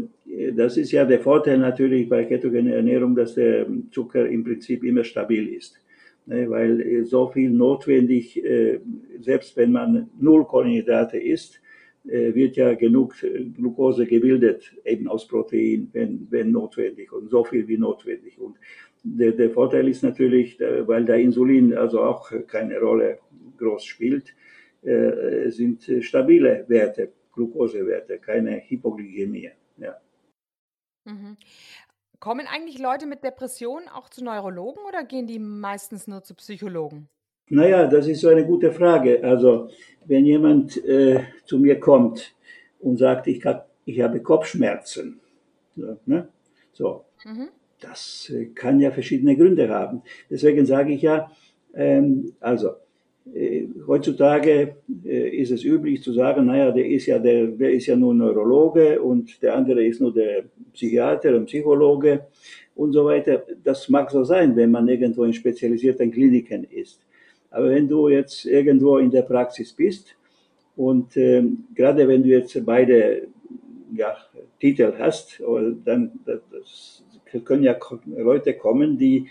das 0.55 0.77
ist 0.77 0.93
ja 0.93 1.05
der 1.05 1.21
Vorteil 1.21 1.59
natürlich 1.59 2.09
bei 2.09 2.25
ketogener 2.25 2.75
Ernährung, 2.75 3.15
dass 3.15 3.35
der 3.35 3.67
Zucker 3.91 4.29
im 4.29 4.45
Prinzip 4.45 4.85
immer 4.85 5.05
stabil 5.05 5.49
ist. 5.55 5.83
Ne, 6.27 6.49
weil 6.49 6.81
äh, 6.81 7.05
so 7.05 7.29
viel 7.29 7.51
notwendig, 7.51 8.43
äh, 8.45 8.79
selbst 9.21 9.57
wenn 9.57 9.73
man 9.73 10.09
null 10.21 10.45
Kohlenhydrate 10.45 11.19
isst, 11.19 11.61
äh, 12.07 12.33
wird 12.33 12.57
ja 12.57 12.75
genug 12.75 13.17
Glucose 13.57 14.07
gebildet, 14.07 14.73
eben 14.85 15.09
aus 15.09 15.27
Protein, 15.27 15.89
wenn, 15.93 16.29
wenn 16.31 16.53
notwendig 16.53 17.13
und 17.13 17.29
so 17.29 17.43
viel 17.43 17.67
wie 17.67 17.77
notwendig. 17.79 18.39
Und 18.39 18.57
der, 19.03 19.33
der 19.33 19.51
Vorteil 19.51 19.89
ist 19.89 20.05
natürlich, 20.05 20.61
weil 20.61 21.05
der 21.05 21.17
Insulin 21.17 21.75
also 21.75 22.01
auch 22.01 22.31
keine 22.47 22.79
Rolle 22.79 23.19
groß 23.59 23.85
spielt, 23.85 24.33
sind 24.83 25.91
stabile 26.01 26.65
Werte 26.69 27.11
Glukosewerte, 27.33 28.19
keine 28.19 28.61
Hypoglykämie. 28.61 29.51
Ja. 29.79 29.97
Mhm. 31.05 31.37
Kommen 32.21 32.47
eigentlich 32.47 32.79
Leute 32.79 33.07
mit 33.07 33.25
Depressionen 33.25 33.89
auch 33.89 34.09
zu 34.09 34.23
Neurologen 34.23 34.85
oder 34.87 35.05
gehen 35.05 35.27
die 35.27 35.41
meistens 35.41 36.07
nur 36.07 36.23
zu 36.23 36.35
Psychologen? 36.35 37.09
Naja, 37.49 37.87
das 37.87 38.07
ist 38.07 38.21
so 38.21 38.29
eine 38.29 38.47
gute 38.47 38.71
Frage. 38.71 39.23
Also, 39.25 39.69
wenn 40.07 40.25
jemand 40.25 40.77
äh, 40.85 41.25
zu 41.45 41.59
mir 41.59 41.81
kommt 41.81 42.35
und 42.79 42.97
sagt, 42.97 43.27
ich, 43.27 43.45
hab, 43.45 43.69
ich 43.85 44.01
habe 44.01 44.23
Kopfschmerzen, 44.23 45.21
so, 45.75 45.99
ne? 46.07 46.29
so 46.73 47.05
mhm. 47.25 47.49
das 47.81 48.31
äh, 48.31 48.47
kann 48.47 48.79
ja 48.79 48.91
verschiedene 48.91 49.37
Gründe 49.37 49.69
haben. 49.69 50.03
Deswegen 50.31 50.65
sage 50.65 50.93
ich 50.93 51.03
ja, 51.03 51.31
ähm, 51.75 52.35
also, 52.41 52.77
heutzutage 53.87 54.77
äh, 55.05 55.29
ist 55.37 55.51
es 55.51 55.65
üblich 55.65 56.03
zu 56.03 56.13
sagen, 56.13 56.47
naja, 56.47 56.71
der 56.71 56.87
ist 56.87 57.07
ja 57.07 57.19
der, 57.19 57.47
der 57.47 57.73
ist 57.73 57.87
ja 57.87 57.97
nur 57.97 58.15
Neurologe 58.15 59.01
und 59.01 59.43
der 59.43 59.55
andere 59.55 59.85
ist 59.85 60.01
nur 60.01 60.13
der 60.13 60.45
Psychiater 60.73 61.37
und 61.37 61.47
Psychologe 61.47 62.27
und 62.75 62.93
so 62.93 63.05
weiter. 63.05 63.45
Das 63.63 63.89
mag 63.89 64.11
so 64.11 64.25
sein, 64.25 64.57
wenn 64.57 64.71
man 64.71 64.89
irgendwo 64.89 65.25
in 65.25 65.33
spezialisierten 65.33 66.11
Kliniken 66.11 66.65
ist. 66.65 67.01
Aber 67.51 67.71
wenn 67.71 67.87
du 67.87 68.09
jetzt 68.09 68.47
irgendwo 68.47 68.99
in 68.99 69.11
der 69.11 69.23
Praxis 69.23 69.73
bist 69.73 70.17
und 70.77 71.17
äh, 71.17 71.43
gerade 71.75 72.09
wenn 72.09 72.23
du 72.23 72.31
jetzt 72.31 72.65
beide 72.65 73.29
ja, 73.95 74.17
Titel 74.59 74.93
hast, 74.99 75.41
dann 75.85 76.13
das 76.25 77.05
können 77.45 77.63
ja 77.63 77.77
Leute 78.17 78.55
kommen, 78.55 78.99
die 78.99 79.27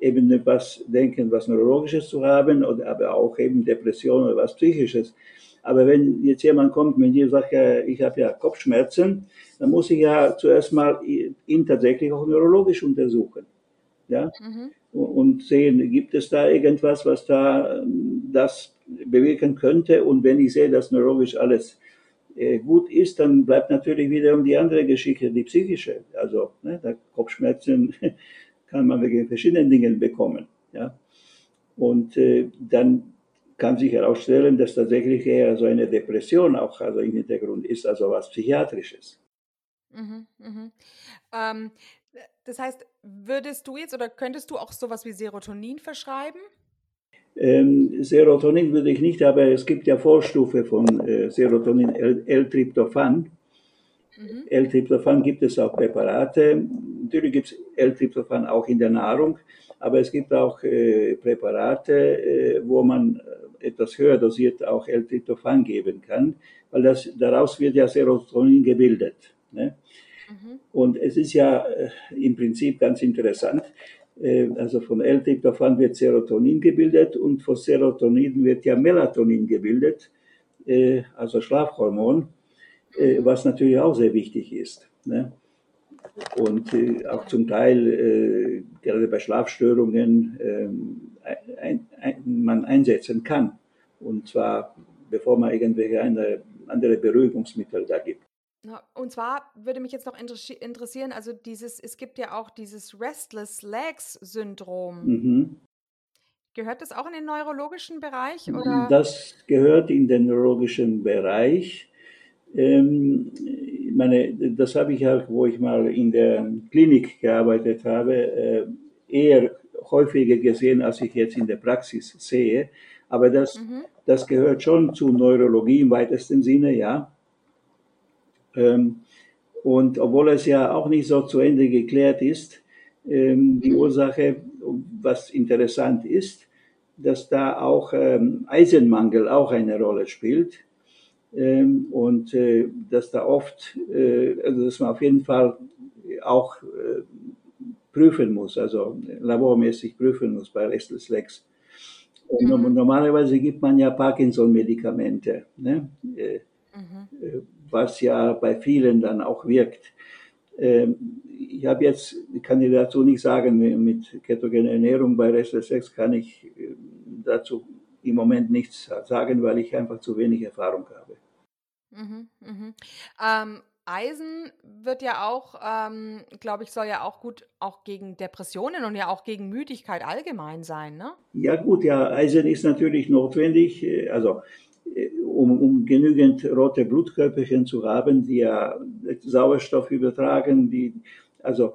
eben 0.00 0.30
etwas 0.30 0.84
denken, 0.86 1.30
was 1.30 1.48
Neurologisches 1.48 2.08
zu 2.08 2.24
haben, 2.24 2.64
oder 2.64 2.88
aber 2.88 3.14
auch 3.14 3.38
eben 3.38 3.64
Depression 3.64 4.24
oder 4.24 4.36
was 4.36 4.54
Psychisches. 4.56 5.14
Aber 5.62 5.86
wenn 5.86 6.22
jetzt 6.22 6.42
jemand 6.42 6.72
kommt 6.72 6.96
mit 6.96 7.14
dir 7.14 7.28
sagt, 7.28 7.52
ja, 7.52 7.80
ich 7.80 8.00
habe 8.00 8.20
ja 8.20 8.32
Kopfschmerzen, 8.32 9.26
dann 9.58 9.70
muss 9.70 9.90
ich 9.90 9.98
ja 9.98 10.36
zuerst 10.36 10.72
mal 10.72 11.00
ihn 11.04 11.66
tatsächlich 11.66 12.12
auch 12.12 12.26
neurologisch 12.26 12.84
untersuchen. 12.84 13.46
Ja? 14.08 14.30
Mhm. 14.40 14.70
Und 14.92 15.42
sehen, 15.42 15.90
gibt 15.90 16.14
es 16.14 16.28
da 16.28 16.48
irgendwas, 16.48 17.04
was 17.04 17.26
da 17.26 17.82
das 18.32 18.76
bewirken 18.86 19.56
könnte? 19.56 20.04
Und 20.04 20.22
wenn 20.22 20.38
ich 20.38 20.52
sehe, 20.52 20.70
dass 20.70 20.92
neurologisch 20.92 21.36
alles 21.36 21.78
äh, 22.36 22.58
gut 22.58 22.88
ist, 22.90 23.18
dann 23.18 23.44
bleibt 23.44 23.70
natürlich 23.70 24.08
wiederum 24.08 24.44
die 24.44 24.56
andere 24.56 24.86
Geschichte, 24.86 25.30
die 25.30 25.42
psychische. 25.42 26.04
Also 26.14 26.52
ne, 26.62 26.96
Kopfschmerzen 27.14 27.94
kann 28.68 28.86
man 28.86 29.02
wegen 29.02 29.28
verschiedenen 29.28 29.70
Dingen 29.70 29.98
bekommen. 29.98 30.46
Ja? 30.72 30.96
Und 31.76 32.16
äh, 32.16 32.48
dann 32.58 33.14
kann 33.58 33.78
sich 33.78 33.92
herausstellen, 33.92 34.58
dass 34.58 34.74
tatsächlich 34.74 35.26
eher 35.26 35.56
so 35.56 35.64
eine 35.64 35.86
Depression 35.86 36.56
auch 36.56 36.80
also 36.80 37.00
im 37.00 37.12
Hintergrund 37.12 37.66
ist, 37.66 37.86
also 37.86 38.10
was 38.10 38.30
Psychiatrisches. 38.30 39.18
Mhm, 39.92 40.26
mhm. 40.38 40.72
Ähm, 41.32 41.70
das 42.44 42.58
heißt, 42.58 42.86
würdest 43.02 43.66
du 43.66 43.76
jetzt 43.76 43.94
oder 43.94 44.08
könntest 44.08 44.50
du 44.50 44.56
auch 44.56 44.72
sowas 44.72 45.04
wie 45.04 45.12
Serotonin 45.12 45.78
verschreiben? 45.78 46.40
Ähm, 47.36 48.02
Serotonin 48.02 48.72
würde 48.72 48.90
ich 48.90 49.00
nicht, 49.00 49.22
aber 49.22 49.44
es 49.48 49.66
gibt 49.66 49.86
ja 49.86 49.98
Vorstufe 49.98 50.64
von 50.64 51.00
äh, 51.06 51.30
Serotonin, 51.30 51.94
L-Tryptophan. 51.94 53.30
Mhm. 54.16 54.44
L-Tryptophan 54.48 55.22
gibt 55.22 55.42
es 55.42 55.58
auch 55.58 55.74
Präparate. 55.74 56.64
Natürlich 57.06 57.32
gibt 57.32 57.46
es 57.46 57.58
L-Tryptophan 57.76 58.46
auch 58.46 58.66
in 58.68 58.78
der 58.78 58.90
Nahrung, 58.90 59.38
aber 59.78 60.00
es 60.00 60.10
gibt 60.10 60.32
auch 60.32 60.62
äh, 60.62 61.14
Präparate, 61.16 61.94
äh, 61.94 62.62
wo 62.64 62.82
man 62.82 63.20
etwas 63.60 63.98
höher 63.98 64.18
dosiert 64.18 64.64
auch 64.66 64.88
L-Tryptophan 64.88 65.64
geben 65.64 66.00
kann, 66.02 66.36
weil 66.70 66.82
das, 66.82 67.10
daraus 67.18 67.58
wird 67.60 67.74
ja 67.74 67.88
Serotonin 67.88 68.62
gebildet. 68.62 69.34
Ne? 69.52 69.76
Mhm. 70.28 70.60
Und 70.72 70.96
es 70.96 71.16
ist 71.16 71.32
ja 71.32 71.66
äh, 71.66 71.90
im 72.16 72.36
Prinzip 72.36 72.80
ganz 72.80 73.02
interessant. 73.02 73.62
Äh, 74.20 74.48
also 74.56 74.80
von 74.80 75.00
L-Tryptophan 75.00 75.78
wird 75.78 75.96
Serotonin 75.96 76.60
gebildet 76.60 77.16
und 77.16 77.42
von 77.42 77.56
Serotonin 77.56 78.44
wird 78.44 78.64
ja 78.64 78.76
Melatonin 78.76 79.46
gebildet, 79.46 80.10
äh, 80.66 81.02
also 81.16 81.40
Schlafhormon, 81.40 82.28
mhm. 82.98 83.24
was 83.24 83.44
natürlich 83.44 83.78
auch 83.78 83.94
sehr 83.94 84.12
wichtig 84.12 84.52
ist. 84.52 84.88
Ne? 85.04 85.32
Und 86.36 86.72
auch 87.08 87.26
zum 87.26 87.46
Teil, 87.46 88.64
gerade 88.82 89.08
bei 89.08 89.18
Schlafstörungen, 89.18 90.38
ähm, 90.40 91.16
ein, 91.60 91.86
ein, 92.00 92.22
man 92.24 92.64
einsetzen 92.64 93.22
kann. 93.22 93.58
Und 94.00 94.28
zwar, 94.28 94.74
bevor 95.10 95.38
man 95.38 95.52
irgendwelche 95.52 96.00
andere 96.00 96.96
Beruhigungsmittel 96.96 97.86
da 97.86 97.98
gibt. 97.98 98.24
Und 98.94 99.12
zwar 99.12 99.52
würde 99.54 99.80
mich 99.80 99.92
jetzt 99.92 100.06
noch 100.06 100.18
interessieren, 100.18 101.12
also 101.12 101.32
dieses, 101.32 101.78
es 101.78 101.96
gibt 101.96 102.18
ja 102.18 102.36
auch 102.38 102.50
dieses 102.50 103.00
Restless 103.00 103.62
Legs 103.62 104.14
Syndrom. 104.14 105.06
Mhm. 105.06 105.56
Gehört 106.54 106.80
das 106.80 106.90
auch 106.90 107.06
in 107.06 107.12
den 107.12 107.26
neurologischen 107.26 108.00
Bereich? 108.00 108.50
Oder? 108.50 108.86
Das 108.88 109.34
gehört 109.46 109.90
in 109.90 110.08
den 110.08 110.26
neurologischen 110.26 111.02
Bereich. 111.02 111.92
Ähm, 112.56 113.32
meine, 113.96 114.34
das 114.34 114.74
habe 114.74 114.92
ich 114.92 115.06
auch, 115.06 115.22
wo 115.28 115.46
ich 115.46 115.58
mal 115.58 115.92
in 115.92 116.12
der 116.12 116.46
Klinik 116.70 117.20
gearbeitet 117.20 117.84
habe, 117.84 118.14
äh, 118.14 118.66
eher 119.08 119.56
häufiger 119.90 120.36
gesehen, 120.36 120.82
als 120.82 121.00
ich 121.00 121.14
jetzt 121.14 121.36
in 121.36 121.46
der 121.46 121.56
Praxis 121.56 122.14
sehe. 122.18 122.68
Aber 123.08 123.30
das, 123.30 123.58
mhm. 123.58 123.84
das 124.04 124.26
gehört 124.26 124.62
schon 124.62 124.94
zu 124.94 125.08
Neurologie 125.08 125.80
im 125.80 125.90
weitesten 125.90 126.42
Sinne, 126.42 126.74
ja. 126.74 127.10
Ähm, 128.54 129.00
und 129.62 129.98
obwohl 129.98 130.28
es 130.30 130.46
ja 130.46 130.72
auch 130.72 130.88
nicht 130.88 131.08
so 131.08 131.22
zu 131.22 131.40
Ende 131.40 131.68
geklärt 131.68 132.22
ist, 132.22 132.62
ähm, 133.08 133.60
die 133.60 133.70
mhm. 133.70 133.78
Ursache, 133.78 134.36
was 135.00 135.30
interessant 135.30 136.04
ist, 136.04 136.46
dass 136.96 137.28
da 137.28 137.60
auch 137.60 137.92
ähm, 137.92 138.44
Eisenmangel 138.48 139.28
auch 139.28 139.52
eine 139.52 139.78
Rolle 139.78 140.06
spielt. 140.06 140.65
Und 141.32 142.32
äh, 142.34 142.68
dass 142.90 143.10
da 143.10 143.26
oft, 143.26 143.76
äh, 143.92 144.40
also 144.42 144.64
dass 144.64 144.80
man 144.80 144.90
auf 144.90 145.02
jeden 145.02 145.24
Fall 145.24 145.56
auch 146.22 146.62
äh, 146.62 147.02
prüfen 147.92 148.32
muss, 148.32 148.56
also 148.56 148.96
labormäßig 149.20 149.96
prüfen 149.96 150.34
muss 150.34 150.50
bei 150.50 150.66
Restless 150.66 151.08
Legs. 151.08 151.44
Und 152.28 152.48
mhm. 152.48 152.74
normalerweise 152.74 153.38
gibt 153.38 153.62
man 153.62 153.78
ja 153.78 153.90
Parkinson-Medikamente. 153.90 155.46
Ne? 155.56 155.88
Mhm 156.02 156.40
was 157.70 158.00
ja 158.00 158.32
bei 158.32 158.56
vielen 158.60 159.00
dann 159.00 159.20
auch 159.20 159.46
wirkt. 159.46 159.92
Ähm, 160.58 160.96
ich 161.38 161.66
habe 161.66 161.84
jetzt, 161.84 162.16
kann 162.42 162.62
ich 162.62 162.72
dazu 162.72 163.04
nicht 163.04 163.20
sagen, 163.20 163.58
mit 163.84 164.22
ketogener 164.22 164.72
Ernährung 164.72 165.16
bei 165.16 165.30
Restless 165.30 165.68
Sex 165.68 165.94
kann 165.94 166.12
ich 166.12 166.44
äh, 166.56 166.74
dazu 167.24 167.64
im 168.06 168.14
Moment 168.16 168.50
nichts 168.50 168.90
sagen, 169.04 169.42
weil 169.42 169.58
ich 169.58 169.74
einfach 169.76 170.00
zu 170.00 170.16
wenig 170.16 170.42
Erfahrung 170.42 170.86
habe. 170.88 171.16
Mhm, 171.90 172.28
mhm. 172.40 172.74
Ähm, 173.22 173.62
Eisen 173.84 174.50
wird 174.82 175.00
ja 175.02 175.28
auch, 175.28 175.54
ähm, 175.64 176.24
glaube 176.40 176.64
ich, 176.64 176.72
soll 176.72 176.86
ja 176.86 177.02
auch 177.02 177.20
gut 177.20 177.46
auch 177.60 177.84
gegen 177.84 178.16
Depressionen 178.16 178.84
und 178.84 178.96
ja 178.96 179.08
auch 179.08 179.22
gegen 179.22 179.48
Müdigkeit 179.48 180.04
allgemein 180.04 180.64
sein, 180.64 180.96
ne? 180.96 181.12
Ja 181.32 181.54
gut, 181.54 181.84
ja, 181.84 182.10
Eisen 182.10 182.46
ist 182.46 182.64
natürlich 182.64 183.08
notwendig. 183.08 183.84
Äh, 183.84 184.08
also 184.08 184.42
um, 185.24 185.60
um 185.60 185.84
genügend 185.84 186.44
rote 186.44 186.84
Blutkörperchen 186.84 187.66
zu 187.66 187.84
haben, 187.84 188.24
die 188.24 188.38
ja 188.38 188.78
Sauerstoff 189.20 189.90
übertragen, 189.90 190.70
die, 190.70 190.94
also 191.42 191.74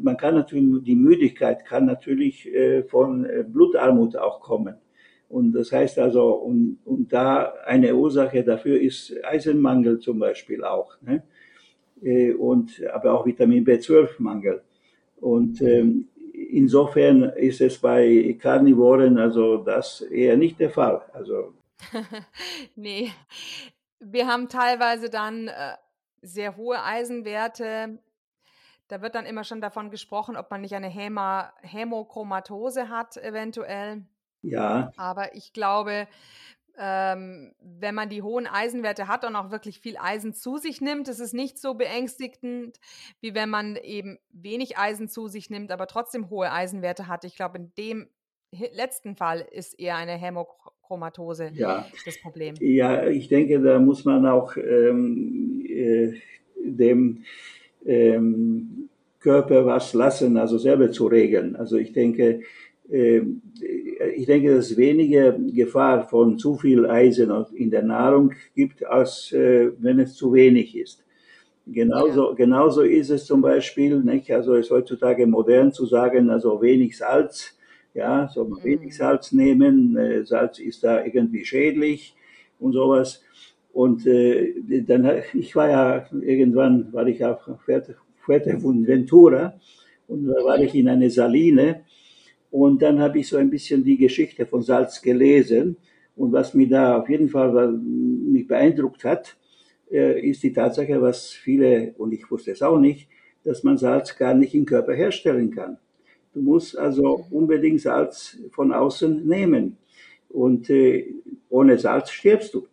man 0.00 0.16
kann 0.16 0.34
natürlich, 0.34 0.84
die 0.84 0.94
Müdigkeit 0.94 1.64
kann 1.64 1.84
natürlich 1.84 2.52
äh, 2.52 2.82
von 2.84 3.24
äh, 3.24 3.44
Blutarmut 3.46 4.16
auch 4.16 4.40
kommen. 4.40 4.76
Und 5.32 5.52
das 5.52 5.72
heißt 5.72 5.98
also, 5.98 6.34
und, 6.34 6.80
und 6.84 7.10
da 7.10 7.54
eine 7.64 7.96
Ursache 7.96 8.44
dafür 8.44 8.78
ist 8.78 9.14
Eisenmangel 9.24 9.98
zum 9.98 10.18
Beispiel 10.18 10.62
auch. 10.62 11.00
Ne? 11.00 11.22
Äh, 12.02 12.34
und, 12.34 12.84
aber 12.92 13.14
auch 13.14 13.24
Vitamin 13.24 13.64
B12-Mangel. 13.64 14.62
Und 15.22 15.62
ähm, 15.62 16.08
insofern 16.34 17.22
ist 17.30 17.62
es 17.62 17.78
bei 17.78 18.36
Karnivoren 18.38 19.16
also 19.16 19.56
das 19.56 20.02
eher 20.02 20.36
nicht 20.36 20.60
der 20.60 20.68
Fall. 20.68 21.00
Also 21.14 21.54
nee, 22.76 23.10
wir 24.00 24.26
haben 24.26 24.50
teilweise 24.50 25.08
dann 25.08 25.48
äh, 25.48 25.76
sehr 26.20 26.58
hohe 26.58 26.84
Eisenwerte. 26.84 28.00
Da 28.88 29.00
wird 29.00 29.14
dann 29.14 29.24
immer 29.24 29.44
schon 29.44 29.62
davon 29.62 29.90
gesprochen, 29.90 30.36
ob 30.36 30.50
man 30.50 30.60
nicht 30.60 30.74
eine 30.74 30.90
Häma 30.90 31.54
Hämochromatose 31.62 32.90
hat, 32.90 33.16
eventuell. 33.16 34.02
Ja. 34.42 34.92
Aber 34.96 35.34
ich 35.34 35.52
glaube, 35.52 36.06
ähm, 36.78 37.52
wenn 37.60 37.94
man 37.94 38.08
die 38.08 38.22
hohen 38.22 38.46
Eisenwerte 38.46 39.08
hat 39.08 39.24
und 39.24 39.36
auch 39.36 39.50
wirklich 39.50 39.80
viel 39.80 39.96
Eisen 39.98 40.32
zu 40.32 40.56
sich 40.56 40.80
nimmt, 40.80 41.08
ist 41.08 41.20
es 41.20 41.32
nicht 41.32 41.58
so 41.58 41.74
beängstigend, 41.74 42.78
wie 43.20 43.34
wenn 43.34 43.50
man 43.50 43.76
eben 43.76 44.18
wenig 44.32 44.78
Eisen 44.78 45.08
zu 45.08 45.28
sich 45.28 45.50
nimmt, 45.50 45.70
aber 45.70 45.86
trotzdem 45.86 46.30
hohe 46.30 46.50
Eisenwerte 46.50 47.08
hat. 47.08 47.24
Ich 47.24 47.36
glaube, 47.36 47.58
in 47.58 47.72
dem 47.76 48.08
letzten 48.74 49.16
Fall 49.16 49.46
ist 49.50 49.78
eher 49.78 49.96
eine 49.96 50.12
Hämochromatose 50.12 51.52
ja. 51.54 51.86
das 52.04 52.20
Problem. 52.20 52.54
Ja, 52.60 53.06
ich 53.06 53.28
denke, 53.28 53.60
da 53.60 53.78
muss 53.78 54.04
man 54.04 54.26
auch 54.26 54.56
ähm, 54.56 55.64
äh, 55.66 56.12
dem 56.64 57.24
ähm, 57.84 58.88
Körper 59.20 59.66
was 59.66 59.94
lassen, 59.94 60.36
also 60.36 60.58
selber 60.58 60.90
zu 60.90 61.06
regeln. 61.06 61.56
Also 61.56 61.76
ich 61.76 61.92
denke, 61.92 62.42
ich 62.88 64.26
denke, 64.26 64.54
dass 64.54 64.70
es 64.70 64.76
weniger 64.76 65.32
Gefahr 65.32 66.06
von 66.08 66.38
zu 66.38 66.56
viel 66.56 66.86
Eisen 66.86 67.30
in 67.54 67.70
der 67.70 67.82
Nahrung 67.82 68.32
gibt, 68.54 68.84
als 68.84 69.32
äh, 69.32 69.70
wenn 69.78 70.00
es 70.00 70.14
zu 70.14 70.32
wenig 70.32 70.76
ist. 70.76 71.04
Genauso, 71.66 72.30
ja. 72.30 72.34
genauso 72.34 72.82
ist 72.82 73.10
es 73.10 73.24
zum 73.24 73.40
Beispiel, 73.40 74.00
nicht? 74.00 74.30
also 74.32 74.54
es 74.54 74.66
ist 74.66 74.72
heutzutage 74.72 75.26
modern 75.26 75.72
zu 75.72 75.86
sagen, 75.86 76.28
also 76.28 76.60
wenig 76.60 76.98
Salz, 76.98 77.56
ja, 77.94 78.28
soll 78.28 78.48
man 78.48 78.64
wenig 78.64 78.86
mhm. 78.86 78.90
Salz 78.90 79.32
nehmen, 79.32 79.96
äh, 79.96 80.24
Salz 80.24 80.58
ist 80.58 80.82
da 80.82 81.04
irgendwie 81.04 81.44
schädlich 81.44 82.16
und 82.58 82.72
sowas. 82.72 83.22
Und 83.72 84.06
äh, 84.06 84.54
dann, 84.86 85.22
ich 85.34 85.54
war 85.54 85.70
ja 85.70 86.06
irgendwann, 86.20 86.92
war 86.92 87.06
ich 87.06 87.24
auf 87.24 87.40
Fuerteventura 88.24 89.54
und 90.08 90.26
da 90.26 90.44
war 90.44 90.58
ich 90.58 90.74
in 90.74 90.88
einer 90.88 91.10
Saline 91.10 91.84
und 92.52 92.82
dann 92.82 93.00
habe 93.00 93.18
ich 93.18 93.28
so 93.28 93.38
ein 93.38 93.50
bisschen 93.50 93.82
die 93.82 93.96
Geschichte 93.96 94.44
von 94.46 94.62
Salz 94.62 95.00
gelesen 95.00 95.76
und 96.14 96.32
was 96.32 96.52
mir 96.52 96.68
da 96.68 96.98
auf 96.98 97.08
jeden 97.08 97.30
Fall 97.30 97.72
mich 97.72 98.46
beeindruckt 98.46 99.04
hat, 99.04 99.36
äh, 99.90 100.20
ist 100.20 100.42
die 100.42 100.52
Tatsache, 100.52 101.00
was 101.00 101.30
viele, 101.30 101.94
und 101.96 102.12
ich 102.12 102.30
wusste 102.30 102.52
es 102.52 102.60
auch 102.60 102.78
nicht, 102.78 103.08
dass 103.42 103.64
man 103.64 103.78
Salz 103.78 104.16
gar 104.16 104.34
nicht 104.34 104.54
im 104.54 104.66
Körper 104.66 104.92
herstellen 104.92 105.50
kann. 105.50 105.78
Du 106.34 106.42
musst 106.42 106.76
also 106.76 107.24
unbedingt 107.30 107.80
Salz 107.80 108.38
von 108.50 108.70
außen 108.70 109.26
nehmen. 109.26 109.78
Und 110.28 110.68
äh, 110.68 111.06
ohne 111.48 111.78
Salz 111.78 112.10
stirbst 112.10 112.52
du. 112.52 112.66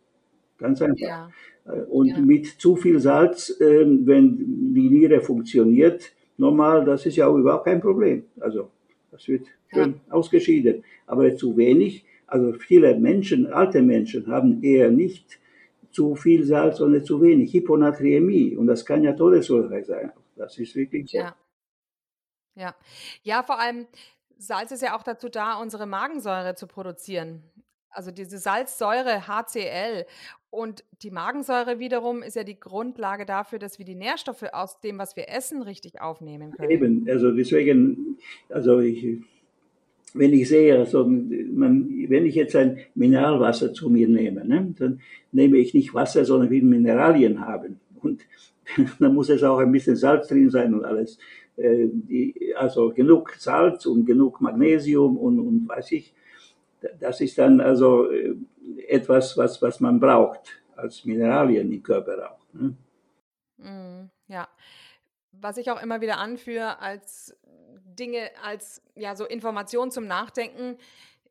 Ganz 0.58 0.82
einfach. 0.82 0.98
Ja. 1.00 1.30
Äh, 1.66 1.84
und 1.90 2.08
ja. 2.08 2.20
mit 2.20 2.48
zu 2.48 2.76
viel 2.76 3.00
Salz, 3.00 3.50
äh, 3.62 3.86
wenn 3.86 4.74
die 4.74 4.90
Niere 4.90 5.22
funktioniert, 5.22 6.12
normal, 6.38 6.84
das 6.84 7.06
ist 7.06 7.16
ja 7.16 7.28
auch 7.28 7.38
überhaupt 7.38 7.66
kein 7.66 7.82
Problem. 7.82 8.24
Also 8.40 8.70
das 9.12 9.28
wird 9.28 9.48
schön 9.74 10.02
ja. 10.08 10.14
ausgeschieden. 10.14 10.84
Aber 11.06 11.36
zu 11.36 11.58
wenig, 11.58 12.06
also 12.28 12.54
viele 12.54 12.98
Menschen, 12.98 13.48
alte 13.48 13.82
Menschen 13.82 14.28
haben 14.28 14.64
eher 14.64 14.92
nicht 14.92 15.40
zu 15.92 16.16
viel 16.16 16.44
Salz, 16.44 16.78
sondern 16.78 17.04
zu 17.04 17.22
wenig. 17.22 17.54
Hyponatriämie. 17.54 18.56
Und 18.56 18.68
das 18.68 18.86
kann 18.86 19.04
ja 19.04 19.14
Todesursache 19.14 19.84
sein. 19.84 20.12
Das 20.36 20.58
ist 20.58 20.76
wirklich 20.76 21.10
so. 21.10 21.18
Ja. 21.18 21.36
Ja. 22.56 22.76
Ja, 23.24 23.44
vor 23.44 23.60
allem 23.60 23.88
Salz 24.38 24.72
ist 24.72 24.84
ja 24.84 24.96
auch 24.98 25.04
dazu 25.04 25.30
da, 25.30 25.56
unsere 25.56 25.86
Magensäure 25.86 26.56
zu 26.56 26.68
produzieren. 26.68 27.44
Also 27.90 28.12
diese 28.12 28.38
Salzsäure 28.38 29.28
HCl 29.28 30.06
und 30.52 30.84
die 31.02 31.12
Magensäure 31.12 31.80
wiederum 31.80 32.22
ist 32.22 32.36
ja 32.36 32.44
die 32.44 32.60
Grundlage 32.60 33.26
dafür, 33.26 33.60
dass 33.60 33.80
wir 33.80 33.86
die 33.86 33.96
Nährstoffe 33.96 34.44
aus 34.52 34.80
dem, 34.80 34.98
was 34.98 35.16
wir 35.16 35.30
essen, 35.30 35.62
richtig 35.62 36.00
aufnehmen 36.00 36.52
können. 36.52 36.70
Eben, 36.70 37.08
also 37.10 37.32
deswegen, 37.32 38.09
also 38.50 38.80
ich, 38.80 39.20
wenn 40.14 40.34
ich 40.34 40.50
sehe, 40.50 40.78
also 40.78 41.06
man, 41.06 41.90
wenn 42.08 42.26
ich 42.26 42.36
jetzt 42.36 42.56
ein 42.56 42.80
Mineralwasser 42.96 43.74
zu 43.74 43.90
mir 43.90 44.08
nehme, 44.08 44.46
ne, 44.46 44.74
dann 44.78 45.02
nehme 45.32 45.58
ich 45.58 45.74
nicht 45.74 45.94
Wasser, 45.94 46.26
sondern 46.26 46.50
will 46.50 46.64
Mineralien 46.64 47.40
haben. 47.42 47.80
Und 48.02 48.26
dann 49.00 49.14
muss 49.14 49.30
es 49.30 49.44
auch 49.44 49.60
ein 49.60 49.72
bisschen 49.72 49.96
Salz 49.96 50.28
drin 50.28 50.50
sein 50.50 50.74
und 50.74 50.86
alles. 50.86 51.18
Äh, 51.58 51.88
die, 51.92 52.54
also 52.58 52.90
genug 52.90 53.36
Salz 53.38 53.86
und 53.86 54.06
genug 54.06 54.42
Magnesium 54.42 55.18
und, 55.18 55.40
und 55.40 55.68
weiß 55.68 55.92
ich. 55.92 56.14
Das 57.00 57.20
ist 57.20 57.38
dann 57.38 57.60
also 57.60 58.10
äh, 58.10 58.36
etwas, 58.88 59.38
was, 59.38 59.62
was 59.62 59.80
man 59.80 60.00
braucht 60.00 60.62
als 60.76 61.04
Mineralien 61.06 61.72
im 61.72 61.84
Körper 61.84 62.32
auch. 62.32 62.54
Ne? 62.54 62.76
Mm, 63.58 64.10
ja. 64.28 64.48
Was 65.32 65.58
ich 65.58 65.70
auch 65.70 65.82
immer 65.82 66.02
wieder 66.02 66.18
anführe 66.18 66.80
als 66.80 67.38
Dinge, 68.00 68.32
als 68.44 68.82
ja 68.96 69.16
so 69.16 69.26
Information 69.26 69.92
zum 69.92 70.08
Nachdenken, 70.08 70.78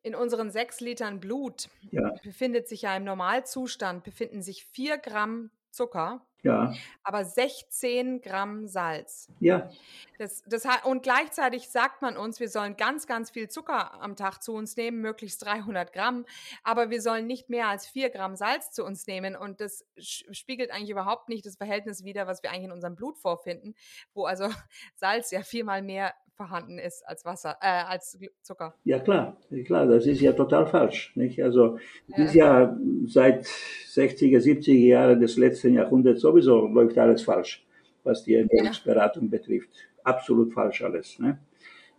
in 0.01 0.15
unseren 0.15 0.51
sechs 0.51 0.79
Litern 0.79 1.19
Blut 1.19 1.69
ja. 1.91 2.13
befindet 2.23 2.67
sich 2.67 2.83
ja 2.83 2.95
im 2.95 3.03
Normalzustand, 3.03 4.03
befinden 4.03 4.41
sich 4.41 4.65
vier 4.65 4.97
Gramm 4.97 5.51
Zucker, 5.71 6.25
ja. 6.41 6.73
aber 7.03 7.23
16 7.23 8.21
Gramm 8.21 8.67
Salz. 8.67 9.27
Ja. 9.39 9.69
Das, 10.17 10.43
das, 10.47 10.65
und 10.83 11.03
gleichzeitig 11.03 11.69
sagt 11.69 12.01
man 12.01 12.17
uns, 12.17 12.39
wir 12.39 12.49
sollen 12.49 12.75
ganz, 12.75 13.07
ganz 13.07 13.29
viel 13.29 13.49
Zucker 13.49 14.01
am 14.01 14.15
Tag 14.15 14.41
zu 14.41 14.53
uns 14.53 14.75
nehmen, 14.77 14.99
möglichst 15.01 15.45
300 15.45 15.93
Gramm, 15.93 16.25
aber 16.63 16.89
wir 16.89 17.01
sollen 17.01 17.27
nicht 17.27 17.49
mehr 17.49 17.67
als 17.67 17.87
4 17.87 18.09
Gramm 18.09 18.35
Salz 18.35 18.71
zu 18.71 18.83
uns 18.83 19.05
nehmen. 19.05 19.35
Und 19.35 19.61
das 19.61 19.85
spiegelt 19.95 20.71
eigentlich 20.71 20.89
überhaupt 20.89 21.29
nicht 21.29 21.45
das 21.45 21.57
Verhältnis 21.57 22.03
wider, 22.03 22.25
was 22.25 22.41
wir 22.41 22.51
eigentlich 22.51 22.65
in 22.65 22.71
unserem 22.71 22.95
Blut 22.95 23.19
vorfinden, 23.19 23.75
wo 24.13 24.25
also 24.25 24.49
Salz 24.95 25.31
ja 25.31 25.43
viermal 25.43 25.81
mehr 25.81 26.13
vorhanden 26.39 26.79
ist 26.79 27.05
als 27.05 27.25
Wasser, 27.25 27.57
äh, 27.59 27.83
als 27.83 28.17
Zucker. 28.41 28.73
Ja 28.85 28.99
klar, 28.99 29.35
klar, 29.65 29.85
das 29.85 30.05
ist 30.05 30.21
ja 30.21 30.31
total 30.31 30.65
falsch. 30.67 31.11
Nicht? 31.15 31.43
Also 31.43 31.77
ja. 32.07 32.23
ist 32.23 32.33
ja 32.33 32.77
seit 33.07 33.45
60er, 33.45 34.39
70er 34.39 34.87
Jahren 34.87 35.19
des 35.19 35.35
letzten 35.35 35.73
Jahrhunderts 35.73 36.21
sowieso 36.21 36.65
läuft 36.67 36.97
alles 36.97 37.23
falsch, 37.23 37.65
was 38.05 38.23
die 38.23 38.35
Ernährungsberatung 38.35 39.23
ja. 39.23 39.29
betrifft. 39.31 39.69
Absolut 40.05 40.53
falsch 40.53 40.81
alles. 40.81 41.19
Ne? 41.19 41.39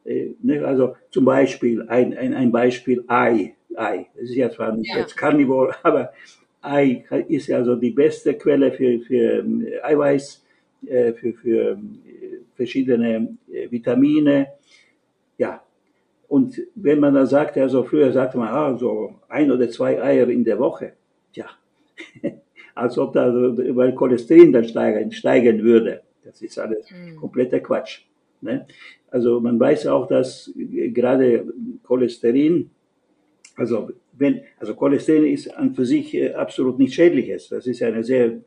Äh, 0.06 0.30
ne? 0.40 0.64
Also 0.64 0.96
zum 1.10 1.26
Beispiel 1.26 1.86
ein, 1.88 2.16
ein, 2.16 2.32
ein 2.32 2.50
Beispiel 2.50 3.04
Ei. 3.08 3.56
Ei. 3.76 4.06
Das 4.14 4.30
ist 4.30 4.36
ja 4.36 4.48
zwar 4.50 4.74
nicht 4.74 4.90
ja. 4.90 5.00
jetzt 5.00 5.18
Carnivore, 5.18 5.74
aber 5.82 6.14
Ei 6.62 7.04
ist 7.28 7.48
ja 7.48 7.58
also 7.58 7.76
die 7.76 7.90
beste 7.90 8.32
Quelle 8.32 8.72
für, 8.72 9.00
für 9.00 9.44
äh, 9.44 9.82
Eiweiß, 9.82 10.42
äh, 10.86 11.12
für, 11.12 11.34
für 11.34 11.78
verschiedene 12.60 13.38
äh, 13.50 13.70
Vitamine. 13.70 14.48
Ja, 15.38 15.62
und 16.28 16.60
wenn 16.74 17.00
man 17.00 17.14
dann 17.14 17.26
sagt, 17.26 17.56
also 17.56 17.82
früher 17.84 18.12
sagte 18.12 18.36
man, 18.36 18.48
ah, 18.48 18.76
so 18.76 19.14
ein 19.28 19.50
oder 19.50 19.70
zwei 19.70 19.92
Eier 20.02 20.28
in 20.28 20.44
der 20.44 20.58
Woche. 20.58 20.92
Ja, 21.32 21.46
als 22.74 22.98
ob 22.98 23.14
da, 23.14 23.32
weil 23.78 23.94
Cholesterin 23.94 24.52
dann 24.52 24.64
steigen, 24.64 25.10
steigen 25.10 25.62
würde. 25.62 26.02
Das 26.22 26.42
ist 26.42 26.58
alles 26.58 26.84
mhm. 26.90 27.16
kompletter 27.16 27.60
Quatsch. 27.60 28.02
Ne? 28.42 28.66
Also 29.10 29.40
man 29.40 29.58
weiß 29.58 29.86
auch, 29.86 30.06
dass 30.06 30.52
gerade 30.54 31.46
Cholesterin, 31.82 32.70
also 33.56 33.90
wenn, 34.12 34.42
also 34.58 34.74
Cholesterin 34.74 35.26
ist 35.32 35.48
an 35.56 35.74
für 35.74 35.86
sich 35.86 36.14
äh, 36.14 36.34
absolut 36.34 36.78
nicht 36.78 36.92
schädliches. 36.92 37.48
Das 37.48 37.66
ist 37.66 37.82
eine 37.82 38.04
sehr 38.04 38.40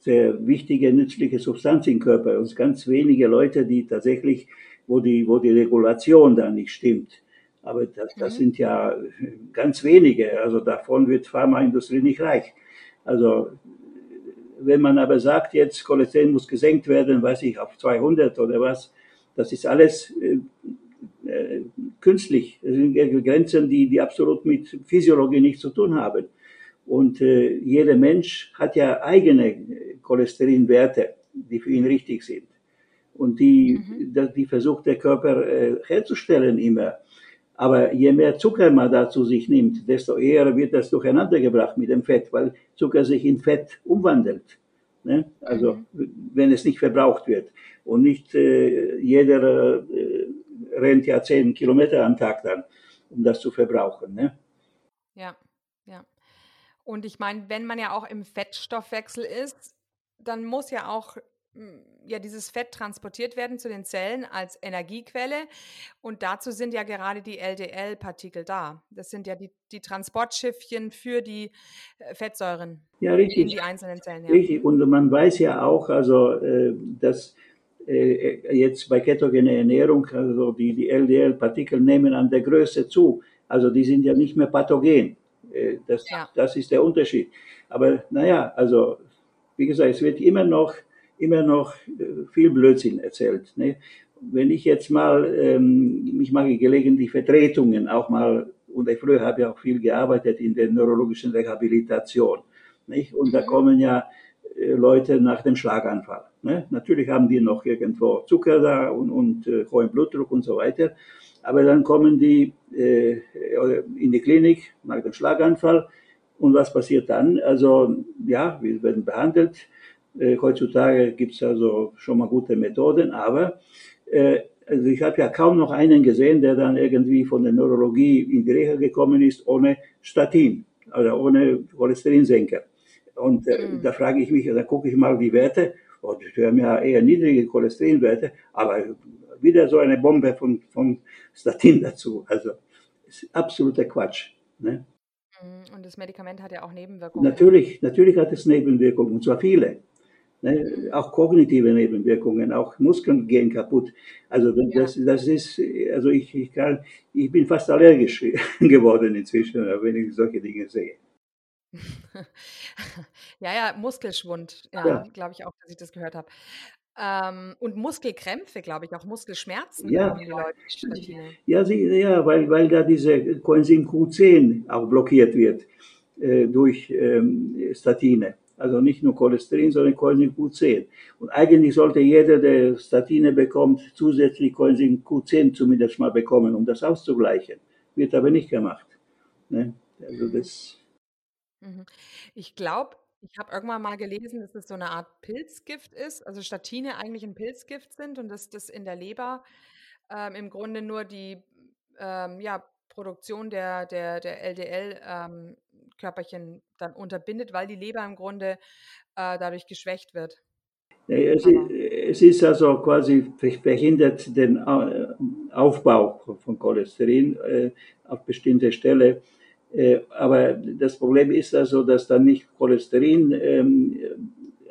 sehr 0.00 0.46
wichtige, 0.46 0.92
nützliche 0.92 1.38
Substanz 1.38 1.86
im 1.86 1.98
Körper. 1.98 2.38
Und 2.38 2.54
ganz 2.54 2.86
wenige 2.86 3.26
Leute, 3.26 3.64
die 3.64 3.86
tatsächlich, 3.86 4.46
wo 4.86 5.00
die, 5.00 5.26
wo 5.26 5.38
die 5.38 5.50
Regulation 5.50 6.36
da 6.36 6.50
nicht 6.50 6.70
stimmt. 6.70 7.22
Aber 7.62 7.86
das, 7.86 8.14
das 8.16 8.34
mhm. 8.34 8.38
sind 8.38 8.58
ja 8.58 8.96
ganz 9.52 9.82
wenige. 9.82 10.40
Also 10.40 10.60
davon 10.60 11.08
wird 11.08 11.26
Pharmaindustrie 11.26 12.00
nicht 12.00 12.20
reich. 12.20 12.54
Also 13.04 13.50
wenn 14.60 14.80
man 14.80 14.98
aber 14.98 15.20
sagt, 15.20 15.54
jetzt 15.54 15.84
Cholesterin 15.84 16.32
muss 16.32 16.48
gesenkt 16.48 16.88
werden, 16.88 17.22
weiß 17.22 17.42
ich, 17.42 17.58
auf 17.58 17.76
200 17.76 18.38
oder 18.38 18.60
was, 18.60 18.92
das 19.34 19.52
ist 19.52 19.66
alles 19.66 20.14
äh, 20.20 20.38
äh, 21.28 21.62
künstlich. 22.00 22.58
Das 22.62 22.72
sind 22.72 22.94
Grenzen, 23.24 23.68
die, 23.68 23.88
die 23.88 24.00
absolut 24.00 24.44
mit 24.44 24.78
Physiologie 24.86 25.40
nichts 25.40 25.60
zu 25.60 25.70
tun 25.70 25.94
haben. 25.94 26.26
Und 26.86 27.20
äh, 27.20 27.56
jeder 27.58 27.96
Mensch 27.96 28.52
hat 28.54 28.76
ja 28.76 29.02
eigene 29.02 29.98
Cholesterinwerte, 30.02 31.14
die 31.32 31.58
für 31.58 31.70
ihn 31.70 31.86
richtig 31.86 32.24
sind. 32.24 32.46
Und 33.14 33.40
die, 33.40 33.78
mhm. 33.78 34.32
die 34.34 34.46
versucht 34.46 34.86
der 34.86 34.96
Körper 34.96 35.46
äh, 35.46 35.76
herzustellen 35.86 36.58
immer. 36.58 36.98
Aber 37.54 37.92
je 37.92 38.12
mehr 38.12 38.38
Zucker 38.38 38.70
man 38.70 38.92
da 38.92 39.08
zu 39.08 39.24
sich 39.24 39.48
nimmt, 39.48 39.88
desto 39.88 40.18
eher 40.18 40.54
wird 40.56 40.74
das 40.74 40.90
durcheinander 40.90 41.40
gebracht 41.40 41.78
mit 41.78 41.88
dem 41.88 42.02
Fett, 42.02 42.32
weil 42.32 42.52
Zucker 42.76 43.04
sich 43.04 43.24
in 43.24 43.38
Fett 43.38 43.80
umwandelt. 43.84 44.58
Ne? 45.04 45.30
Also 45.40 45.78
mhm. 45.92 46.30
wenn 46.34 46.52
es 46.52 46.64
nicht 46.64 46.78
verbraucht 46.78 47.26
wird. 47.26 47.50
Und 47.84 48.02
nicht 48.02 48.34
äh, 48.34 48.98
jeder 48.98 49.84
äh, 49.90 50.26
rennt 50.76 51.06
ja 51.06 51.22
zehn 51.22 51.54
Kilometer 51.54 52.04
am 52.04 52.16
Tag 52.16 52.42
dann, 52.42 52.64
um 53.10 53.24
das 53.24 53.40
zu 53.40 53.50
verbrauchen. 53.50 54.14
Ne? 54.14 54.36
Ja, 55.14 55.36
ja. 55.86 56.04
Und 56.86 57.04
ich 57.04 57.18
meine, 57.18 57.48
wenn 57.48 57.66
man 57.66 57.80
ja 57.80 57.90
auch 57.90 58.08
im 58.08 58.24
Fettstoffwechsel 58.24 59.24
ist, 59.24 59.74
dann 60.20 60.44
muss 60.44 60.70
ja 60.70 60.88
auch 60.88 61.16
hm, 61.54 61.82
ja 62.06 62.20
dieses 62.20 62.48
Fett 62.48 62.70
transportiert 62.70 63.36
werden 63.36 63.58
zu 63.58 63.68
den 63.68 63.84
Zellen 63.84 64.24
als 64.24 64.56
Energiequelle 64.62 65.34
und 66.00 66.22
dazu 66.22 66.52
sind 66.52 66.72
ja 66.72 66.84
gerade 66.84 67.22
die 67.22 67.38
LDL-Partikel 67.38 68.44
da. 68.44 68.84
Das 68.90 69.10
sind 69.10 69.26
ja 69.26 69.34
die, 69.34 69.50
die 69.72 69.80
Transportschiffchen 69.80 70.92
für 70.92 71.22
die 71.22 71.50
äh, 71.98 72.14
Fettsäuren 72.14 72.82
ja, 73.00 73.14
richtig. 73.14 73.38
in 73.38 73.48
die 73.48 73.60
einzelnen 73.60 74.00
Zellen. 74.00 74.24
Ja. 74.24 74.30
Richtig, 74.30 74.64
und 74.64 74.78
man 74.88 75.10
weiß 75.10 75.40
ja 75.40 75.66
auch, 75.66 75.88
also 75.88 76.34
äh, 76.34 76.72
dass 77.00 77.34
äh, 77.84 78.56
jetzt 78.56 78.88
bei 78.88 79.00
ketogener 79.00 79.52
Ernährung, 79.52 80.06
also 80.12 80.52
die, 80.52 80.72
die 80.72 80.88
LDL-Partikel 80.88 81.80
nehmen 81.80 82.14
an 82.14 82.30
der 82.30 82.42
Größe 82.42 82.86
zu. 82.86 83.22
Also 83.48 83.70
die 83.70 83.84
sind 83.84 84.04
ja 84.04 84.14
nicht 84.14 84.36
mehr 84.36 84.46
pathogen. 84.46 85.16
Das, 85.86 86.08
ja. 86.10 86.28
das 86.34 86.56
ist 86.56 86.70
der 86.70 86.82
Unterschied. 86.82 87.30
Aber 87.68 88.04
naja, 88.10 88.52
also 88.56 88.98
wie 89.56 89.66
gesagt, 89.66 89.90
es 89.90 90.02
wird 90.02 90.20
immer 90.20 90.44
noch, 90.44 90.74
immer 91.18 91.42
noch 91.42 91.74
äh, 91.86 92.26
viel 92.32 92.50
Blödsinn 92.50 92.98
erzählt. 92.98 93.52
Ne? 93.56 93.76
Wenn 94.20 94.50
ich 94.50 94.64
jetzt 94.64 94.90
mal, 94.90 95.24
ähm, 95.34 96.20
ich 96.20 96.32
mache 96.32 96.56
gelegentlich 96.56 97.10
Vertretungen 97.10 97.88
auch 97.88 98.08
mal, 98.08 98.50
und 98.72 98.88
ich 98.88 98.98
früher 98.98 99.20
habe 99.20 99.42
ja 99.42 99.52
auch 99.52 99.58
viel 99.58 99.80
gearbeitet 99.80 100.40
in 100.40 100.54
der 100.54 100.70
neurologischen 100.70 101.32
Rehabilitation. 101.32 102.40
Nicht? 102.86 103.14
Und 103.14 103.32
da 103.32 103.40
mhm. 103.40 103.46
kommen 103.46 103.78
ja 103.78 104.04
äh, 104.56 104.72
Leute 104.72 105.20
nach 105.20 105.42
dem 105.42 105.56
Schlaganfall. 105.56 106.24
Ne? 106.42 106.66
Natürlich 106.70 107.08
haben 107.08 107.28
die 107.28 107.40
noch 107.40 107.64
irgendwo 107.64 108.20
Zucker 108.26 108.60
da 108.60 108.90
und, 108.90 109.10
und 109.10 109.46
äh, 109.46 109.64
hohen 109.70 109.90
Blutdruck 109.90 110.30
und 110.30 110.42
so 110.42 110.56
weiter. 110.56 110.92
Aber 111.46 111.62
dann 111.62 111.84
kommen 111.84 112.18
die 112.18 112.52
äh, 112.76 113.20
in 113.96 114.10
die 114.10 114.20
Klinik 114.20 114.74
nach 114.82 115.00
dem 115.00 115.12
Schlaganfall 115.12 115.86
und 116.40 116.54
was 116.54 116.72
passiert 116.72 117.08
dann? 117.08 117.38
Also 117.38 117.94
ja, 118.26 118.58
wir 118.60 118.82
werden 118.82 119.04
behandelt. 119.04 119.68
Äh, 120.18 120.36
heutzutage 120.38 121.12
gibt 121.12 121.34
es 121.34 121.42
also 121.44 121.92
schon 121.96 122.18
mal 122.18 122.26
gute 122.26 122.56
Methoden, 122.56 123.12
aber 123.12 123.60
äh, 124.10 124.40
also 124.66 124.86
ich 124.86 125.00
habe 125.02 125.18
ja 125.18 125.28
kaum 125.28 125.56
noch 125.58 125.70
einen 125.70 126.02
gesehen, 126.02 126.42
der 126.42 126.56
dann 126.56 126.76
irgendwie 126.76 127.24
von 127.24 127.44
der 127.44 127.52
Neurologie 127.52 128.22
in 128.22 128.44
die 128.44 128.50
Reha 128.50 128.74
gekommen 128.74 129.22
ist 129.22 129.46
ohne 129.46 129.76
Statin 130.02 130.64
oder 130.98 131.16
ohne 131.16 131.60
Cholesterinsenker. 131.76 132.62
Und 133.14 133.46
äh, 133.46 133.68
mhm. 133.68 133.82
da 133.82 133.92
frage 133.92 134.20
ich 134.20 134.32
mich, 134.32 134.46
da 134.46 134.64
gucke 134.64 134.88
ich 134.88 134.96
mal 134.96 135.16
die 135.16 135.32
Werte, 135.32 135.74
und 136.00 136.18
wir 136.34 136.48
haben 136.48 136.58
ja 136.58 136.80
eher 136.80 137.02
niedrige 137.02 137.46
Cholesterinwerte, 137.46 138.32
aber 138.52 138.84
wieder 139.42 139.68
so 139.68 139.78
eine 139.78 139.98
Bombe 139.98 140.34
von, 140.34 140.62
von 140.70 140.98
Statin 141.32 141.80
dazu. 141.80 142.24
Also 142.28 142.52
ist 143.06 143.28
absoluter 143.32 143.84
Quatsch. 143.84 144.30
Ne? 144.58 144.84
Mhm, 145.42 145.74
und 145.74 145.84
das 145.84 145.96
Medikament 145.96 146.42
hat 146.42 146.52
ja 146.52 146.62
auch 146.62 146.72
Nebenwirkungen. 146.72 147.28
Natürlich, 147.28 147.82
natürlich 147.82 148.16
hat 148.16 148.32
es 148.32 148.46
Nebenwirkungen, 148.46 149.14
und 149.14 149.24
zwar 149.24 149.38
viele. 149.38 149.80
Ne? 150.42 150.52
Mhm. 150.76 150.92
Auch 150.92 151.12
kognitive 151.12 151.72
Nebenwirkungen, 151.72 152.52
auch 152.52 152.78
Muskeln 152.78 153.26
gehen 153.26 153.52
kaputt. 153.52 153.92
Also 154.28 154.52
das, 154.52 154.96
ja. 154.96 155.04
das 155.04 155.26
ist, 155.26 155.60
also 155.92 156.10
ich, 156.10 156.34
ich, 156.34 156.52
kann, 156.52 156.84
ich 157.12 157.30
bin 157.30 157.46
fast 157.46 157.70
allergisch 157.70 158.20
geworden 158.60 159.14
inzwischen, 159.14 159.64
wenn 159.64 159.96
ich 159.96 160.14
solche 160.14 160.40
Dinge 160.40 160.68
sehe. 160.68 160.96
ja, 163.40 163.54
ja, 163.54 163.74
Muskelschwund, 163.76 164.68
ja, 164.72 164.86
ja. 164.86 165.04
glaube 165.12 165.32
ich 165.32 165.44
auch, 165.44 165.52
dass 165.60 165.70
ich 165.70 165.76
das 165.76 165.92
gehört 165.92 166.14
habe. 166.14 166.28
Ähm, 166.98 167.56
und 167.58 167.76
Muskelkrämpfe, 167.76 168.62
glaube 168.62 168.86
ich, 168.86 168.94
auch 168.94 169.04
Muskelschmerzen. 169.04 169.90
Ja, 169.90 170.18
ja, 171.44 171.64
sie, 171.64 172.00
ja 172.00 172.24
weil, 172.24 172.48
weil 172.48 172.68
da 172.68 172.82
diese 172.82 173.38
Coenzym 173.40 173.86
Q10 173.86 174.68
auch 174.70 174.88
blockiert 174.88 175.34
wird 175.34 175.66
äh, 176.18 176.46
durch 176.46 176.90
ähm, 176.90 177.70
Statine. 177.72 178.36
Also 178.56 178.80
nicht 178.80 179.02
nur 179.02 179.14
Cholesterin, 179.14 179.70
sondern 179.70 179.94
Coenzym 179.94 180.34
Q10. 180.34 180.86
Und 181.18 181.28
eigentlich 181.28 181.74
sollte 181.74 182.00
jeder, 182.00 182.38
der 182.38 182.78
Statine 182.78 183.32
bekommt, 183.32 183.82
zusätzlich 183.92 184.54
Coenzym 184.54 185.02
Q10 185.04 185.52
zumindest 185.52 185.98
mal 185.98 186.10
bekommen, 186.10 186.54
um 186.54 186.64
das 186.64 186.82
auszugleichen. 186.82 187.60
Wird 187.94 188.14
aber 188.14 188.30
nicht 188.30 188.48
gemacht. 188.48 188.86
Ne? 189.50 189.74
Also 190.00 190.28
das 190.28 190.78
mhm. 191.60 191.84
ich 192.34 192.54
glaube, 192.54 192.96
Ich 193.30 193.38
habe 193.38 193.52
irgendwann 193.52 193.82
mal 193.82 193.96
gelesen, 193.96 194.40
dass 194.40 194.54
es 194.54 194.68
so 194.68 194.74
eine 194.74 194.90
Art 194.90 195.08
Pilzgift 195.20 195.94
ist, 195.94 196.26
also 196.26 196.42
Statine 196.42 196.96
eigentlich 196.96 197.24
ein 197.24 197.34
Pilzgift 197.34 197.92
sind 197.94 198.18
und 198.18 198.28
dass 198.28 198.48
das 198.48 198.68
in 198.68 198.84
der 198.84 198.96
Leber 198.96 199.42
ähm, 200.10 200.34
im 200.34 200.50
Grunde 200.50 200.82
nur 200.82 201.04
die 201.04 201.42
ähm, 201.98 202.40
ja, 202.40 202.64
Produktion 202.88 203.50
der, 203.50 203.86
der, 203.86 204.20
der 204.20 204.42
LDL-Körperchen 204.42 206.42
ähm, 206.42 206.62
dann 206.78 206.92
unterbindet, 206.92 207.52
weil 207.52 207.66
die 207.66 207.76
Leber 207.76 208.04
im 208.04 208.16
Grunde 208.16 208.58
äh, 209.16 209.38
dadurch 209.38 209.66
geschwächt 209.66 210.14
wird. 210.14 210.40
Es, 211.08 211.46
es, 211.46 212.22
ist 212.22 212.42
also 212.42 212.78
quasi 212.78 213.32
verhindert 213.62 214.36
den 214.36 214.56
äh, 214.56 215.06
Aufbau 215.52 216.20
von 216.38 216.58
Cholesterin 216.58 217.36
äh, 217.36 217.70
auf 218.04 218.24
bestimmte 218.24 218.72
Stelle. 218.72 219.22
Äh, 219.72 220.00
aber 220.10 220.52
das 220.52 220.98
Problem 220.98 221.30
ist 221.30 221.54
also, 221.54 221.82
dass 221.82 222.06
dann 222.06 222.24
nicht 222.24 222.46
Cholesterin, 222.56 223.32
ähm, 223.32 223.96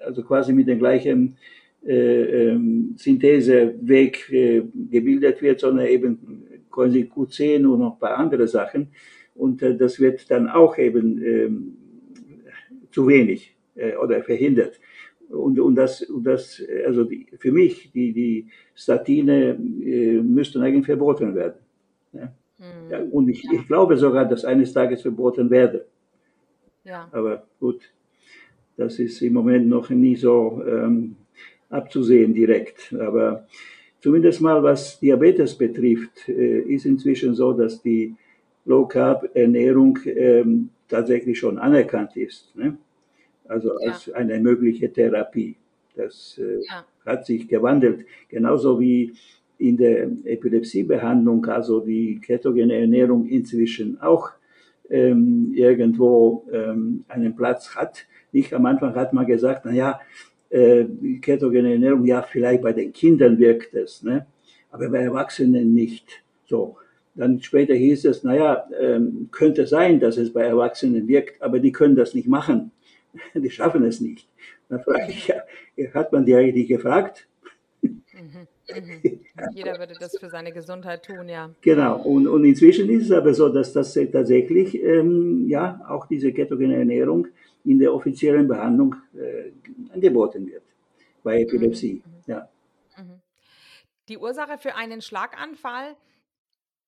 also 0.03 0.23
quasi 0.23 0.53
mit 0.53 0.67
dem 0.67 0.79
gleichen 0.79 1.37
ähm, 1.87 2.95
Syntheseweg 2.97 4.27
gebildet 4.91 5.41
wird, 5.41 5.59
sondern 5.59 5.85
eben 5.87 6.43
quasi 6.71 7.09
Q10 7.13 7.65
und 7.65 7.79
noch 7.79 7.93
ein 7.93 7.99
paar 7.99 8.17
andere 8.17 8.47
Sachen. 8.47 8.87
Und 9.35 9.61
das 9.61 9.99
wird 9.99 10.29
dann 10.31 10.47
auch 10.47 10.77
eben 10.77 11.21
ähm, 11.23 11.77
zu 12.91 13.07
wenig 13.07 13.55
oder 14.01 14.23
verhindert. 14.23 14.79
Und, 15.29 15.59
und 15.59 15.75
das, 15.75 16.01
und 16.03 16.23
das 16.23 16.61
also 16.85 17.03
die, 17.03 17.27
für 17.37 17.51
mich, 17.51 17.91
die, 17.91 18.13
die 18.13 18.47
Statine 18.73 19.57
äh, 19.83 20.21
müssten 20.21 20.61
eigentlich 20.61 20.85
verboten 20.85 21.35
werden. 21.35 21.59
Ja? 22.13 22.33
Hm. 22.59 22.89
Ja, 22.89 22.99
und 23.11 23.29
ich, 23.29 23.43
ja. 23.43 23.53
ich 23.53 23.67
glaube 23.67 23.97
sogar, 23.97 24.25
dass 24.25 24.45
eines 24.45 24.73
Tages 24.73 25.01
verboten 25.01 25.49
werde. 25.49 25.85
Ja. 26.83 27.09
Aber 27.11 27.45
gut, 27.59 27.81
das 28.77 28.99
ist 28.99 29.21
im 29.21 29.33
Moment 29.33 29.67
noch 29.67 29.89
nie 29.89 30.15
so 30.15 30.61
ähm, 30.65 31.15
abzusehen 31.69 32.33
direkt. 32.33 32.93
Aber 32.93 33.47
zumindest 34.01 34.41
mal 34.41 34.61
was 34.61 34.99
Diabetes 34.99 35.55
betrifft, 35.55 36.29
äh, 36.29 36.59
ist 36.61 36.85
inzwischen 36.85 37.33
so, 37.33 37.53
dass 37.53 37.81
die 37.81 38.15
Low 38.65 38.85
Carb 38.87 39.29
Ernährung 39.35 39.99
ähm, 40.05 40.69
tatsächlich 40.87 41.39
schon 41.39 41.57
anerkannt 41.57 42.15
ist. 42.15 42.55
Ne? 42.55 42.77
also 43.47 43.79
ja. 43.79 43.91
als 43.91 44.11
eine 44.11 44.39
mögliche 44.39 44.91
Therapie. 44.91 45.55
Das 45.95 46.37
äh, 46.37 46.61
ja. 46.65 46.85
hat 47.05 47.25
sich 47.25 47.47
gewandelt, 47.47 48.05
genauso 48.29 48.79
wie 48.79 49.13
in 49.57 49.77
der 49.77 50.09
Epilepsiebehandlung, 50.23 51.45
also 51.45 51.79
die 51.79 52.19
ketogene 52.19 52.75
Ernährung 52.75 53.25
inzwischen 53.27 53.99
auch 54.01 54.31
ähm, 54.89 55.51
irgendwo 55.55 56.45
ähm, 56.51 57.05
einen 57.07 57.35
Platz 57.35 57.75
hat. 57.75 58.05
Nicht 58.31 58.53
am 58.53 58.65
Anfang 58.65 58.95
hat 58.95 59.13
man 59.13 59.25
gesagt, 59.25 59.65
na 59.65 59.71
ja, 59.71 59.99
äh, 60.49 60.85
ketogene 61.21 61.73
Ernährung, 61.73 62.05
ja, 62.05 62.21
vielleicht 62.21 62.61
bei 62.61 62.73
den 62.73 62.93
Kindern 62.93 63.39
wirkt 63.39 63.73
es, 63.73 64.03
ne? 64.03 64.25
aber 64.71 64.89
bei 64.89 64.99
Erwachsenen 64.99 65.73
nicht. 65.73 66.23
So. 66.45 66.77
Dann 67.15 67.41
später 67.41 67.73
hieß 67.73 68.05
es, 68.05 68.23
naja, 68.23 68.67
ähm, 68.77 69.29
könnte 69.31 69.67
sein, 69.67 70.01
dass 70.01 70.17
es 70.17 70.33
bei 70.33 70.43
Erwachsenen 70.43 71.07
wirkt, 71.07 71.41
aber 71.41 71.59
die 71.59 71.71
können 71.71 71.95
das 71.95 72.13
nicht 72.13 72.27
machen. 72.27 72.71
die 73.33 73.49
schaffen 73.49 73.85
es 73.85 74.01
nicht. 74.01 74.27
Dann 74.67 74.81
frage 74.81 75.05
ich, 75.09 75.27
ja, 75.27 75.35
hat 75.93 76.11
man 76.11 76.25
die 76.25 76.35
eigentlich 76.35 76.67
gefragt? 76.67 77.27
Mhm, 78.69 79.01
mhm. 79.03 79.19
Jeder 79.53 79.77
würde 79.79 79.95
das 79.99 80.17
für 80.17 80.29
seine 80.29 80.51
Gesundheit 80.51 81.03
tun, 81.03 81.29
ja. 81.29 81.49
Genau, 81.61 82.01
und, 82.01 82.27
und 82.27 82.45
inzwischen 82.45 82.89
ist 82.89 83.05
es 83.05 83.11
aber 83.11 83.33
so, 83.33 83.49
dass 83.49 83.73
das 83.73 83.93
tatsächlich, 83.93 84.81
ähm, 84.81 85.47
ja, 85.47 85.81
auch 85.87 86.07
diese 86.07 86.31
ketogene 86.31 86.77
Ernährung 86.77 87.27
in 87.63 87.79
der 87.79 87.93
offiziellen 87.93 88.47
Behandlung 88.47 88.95
äh, 89.15 89.51
angeboten 89.93 90.47
wird, 90.47 90.63
bei 91.23 91.41
Epilepsie, 91.41 92.03
mhm. 92.05 92.23
ja. 92.27 92.49
Mhm. 92.97 93.21
Die 94.09 94.17
Ursache 94.17 94.57
für 94.57 94.75
einen 94.75 95.01
Schlaganfall, 95.01 95.95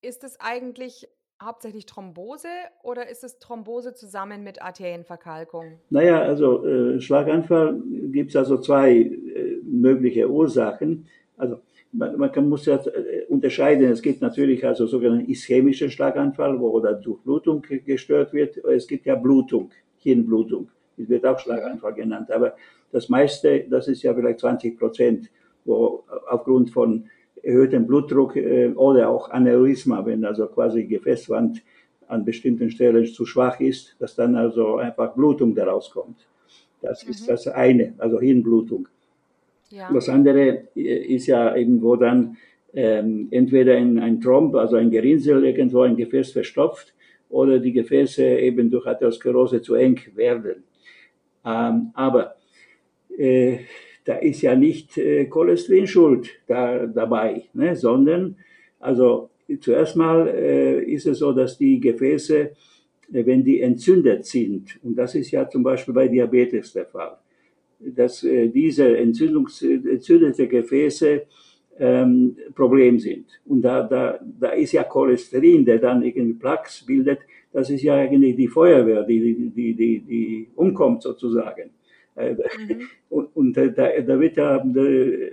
ist 0.02 0.24
es 0.24 0.40
eigentlich 0.40 1.08
hauptsächlich 1.42 1.86
Thrombose 1.86 2.48
oder 2.84 3.10
ist 3.10 3.24
es 3.24 3.40
Thrombose 3.40 3.94
zusammen 3.94 4.44
mit 4.44 4.62
Arterienverkalkung? 4.62 5.80
Naja, 5.90 6.22
also 6.22 6.66
äh, 6.66 7.00
Schlaganfall 7.00 7.82
gibt 8.12 8.32
es 8.32 8.36
also 8.36 8.58
zwei 8.58 8.94
äh, 8.94 9.60
mögliche 9.64 10.30
Ursachen. 10.30 11.08
Also 11.38 11.60
man, 11.92 12.18
man 12.18 12.32
kann, 12.32 12.50
muss 12.50 12.66
ja 12.66 12.76
äh, 12.76 13.26
unterscheiden. 13.30 13.92
Es 13.92 14.02
gibt 14.02 14.22
natürlich 14.22 14.66
also 14.66 14.88
sogenannten 14.88 15.30
ischämischen 15.30 15.90
Schlaganfall, 15.90 16.60
wo 16.60 16.80
da 16.80 16.94
Durchblutung 16.94 17.64
gestört 17.86 18.34
wird. 18.34 18.58
Es 18.58 18.88
gibt 18.88 19.06
ja 19.06 19.16
Blutung, 19.16 19.72
Hirnblutung. 20.00 20.70
Das 20.98 21.10
wird 21.10 21.26
auch 21.26 21.40
Schlaganfall 21.40 21.94
genannt. 21.94 22.32
Aber 22.32 22.56
das 22.92 23.10
meiste, 23.10 23.66
das 23.70 23.88
ist 23.88 24.04
ja 24.04 24.14
vielleicht 24.14 24.40
20 24.40 24.78
Prozent, 24.78 25.30
wo 25.66 26.04
aufgrund 26.30 26.72
von 26.72 27.06
erhöhten 27.44 27.88
Blutdruck 27.88 28.36
äh, 28.36 28.70
oder 28.70 29.10
auch 29.10 29.30
Aneurysma, 29.30 30.06
wenn 30.06 30.26
also 30.26 30.48
quasi 30.48 30.84
Gefäßwand 30.86 31.62
an 32.08 32.26
bestimmten 32.26 32.70
Stellen 32.72 33.06
zu 33.06 33.26
schwach 33.26 33.60
ist, 33.60 33.96
dass 34.00 34.16
dann 34.16 34.36
also 34.36 34.78
einfach 34.78 35.14
Blutung 35.14 35.54
daraus 35.56 35.92
kommt. 35.92 36.28
Das 36.82 37.04
mhm. 37.04 37.12
ist 37.12 37.30
das 37.30 37.48
eine, 37.48 37.94
also 37.98 38.20
Hirnblutung. 38.20 38.88
Ja. 39.70 39.92
Das 39.94 40.10
andere 40.10 40.68
äh, 40.76 41.16
ist 41.16 41.28
ja 41.28 41.56
irgendwo 41.56 41.96
dann 41.96 42.38
ähm, 42.74 43.28
entweder 43.32 43.76
ein, 43.76 44.00
ein 44.00 44.22
Tromb, 44.22 44.56
also 44.56 44.76
ein 44.76 44.92
Gerinnsel 44.92 45.46
irgendwo 45.46 45.82
ein 45.82 45.96
Gefäß 45.96 46.32
verstopft 46.32 46.94
oder 47.30 47.60
die 47.60 47.74
Gefäße 47.74 48.24
eben 48.24 48.70
durch 48.70 48.86
Atherosklerose 48.86 49.62
zu 49.62 49.76
eng 49.76 50.00
werden. 50.16 50.64
Ähm, 51.46 51.92
aber 51.94 52.36
äh, 53.18 53.60
da 54.06 54.16
ist 54.16 54.42
ja 54.42 54.56
nicht 54.56 54.98
äh, 54.98 55.26
Cholesterin 55.26 55.88
schuld 55.88 56.30
da, 56.48 56.86
dabei, 56.86 57.44
ne? 57.54 57.76
sondern 57.76 58.38
also 58.80 59.30
zuerst 59.60 59.96
mal 59.96 60.28
äh, 60.28 60.84
ist 60.84 61.08
es 61.08 61.20
so, 61.20 61.34
dass 61.34 61.58
die 61.58 61.80
Gefäße, 61.80 62.40
äh, 62.40 62.52
wenn 63.26 63.44
die 63.44 63.62
entzündet 63.62 64.26
sind, 64.26 64.80
und 64.84 64.96
das 64.96 65.16
ist 65.16 65.32
ja 65.32 65.50
zum 65.50 65.64
Beispiel 65.64 65.94
bei 65.94 66.08
Diabetes 66.08 66.74
der 66.74 66.86
Fall, 66.86 67.18
dass 67.80 68.24
äh, 68.24 68.50
diese 68.50 68.98
Entzündungs 68.98 69.62
entzündete 69.62 70.48
Gefäße 70.48 71.24
ähm, 71.80 72.36
Problem 72.56 73.00
sind. 73.00 73.26
Und 73.46 73.62
da, 73.62 73.84
da, 73.84 74.20
da 74.40 74.50
ist 74.50 74.72
ja 74.72 74.84
Cholesterin, 74.84 75.66
der 75.66 75.80
dann 75.80 76.04
irgendwie 76.04 76.34
Plaques 76.34 76.84
bildet, 76.86 77.20
das 77.54 77.70
ist 77.70 77.84
ja 77.84 77.96
eigentlich 77.96 78.36
die 78.36 78.48
Feuerwehr, 78.48 79.04
die, 79.04 79.52
die, 79.56 79.74
die, 79.74 80.00
die 80.00 80.48
umkommt 80.56 81.04
sozusagen. 81.04 81.70
Äh, 82.16 82.34
mhm. 82.34 82.82
Und, 83.10 83.30
und 83.36 83.56
da, 83.56 83.68
da 83.68 84.20
wird 84.20 84.36
ja, 84.36 84.62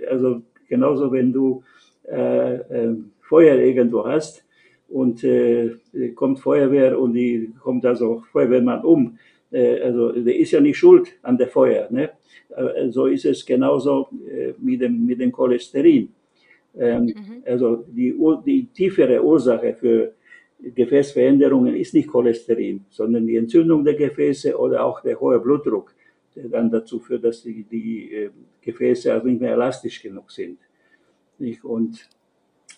also 0.09 0.41
genauso 0.69 1.11
wenn 1.11 1.33
du 1.33 1.61
äh, 2.07 2.55
äh, 2.55 2.95
Feuer 3.19 3.57
irgendwo 3.57 4.05
hast 4.05 4.45
und 4.87 5.23
äh, 5.25 5.71
kommt 6.15 6.39
Feuerwehr 6.39 6.97
und 6.97 7.13
die 7.13 7.51
kommt 7.59 7.85
also 7.85 8.23
Feuerwehrmann 8.31 8.85
um, 8.85 9.07
äh, 9.07 9.34
also 9.57 10.11
der 10.11 10.35
ist 10.35 10.51
ja 10.51 10.59
nicht 10.59 10.77
schuld 10.77 11.13
an 11.21 11.37
der 11.37 11.47
Feuer. 11.47 11.87
Ne? 11.89 12.11
Äh, 12.49 12.89
so 12.89 13.05
ist 13.05 13.25
es 13.25 13.45
genauso 13.45 14.09
äh, 14.29 14.53
mit, 14.57 14.81
dem, 14.81 15.05
mit 15.05 15.19
dem 15.19 15.31
Cholesterin. 15.31 16.09
Ähm, 16.77 17.05
mhm. 17.05 17.43
Also 17.45 17.85
die, 17.87 18.13
die 18.45 18.65
tiefere 18.67 19.23
Ursache 19.23 19.73
für 19.73 20.13
Gefäßveränderungen 20.61 21.75
ist 21.75 21.93
nicht 21.93 22.07
Cholesterin, 22.07 22.85
sondern 22.89 23.27
die 23.27 23.37
Entzündung 23.37 23.83
der 23.83 23.93
Gefäße 23.93 24.57
oder 24.57 24.83
auch 24.83 25.01
der 25.01 25.19
hohe 25.19 25.39
Blutdruck 25.39 25.93
der 26.35 26.49
dann 26.49 26.69
dazu 26.69 26.99
führt, 26.99 27.23
dass 27.23 27.43
die, 27.43 27.63
die 27.63 28.13
äh, 28.13 28.29
Gefäße 28.61 29.13
also 29.13 29.27
nicht 29.27 29.41
mehr 29.41 29.53
elastisch 29.53 30.01
genug 30.01 30.31
sind. 30.31 30.59
Und, 31.63 32.09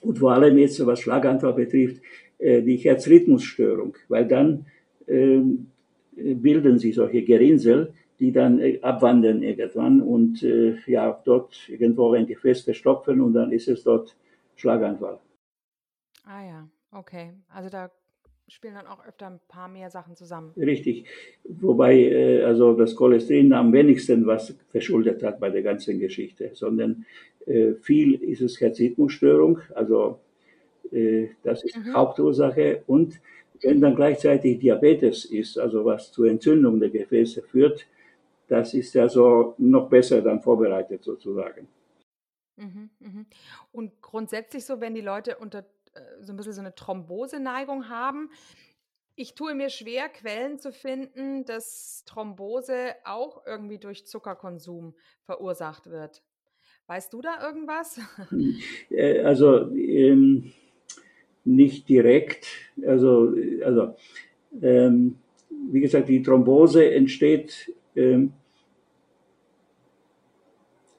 und 0.01 0.17
vor 0.17 0.34
allem 0.34 0.57
jetzt, 0.57 0.84
was 0.86 0.99
Schlaganfall 1.01 1.53
betrifft, 1.53 2.01
äh, 2.38 2.61
die 2.61 2.78
Herzrhythmusstörung, 2.78 3.95
weil 4.07 4.28
dann 4.28 4.65
ähm, 5.07 5.67
bilden 6.18 6.80
sich 6.80 6.95
solche 6.95 7.24
Gerinnsel, 7.24 7.93
die 8.20 8.32
dann 8.32 8.59
äh, 8.59 8.80
abwandern 8.82 9.43
irgendwann 9.43 10.01
und 10.01 10.41
ja, 10.86 11.22
dort 11.26 11.70
irgendwo 11.70 12.13
ein 12.13 12.28
Gefäß 12.28 12.61
verstopfen 12.61 13.22
und 13.22 13.34
dann 13.34 13.51
ist 13.51 13.68
es 13.68 13.84
dort 13.84 14.15
Schlaganfall. 14.55 15.20
Ah 16.26 16.43
ja, 16.43 16.70
okay. 16.91 17.32
Also 17.53 17.70
da 17.70 17.89
spielen 18.47 18.76
dann 18.76 18.88
auch 18.88 19.05
öfter 19.05 19.28
ein 19.28 19.39
paar 19.47 19.68
mehr 19.68 19.89
Sachen 19.89 20.15
zusammen. 20.15 20.51
Richtig. 20.57 21.05
Wobei 21.43 21.95
äh, 21.95 22.43
also 22.43 22.74
das 22.74 22.95
Cholesterin 22.95 23.53
am 23.53 23.74
wenigsten 23.74 24.26
was 24.26 24.55
verschuldet 24.70 25.24
hat 25.24 25.39
bei 25.39 25.49
der 25.49 25.63
ganzen 25.63 25.99
Geschichte, 25.99 26.51
sondern 26.53 27.05
äh, 27.45 27.74
viel 27.82 28.15
ist 28.15 28.41
es 28.41 28.59
Herzrhythmusstörung, 28.59 29.59
also 29.76 30.20
äh, 30.91 31.28
das 31.43 31.63
ist 31.63 31.78
mhm. 31.78 31.93
Hauptursache 31.93 32.84
und 32.88 33.20
wenn 33.61 33.81
dann 33.81 33.95
gleichzeitig 33.95 34.59
Diabetes 34.59 35.25
ist, 35.25 35.57
also 35.57 35.83
was 35.85 36.11
zur 36.11 36.27
Entzündung 36.27 36.79
der 36.79 36.89
Gefäße 36.89 37.41
führt, 37.41 37.85
das 38.47 38.73
ist 38.73 38.93
ja 38.93 39.09
so 39.09 39.55
noch 39.57 39.89
besser 39.89 40.21
dann 40.21 40.41
vorbereitet 40.41 41.03
sozusagen. 41.03 41.67
Mhm, 42.55 42.89
mhm. 42.99 43.25
Und 43.71 44.01
grundsätzlich 44.01 44.65
so, 44.65 44.79
wenn 44.81 44.95
die 44.95 45.01
Leute 45.01 45.37
unter 45.37 45.59
äh, 45.93 46.01
so 46.21 46.33
ein 46.33 46.37
bisschen 46.37 46.53
so 46.53 46.61
eine 46.61 46.73
Thromboseneigung 46.73 47.89
haben, 47.89 48.29
Ich 49.19 49.33
tue 49.33 49.55
mir 49.55 49.69
schwer, 49.71 50.09
Quellen 50.09 50.59
zu 50.59 50.71
finden, 50.71 51.43
dass 51.43 52.03
Thrombose 52.05 52.93
auch 53.03 53.47
irgendwie 53.47 53.79
durch 53.79 54.05
Zuckerkonsum 54.05 54.93
verursacht 55.23 55.89
wird. 55.89 56.21
Weißt 56.85 57.11
du 57.11 57.21
da 57.21 57.43
irgendwas? 57.43 57.99
Äh, 58.91 59.21
also 59.23 59.71
ähm, 59.73 60.53
nicht 61.47 61.87
direkt. 61.89 62.47
Also, 62.85 63.33
also 63.63 63.95
ähm, 64.61 65.15
wie 65.71 65.81
gesagt, 65.81 66.09
die 66.09 66.21
Thrombose 66.21 66.91
entsteht 66.91 67.73
ähm, 67.95 68.33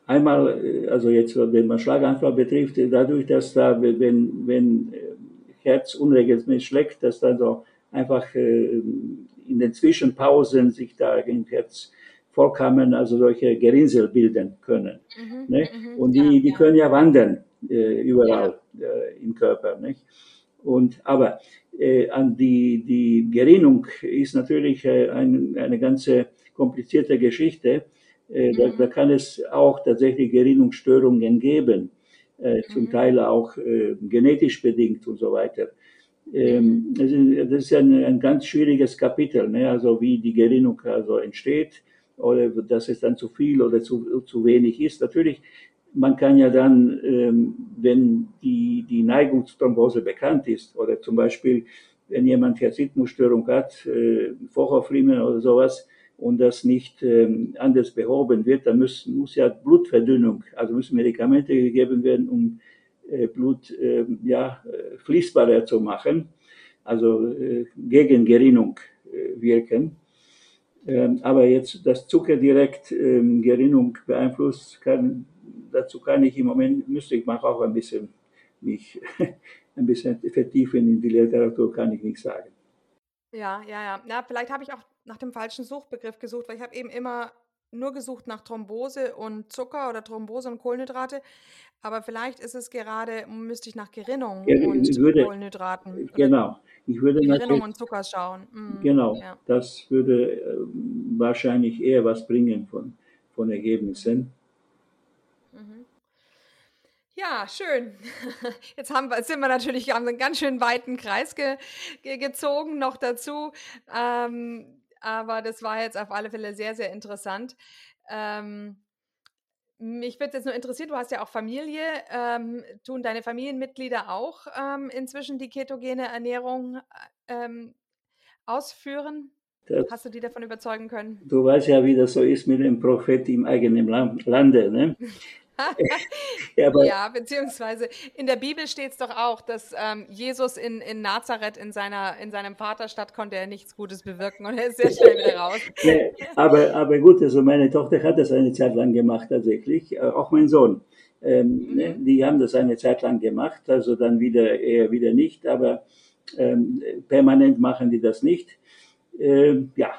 einmal, 0.07 0.64
äh, 0.64 0.88
also 0.88 1.11
jetzt, 1.11 1.36
wenn 1.36 1.66
man 1.66 1.78
Schlaganfall 1.78 2.32
betrifft, 2.32 2.76
dadurch, 2.90 3.26
dass 3.26 3.53
da, 3.53 3.80
wenn, 3.80 4.46
wenn 4.46 4.92
äh, 4.92 4.99
Herz 5.62 5.94
unregelmäßig 5.94 6.66
schlägt, 6.66 7.03
dass 7.03 7.20
dann 7.20 7.38
so 7.38 7.64
einfach 7.92 8.34
äh, 8.34 8.80
in 9.46 9.59
den 9.59 9.72
Zwischenpausen 9.72 10.70
sich 10.70 10.96
da 10.96 11.16
im 11.18 11.44
Herz 11.44 11.92
Vorkammern, 12.30 12.94
also 12.94 13.18
solche 13.18 13.57
Gerinnsel 13.57 14.09
bilden 14.09 14.55
können. 14.61 15.01
Mhm, 15.18 15.44
ne? 15.49 15.68
Mhm, 15.74 15.99
und 15.99 16.12
die, 16.12 16.36
ja, 16.36 16.40
die 16.42 16.53
können 16.53 16.76
ja 16.76 16.92
wandern 16.92 17.42
äh, 17.68 18.01
überall 18.03 18.61
ja. 18.78 18.86
äh, 18.86 19.16
im 19.20 19.34
Körper. 19.34 19.76
Nicht? 19.78 20.01
Und, 20.62 21.00
aber 21.04 21.40
äh, 21.78 22.11
an 22.11 22.36
die, 22.36 22.84
die 22.84 23.28
Gerinnung 23.30 23.86
ist 24.02 24.34
natürlich 24.34 24.84
äh, 24.84 25.09
ein, 25.11 25.56
eine 25.56 25.78
ganze 25.78 26.26
komplizierte 26.54 27.18
Geschichte. 27.18 27.84
Äh, 28.30 28.52
mhm. 28.52 28.56
da, 28.56 28.68
da 28.76 28.86
kann 28.88 29.11
es 29.11 29.42
auch 29.50 29.82
tatsächlich 29.84 30.32
Gerinnungsstörungen 30.32 31.38
geben, 31.40 31.90
äh, 32.38 32.62
zum 32.72 32.84
mhm. 32.84 32.90
Teil 32.90 33.18
auch 33.20 33.56
äh, 33.56 33.94
genetisch 34.02 34.61
bedingt 34.61 35.06
und 35.06 35.18
so 35.18 35.32
weiter. 35.32 35.68
Ähm, 36.32 36.88
mhm. 36.90 37.48
das 37.48 37.64
ist 37.64 37.72
ein, 37.72 38.04
ein 38.04 38.20
ganz 38.20 38.44
schwieriges 38.44 38.98
Kapitel, 38.98 39.48
ne? 39.48 39.70
also 39.70 40.00
wie 40.00 40.18
die 40.18 40.34
Gerinnung 40.34 40.80
also 40.84 41.18
entsteht 41.18 41.82
oder 42.18 42.48
dass 42.50 42.88
es 42.88 43.00
dann 43.00 43.16
zu 43.16 43.28
viel 43.28 43.62
oder 43.62 43.80
zu, 43.80 44.20
zu 44.22 44.44
wenig 44.44 44.80
ist. 44.80 45.00
Natürlich, 45.00 45.40
man 45.95 46.16
kann 46.16 46.39
ja 46.39 46.51
dann, 46.51 47.01
ähm, 47.03 47.55
wenn 47.76 48.28
die, 48.43 48.84
die 48.89 49.03
Neigung 49.03 49.47
zur 49.47 49.59
Thrombose 49.59 50.03
bekannt 50.03 50.47
ist 50.49 50.76
oder 50.76 51.01
zum 51.01 51.16
Beispiel, 51.16 51.64
wenn 52.09 52.26
jemand 52.26 52.61
Herzrhythmusstörung 52.61 53.47
hat, 53.49 53.86
äh, 53.86 54.32
Vorhofflimmern 54.51 55.20
oder 55.20 55.41
sowas, 55.41 55.86
und 56.18 56.39
das 56.39 56.64
nicht 56.64 57.03
ähm, 57.03 57.55
anders 57.59 57.93
behoben 57.93 58.45
wird, 58.45 58.66
dann 58.66 58.80
muss, 58.80 59.07
muss 59.07 59.36
ja 59.36 59.49
Blutverdünnung, 59.49 60.43
also 60.57 60.74
müssen 60.74 60.97
Medikamente 60.97 61.55
gegeben 61.55 62.03
werden, 62.03 62.28
um 62.28 62.61
äh, 63.09 63.28
Blut 63.28 63.70
äh, 63.70 64.05
ja, 64.24 64.62
fließbarer 65.05 65.64
zu 65.64 65.80
machen, 65.80 66.28
also 66.82 67.28
äh, 67.28 67.66
gegen 67.76 68.24
Gerinnung 68.24 68.80
äh, 69.12 69.41
wirken. 69.41 69.93
Ähm, 70.86 71.20
aber 71.22 71.45
jetzt, 71.45 71.86
dass 71.86 72.09
Zucker 72.09 72.36
direkt 72.36 72.91
ähm, 72.91 73.41
Gerinnung 73.41 73.97
beeinflusst, 74.07 74.80
kann, 74.80 75.24
dazu 75.71 76.01
kann 76.01 76.23
ich 76.25 76.37
im 76.39 76.47
Moment, 76.47 76.89
müsste 76.89 77.16
ich 77.16 77.27
mal 77.27 77.39
auch 77.39 77.61
ein 77.62 77.73
bisschen 77.73 78.09
mich 78.61 79.01
ein 79.77 79.87
bisschen 79.87 80.21
vertiefen 80.33 80.89
in 80.89 81.01
die 81.01 81.09
Literatur, 81.09 81.73
kann 81.73 81.93
ich 81.93 82.03
nicht 82.03 82.21
sagen. 82.21 82.51
Ja, 83.33 83.62
ja, 83.62 83.83
ja. 83.83 84.03
Na, 84.07 84.23
vielleicht 84.23 84.51
habe 84.51 84.62
ich 84.62 84.73
auch 84.73 84.83
nach 85.05 85.19
dem 85.19 85.33
falschen 85.33 85.64
Suchbegriff 85.64 86.19
gesucht, 86.19 86.49
weil 86.49 86.57
ich 86.57 86.62
habe 86.62 86.75
eben 86.75 86.89
immer 86.89 87.33
nur 87.71 87.93
gesucht 87.93 88.27
nach 88.27 88.41
Thrombose 88.41 89.14
und 89.14 89.53
Zucker 89.53 89.91
oder 89.91 90.03
Thrombose 90.03 90.49
und 90.49 90.59
Kohlenhydrate. 90.59 91.21
Aber 91.83 92.03
vielleicht 92.03 92.41
ist 92.41 92.55
es 92.55 92.71
gerade, 92.71 93.27
müsste 93.29 93.69
ich 93.69 93.77
nach 93.77 93.91
Gerinnung 93.93 94.45
ja, 94.49 94.66
und 94.66 94.97
würde, 94.97 95.25
Kohlenhydraten. 95.25 96.11
Genau. 96.14 96.59
Ich 96.87 97.01
würde 97.03 97.21
Gerinnung 97.21 97.61
und 97.61 97.77
Zucker 97.77 98.03
schauen. 98.03 98.49
Mhm, 98.51 98.81
genau. 98.83 99.14
Ja. 99.21 99.39
Das 99.47 99.87
würde 99.91 100.41
äh, 100.41 100.57
wahrscheinlich 101.19 101.83
eher 101.83 102.05
was 102.05 102.27
bringen 102.27 102.66
von, 102.66 102.97
von 103.35 103.51
Ergebnissen. 103.51 104.33
Ja, 107.19 107.49
schön. 107.49 107.95
Jetzt 108.77 108.95
haben 108.95 109.09
wir, 109.11 109.21
sind 109.25 109.41
wir 109.41 109.49
natürlich 109.49 109.91
haben 109.91 110.07
einen 110.07 110.19
ganz 110.19 110.39
schön 110.39 110.61
weiten 110.61 110.97
Kreis 110.97 111.35
ge, 111.35 111.57
ge, 112.03 112.16
gezogen 112.16 112.79
noch 112.79 112.97
dazu. 112.97 113.51
Ähm, 113.93 114.81
aber 115.01 115.43
das 115.43 115.62
war 115.62 115.81
jetzt 115.81 115.97
auf 115.97 116.12
alle 116.12 116.31
Fälle 116.31 116.55
sehr, 116.55 116.77
sehr 116.77 116.93
interessant. 116.93 117.57
Ähm, 118.09 118.77
mich 119.79 120.21
würde 120.21 120.37
jetzt 120.37 120.45
nur 120.45 120.55
interessieren, 120.55 120.91
du 120.91 120.97
hast 120.97 121.11
ja 121.11 121.21
auch 121.21 121.29
Familie. 121.29 121.83
Ähm, 122.11 122.62
tun 122.85 123.03
deine 123.03 123.23
Familienmitglieder 123.23 124.11
auch 124.11 124.47
ähm, 124.57 124.89
inzwischen 124.89 125.39
die 125.39 125.49
ketogene 125.49 126.07
Ernährung 126.07 126.79
ähm, 127.27 127.75
ausführen? 128.47 129.33
Das, 129.66 129.87
hast 129.91 130.05
du 130.05 130.09
die 130.09 130.21
davon 130.21 130.45
überzeugen 130.45 130.89
können? 130.89 131.21
Du 131.25 131.45
weißt 131.45 131.66
ja, 131.66 131.85
wie 131.85 131.97
das 131.97 132.12
so 132.12 132.23
ist 132.23 132.47
mit 132.47 132.61
dem 132.61 132.79
Prophet 132.79 133.29
im 133.29 133.45
eigenen 133.45 133.89
Lande. 133.89 134.71
Ne? 134.71 134.97
ja, 136.56 137.09
beziehungsweise 137.09 137.88
in 138.14 138.26
der 138.26 138.36
Bibel 138.36 138.66
steht 138.66 138.92
es 138.92 138.96
doch 138.96 139.11
auch, 139.11 139.40
dass 139.40 139.74
ähm, 139.76 140.06
Jesus 140.09 140.56
in, 140.56 140.80
in 140.80 141.02
Nazareth, 141.02 141.56
in, 141.56 141.72
seiner, 141.72 142.16
in 142.22 142.30
seinem 142.30 142.56
Vaterstadt, 142.56 143.14
konnte 143.14 143.36
er 143.36 143.46
nichts 143.46 143.76
Gutes 143.76 144.02
bewirken 144.02 144.46
und 144.46 144.59
er 144.59 144.68
ist 144.68 144.76
sehr 144.76 144.90
schnell 144.90 145.18
wieder 145.18 145.36
raus. 145.36 145.61
nee, 145.84 146.12
aber, 146.36 146.74
aber 146.74 146.98
gut, 146.98 147.22
also 147.22 147.42
meine 147.42 147.70
Tochter 147.70 148.02
hat 148.02 148.18
das 148.18 148.32
eine 148.32 148.52
Zeit 148.52 148.74
lang 148.74 148.92
gemacht 148.92 149.28
tatsächlich, 149.30 149.96
äh, 149.96 150.00
auch 150.00 150.30
mein 150.30 150.48
Sohn. 150.48 150.80
Ähm, 151.20 151.66
mhm. 151.70 151.74
ne, 151.74 151.96
die 151.98 152.24
haben 152.24 152.38
das 152.38 152.54
eine 152.54 152.76
Zeit 152.76 153.02
lang 153.02 153.20
gemacht, 153.20 153.68
also 153.68 153.96
dann 153.96 154.20
wieder 154.20 154.61
eher 154.61 154.90
wieder 154.90 155.12
nicht, 155.12 155.46
aber 155.46 155.82
ähm, 156.36 156.82
permanent 157.09 157.59
machen 157.59 157.90
die 157.90 158.00
das 158.00 158.22
nicht. 158.22 158.59
Ähm, 159.18 159.72
ja, 159.74 159.94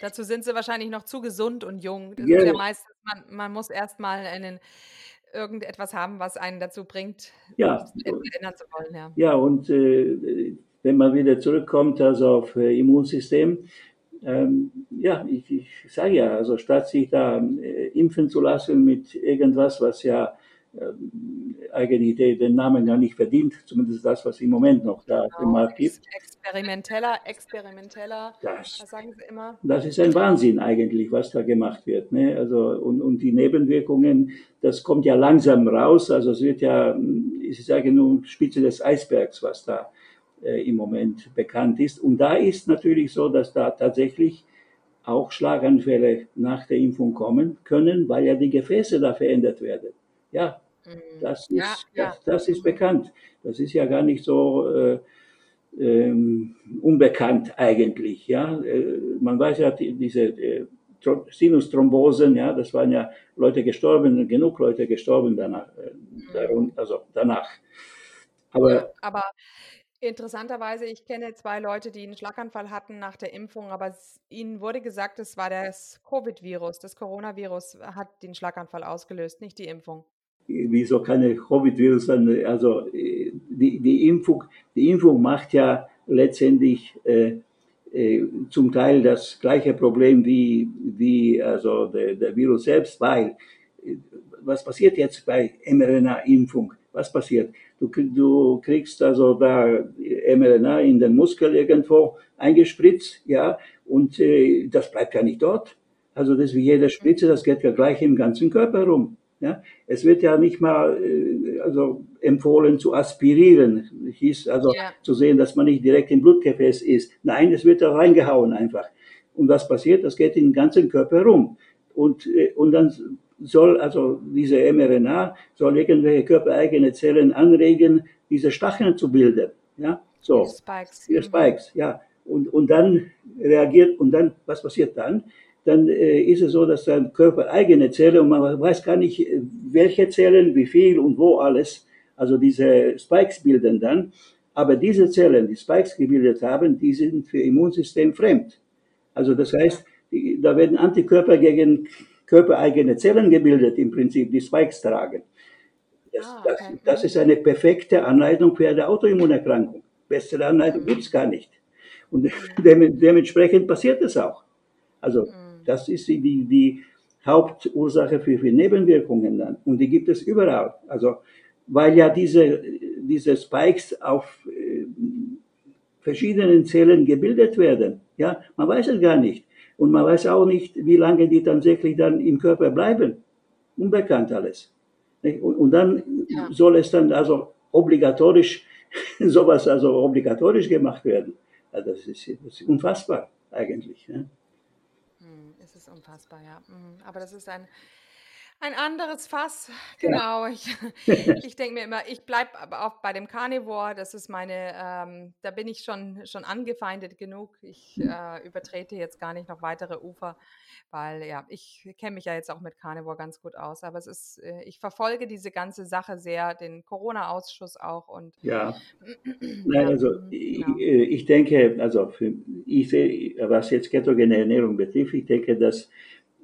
Dazu 0.00 0.22
sind 0.22 0.44
sie 0.44 0.54
wahrscheinlich 0.54 0.90
noch 0.90 1.04
zu 1.04 1.20
gesund 1.20 1.64
und 1.64 1.82
jung. 1.82 2.14
Das 2.16 2.26
ja. 2.26 2.38
ist 2.38 2.46
ja 2.46 2.52
meistens, 2.52 2.94
man, 3.04 3.36
man 3.36 3.52
muss 3.52 3.70
erstmal 3.70 4.26
einen 4.26 4.58
irgendetwas 5.32 5.94
haben, 5.94 6.18
was 6.18 6.36
einen 6.36 6.60
dazu 6.60 6.84
bringt, 6.84 7.32
ja. 7.56 7.84
ändern 8.04 8.54
zu 8.56 8.64
wollen. 8.70 8.94
Ja, 8.94 9.12
ja 9.16 9.34
und 9.34 9.68
äh, 9.68 10.56
wenn 10.82 10.96
man 10.96 11.14
wieder 11.14 11.40
zurückkommt, 11.40 12.00
also 12.00 12.28
auf 12.28 12.56
äh, 12.56 12.78
Immunsystem, 12.78 13.66
ähm, 14.24 14.86
ja, 14.90 15.24
ich, 15.28 15.50
ich 15.50 15.68
sage 15.92 16.14
ja, 16.14 16.36
also 16.36 16.56
statt 16.56 16.88
sich 16.88 17.10
da 17.10 17.38
äh, 17.38 17.88
impfen 17.88 18.28
zu 18.28 18.40
lassen 18.40 18.84
mit 18.84 19.14
irgendwas, 19.14 19.80
was 19.80 20.02
ja 20.02 20.36
eigentlich 21.72 22.38
den 22.38 22.54
Namen 22.54 22.86
gar 22.86 22.96
nicht 22.96 23.14
verdient, 23.14 23.54
zumindest 23.66 24.04
das, 24.04 24.24
was 24.24 24.40
im 24.40 24.50
Moment 24.50 24.84
noch 24.84 25.04
da 25.04 25.22
genau. 25.22 25.42
im 25.42 25.52
Markt 25.52 25.76
gibt. 25.76 26.00
Experimenteller, 26.14 27.18
experimenteller, 27.24 28.34
das, 28.42 28.80
was 28.80 28.90
sagen 28.90 29.12
Sie 29.12 29.22
immer? 29.28 29.58
Das 29.62 29.84
ist 29.84 29.98
ein 30.00 30.14
Wahnsinn 30.14 30.58
eigentlich, 30.58 31.10
was 31.10 31.30
da 31.30 31.42
gemacht 31.42 31.86
wird. 31.86 32.12
Ne? 32.12 32.36
Also, 32.36 32.70
und, 32.70 33.00
und 33.00 33.18
die 33.18 33.32
Nebenwirkungen, 33.32 34.32
das 34.60 34.82
kommt 34.82 35.04
ja 35.04 35.14
langsam 35.14 35.66
raus, 35.68 36.10
also 36.10 36.32
es 36.32 36.42
wird 36.42 36.60
ja, 36.60 36.96
ich 37.42 37.64
sage 37.64 37.92
nur 37.92 38.24
Spitze 38.24 38.60
des 38.60 38.84
Eisbergs, 38.84 39.42
was 39.42 39.64
da 39.64 39.90
äh, 40.42 40.62
im 40.68 40.76
Moment 40.76 41.34
bekannt 41.34 41.80
ist. 41.80 41.98
Und 41.98 42.18
da 42.18 42.34
ist 42.34 42.68
natürlich 42.68 43.12
so, 43.12 43.28
dass 43.28 43.52
da 43.52 43.70
tatsächlich 43.70 44.44
auch 45.04 45.30
Schlaganfälle 45.30 46.28
nach 46.34 46.66
der 46.66 46.78
Impfung 46.78 47.14
kommen 47.14 47.58
können, 47.64 48.08
weil 48.08 48.24
ja 48.24 48.34
die 48.34 48.50
Gefäße 48.50 49.00
da 49.00 49.14
verändert 49.14 49.60
werden. 49.60 49.90
Ja. 50.32 50.60
Das 51.20 51.40
ist, 51.42 51.50
ja, 51.50 51.74
ja. 51.94 52.06
Das, 52.06 52.24
das, 52.24 52.48
ist 52.48 52.62
bekannt. 52.62 53.12
Das 53.42 53.58
ist 53.58 53.72
ja 53.72 53.86
gar 53.86 54.02
nicht 54.02 54.24
so 54.24 54.68
äh, 54.68 54.98
ähm, 55.78 56.56
unbekannt 56.82 57.52
eigentlich. 57.56 58.26
Ja, 58.26 58.60
äh, 58.60 59.00
man 59.20 59.38
weiß 59.38 59.58
ja 59.58 59.70
die, 59.70 59.94
diese 59.94 60.22
äh, 60.22 60.66
Sinusthrombosen, 61.30 62.36
ja, 62.36 62.52
das 62.52 62.72
waren 62.72 62.92
ja 62.92 63.10
Leute 63.36 63.62
gestorben, 63.62 64.26
genug 64.26 64.58
Leute 64.58 64.86
gestorben 64.86 65.36
danach, 65.36 65.68
äh, 65.76 66.54
mhm. 66.54 66.72
also 66.76 67.02
danach. 67.12 67.48
Aber, 68.52 68.74
ja, 68.74 68.88
aber 69.02 69.22
interessanterweise, 70.00 70.86
ich 70.86 71.04
kenne 71.04 71.34
zwei 71.34 71.60
Leute, 71.60 71.90
die 71.90 72.04
einen 72.04 72.16
Schlaganfall 72.16 72.70
hatten 72.70 72.98
nach 72.98 73.16
der 73.16 73.32
Impfung, 73.34 73.70
aber 73.70 73.88
es, 73.88 74.20
ihnen 74.28 74.60
wurde 74.60 74.80
gesagt, 74.80 75.18
es 75.18 75.36
war 75.36 75.50
das 75.50 76.00
Covid-Virus, 76.08 76.78
das 76.78 76.96
Coronavirus 76.96 77.78
hat 77.82 78.22
den 78.22 78.34
Schlaganfall 78.34 78.84
ausgelöst, 78.84 79.40
nicht 79.40 79.58
die 79.58 79.66
Impfung 79.66 80.04
wieso 80.46 81.00
keine 81.00 81.34
Covid-Virus? 81.34 82.10
Also 82.10 82.86
die, 82.92 83.80
die, 83.80 84.08
Impfung, 84.08 84.44
die 84.74 84.90
Impfung 84.90 85.20
macht 85.20 85.52
ja 85.52 85.86
letztendlich 86.06 86.94
äh, 87.04 87.36
äh, 87.92 88.24
zum 88.50 88.72
Teil 88.72 89.02
das 89.02 89.38
gleiche 89.40 89.72
Problem 89.72 90.24
wie, 90.24 90.68
wie 90.98 91.42
also 91.42 91.86
der, 91.86 92.14
der 92.14 92.34
Virus 92.36 92.64
selbst, 92.64 93.00
weil 93.00 93.36
was 94.40 94.64
passiert 94.64 94.96
jetzt 94.98 95.24
bei 95.24 95.54
mRNA-Impfung? 95.66 96.74
Was 96.92 97.12
passiert? 97.12 97.54
Du, 97.80 97.88
du 97.88 98.60
kriegst 98.64 99.02
also 99.02 99.34
da 99.34 99.66
mRNA 100.36 100.80
in 100.80 100.98
den 100.98 101.16
Muskel 101.16 101.54
irgendwo 101.56 102.18
eingespritzt, 102.36 103.22
ja, 103.26 103.58
und 103.86 104.18
äh, 104.20 104.68
das 104.68 104.90
bleibt 104.90 105.14
ja 105.14 105.22
nicht 105.22 105.42
dort. 105.42 105.76
Also 106.14 106.36
das 106.36 106.54
wie 106.54 106.62
jede 106.62 106.88
Spritze, 106.88 107.26
das 107.26 107.42
geht 107.42 107.62
ja 107.62 107.72
gleich 107.72 108.00
im 108.00 108.16
ganzen 108.16 108.50
Körper 108.50 108.84
rum. 108.84 109.16
Ja? 109.40 109.62
Es 109.86 110.04
wird 110.04 110.22
ja 110.22 110.36
nicht 110.36 110.60
mal 110.60 110.96
äh, 111.02 111.60
also 111.60 112.04
empfohlen 112.20 112.78
zu 112.78 112.94
aspirieren, 112.94 113.90
hieß 114.12 114.48
also 114.48 114.72
ja. 114.74 114.92
zu 115.02 115.14
sehen, 115.14 115.38
dass 115.38 115.56
man 115.56 115.66
nicht 115.66 115.84
direkt 115.84 116.10
im 116.10 116.22
Blutgefäß 116.22 116.82
ist. 116.82 117.12
Nein, 117.22 117.52
es 117.52 117.64
wird 117.64 117.82
da 117.82 117.92
reingehauen 117.92 118.52
einfach. 118.52 118.86
Und 119.34 119.48
was 119.48 119.68
passiert? 119.68 120.04
Das 120.04 120.16
geht 120.16 120.36
in 120.36 120.44
den 120.44 120.52
ganzen 120.52 120.88
Körper 120.88 121.22
rum. 121.22 121.56
Und, 121.94 122.26
äh, 122.26 122.52
und 122.54 122.72
dann 122.72 122.92
soll 123.40 123.80
also 123.80 124.20
diese 124.24 124.72
mRNA 124.72 125.36
soll 125.54 125.78
irgendwelche 125.78 126.24
körpereigene 126.24 126.92
Zellen 126.92 127.32
anregen, 127.32 128.04
diese 128.30 128.50
Stacheln 128.50 128.96
zu 128.96 129.10
bilden. 129.10 129.50
Ja, 129.76 130.02
so. 130.20 130.44
Spikes. 130.44 131.06
Die 131.06 131.22
Spikes, 131.22 131.70
ja. 131.74 132.00
Und, 132.24 132.48
und 132.48 132.68
dann 132.68 133.10
reagiert, 133.38 133.98
und 134.00 134.10
dann, 134.12 134.32
was 134.46 134.62
passiert 134.62 134.96
dann? 134.96 135.24
Dann 135.64 135.88
äh, 135.88 136.20
ist 136.20 136.42
es 136.42 136.52
so, 136.52 136.66
dass 136.66 136.84
dann 136.84 137.12
körpereigene 137.12 137.90
Zellen, 137.90 138.20
und 138.20 138.28
man 138.28 138.60
weiß 138.60 138.82
gar 138.82 138.96
nicht, 138.96 139.20
äh, 139.20 139.40
welche 139.70 140.08
Zellen, 140.08 140.54
wie 140.54 140.66
viel 140.66 140.98
und 140.98 141.16
wo 141.16 141.38
alles, 141.38 141.86
also 142.16 142.36
diese 142.36 142.98
Spikes 142.98 143.42
bilden 143.42 143.80
dann. 143.80 144.12
Aber 144.52 144.76
diese 144.76 145.10
Zellen, 145.10 145.48
die 145.48 145.56
Spikes 145.56 145.96
gebildet 145.96 146.42
haben, 146.42 146.78
die 146.78 146.92
sind 146.92 147.26
für 147.26 147.40
Immunsystem 147.40 148.14
fremd. 148.14 148.60
Also 149.14 149.34
das 149.34 149.52
heißt, 149.52 149.84
da 150.42 150.56
werden 150.56 150.76
Antikörper 150.76 151.38
gegen 151.38 151.88
körpereigene 152.26 152.96
Zellen 152.96 153.30
gebildet, 153.30 153.78
im 153.78 153.90
Prinzip, 153.90 154.30
die 154.30 154.40
Spikes 154.40 154.80
tragen. 154.80 155.22
Das, 156.12 156.26
ah, 156.26 156.40
okay. 156.44 156.54
das, 156.84 157.02
das 157.02 157.04
ist 157.04 157.16
eine 157.16 157.36
perfekte 157.36 158.04
Anleitung 158.04 158.54
für 158.54 158.68
eine 158.68 158.86
Autoimmunerkrankung. 158.86 159.82
Bessere 160.08 160.46
Anleitung 160.46 160.82
mhm. 160.82 160.86
gibt's 160.86 161.10
gar 161.10 161.26
nicht. 161.26 161.50
Und 162.10 162.30
dementsprechend 162.58 163.66
passiert 163.66 164.00
es 164.02 164.16
auch. 164.16 164.44
Also 165.00 165.22
mhm. 165.22 165.43
Das 165.64 165.88
ist 165.88 166.08
die, 166.08 166.20
die 166.20 166.82
Hauptursache 167.26 168.20
für, 168.20 168.38
für 168.38 168.52
Nebenwirkungen 168.52 169.38
dann. 169.38 169.56
Und 169.64 169.78
die 169.78 169.88
gibt 169.88 170.08
es 170.08 170.22
überall. 170.22 170.74
Also 170.88 171.16
weil 171.66 171.96
ja 171.96 172.08
diese, 172.08 172.62
diese 173.00 173.36
Spikes 173.36 174.00
auf 174.02 174.38
äh, 174.46 174.86
verschiedenen 176.00 176.64
Zellen 176.66 177.06
gebildet 177.06 177.56
werden. 177.56 178.00
Ja, 178.16 178.40
man 178.56 178.68
weiß 178.68 178.88
es 178.88 179.00
gar 179.00 179.16
nicht. 179.16 179.44
Und 179.76 179.90
man 179.90 180.04
weiß 180.04 180.26
auch 180.26 180.44
nicht, 180.44 180.76
wie 180.76 180.96
lange 180.96 181.28
die 181.28 181.42
tatsächlich 181.42 181.96
dann 181.96 182.20
im 182.20 182.38
Körper 182.38 182.70
bleiben. 182.70 183.16
Unbekannt 183.76 184.30
alles. 184.30 184.70
Und, 185.22 185.56
und 185.56 185.70
dann 185.70 186.02
ja. 186.28 186.48
soll 186.52 186.76
es 186.76 186.90
dann 186.90 187.12
also 187.12 187.54
obligatorisch, 187.72 188.64
sowas 189.18 189.66
also 189.66 189.94
obligatorisch 189.94 190.68
gemacht 190.68 191.04
werden. 191.04 191.34
Also 191.72 191.90
das, 191.90 192.06
ist, 192.06 192.28
das 192.44 192.60
ist 192.60 192.68
unfassbar 192.68 193.30
eigentlich. 193.50 194.06
Ne? 194.06 194.26
Ist 195.84 195.90
unfassbar, 195.90 196.40
ja. 196.40 196.62
Hm, 196.66 196.96
aber 197.04 197.20
das 197.20 197.34
ist 197.34 197.46
ein, 197.46 197.68
ein 198.64 198.72
anderes 198.74 199.26
Fass, 199.26 199.70
genau. 200.00 200.46
Ich, 200.46 200.74
ich 201.44 201.54
denke 201.54 201.74
mir 201.74 201.84
immer, 201.84 202.08
ich 202.08 202.22
bleibe 202.22 202.58
aber 202.58 202.86
auch 202.86 203.02
bei 203.02 203.12
dem 203.12 203.28
Carnivore. 203.28 203.94
Das 203.94 204.14
ist 204.14 204.30
meine, 204.30 204.72
ähm, 204.74 205.34
da 205.42 205.50
bin 205.50 205.68
ich 205.68 205.80
schon, 205.80 206.20
schon 206.24 206.44
angefeindet 206.44 207.18
genug. 207.18 207.58
Ich 207.60 207.96
hm. 207.96 208.08
äh, 208.08 208.46
übertrete 208.46 208.96
jetzt 208.96 209.20
gar 209.20 209.34
nicht 209.34 209.50
noch 209.50 209.60
weitere 209.60 209.98
Ufer, 209.98 210.38
weil 210.90 211.24
ja, 211.24 211.44
ich 211.48 211.94
kenne 211.98 212.14
mich 212.14 212.24
ja 212.24 212.34
jetzt 212.34 212.50
auch 212.50 212.62
mit 212.62 212.78
Carnivore 212.78 213.16
ganz 213.16 213.42
gut 213.42 213.54
aus. 213.54 213.82
Aber 213.82 213.98
es 213.98 214.06
ist, 214.06 214.38
äh, 214.42 214.62
ich 214.64 214.78
verfolge 214.78 215.26
diese 215.26 215.50
ganze 215.50 215.84
Sache 215.84 216.18
sehr, 216.18 216.54
den 216.54 216.86
Corona-Ausschuss 216.86 217.76
auch 217.76 218.08
und 218.08 218.34
ja. 218.40 218.74
Nein, 219.66 219.86
also 219.88 220.08
genau. 220.08 220.28
ich, 220.30 220.66
äh, 220.78 221.02
ich, 221.04 221.26
denke, 221.26 221.76
also 221.80 222.08
für, 222.08 222.32
ich 222.64 222.88
sehe, 222.88 223.34
was 223.46 223.68
jetzt 223.68 223.90
ketogene 223.90 224.38
Ernährung 224.38 224.78
betrifft, 224.78 225.12
ich 225.12 225.26
denke, 225.26 225.54
dass 225.58 225.90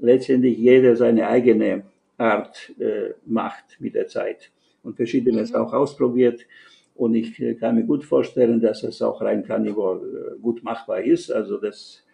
letztendlich 0.01 0.59
jeder 0.59 0.97
seine 0.97 1.27
eigene 1.27 1.85
Art 2.21 2.73
äh, 2.79 3.15
macht 3.25 3.81
mit 3.81 3.95
der 3.95 4.07
Zeit 4.07 4.51
und 4.83 4.97
verschiedenes 4.97 5.51
mhm. 5.51 5.57
auch 5.57 5.73
ausprobiert. 5.73 6.47
Und 6.95 7.15
ich 7.15 7.41
äh, 7.41 7.55
kann 7.55 7.77
mir 7.77 7.85
gut 7.85 8.05
vorstellen, 8.05 8.61
dass 8.61 8.83
es 8.83 9.01
auch 9.01 9.21
rein 9.23 9.45
Carnivore 9.45 10.37
äh, 10.37 10.39
gut 10.41 10.63
machbar 10.63 11.01
ist. 11.01 11.33
Also 11.33 11.57
das 11.57 12.05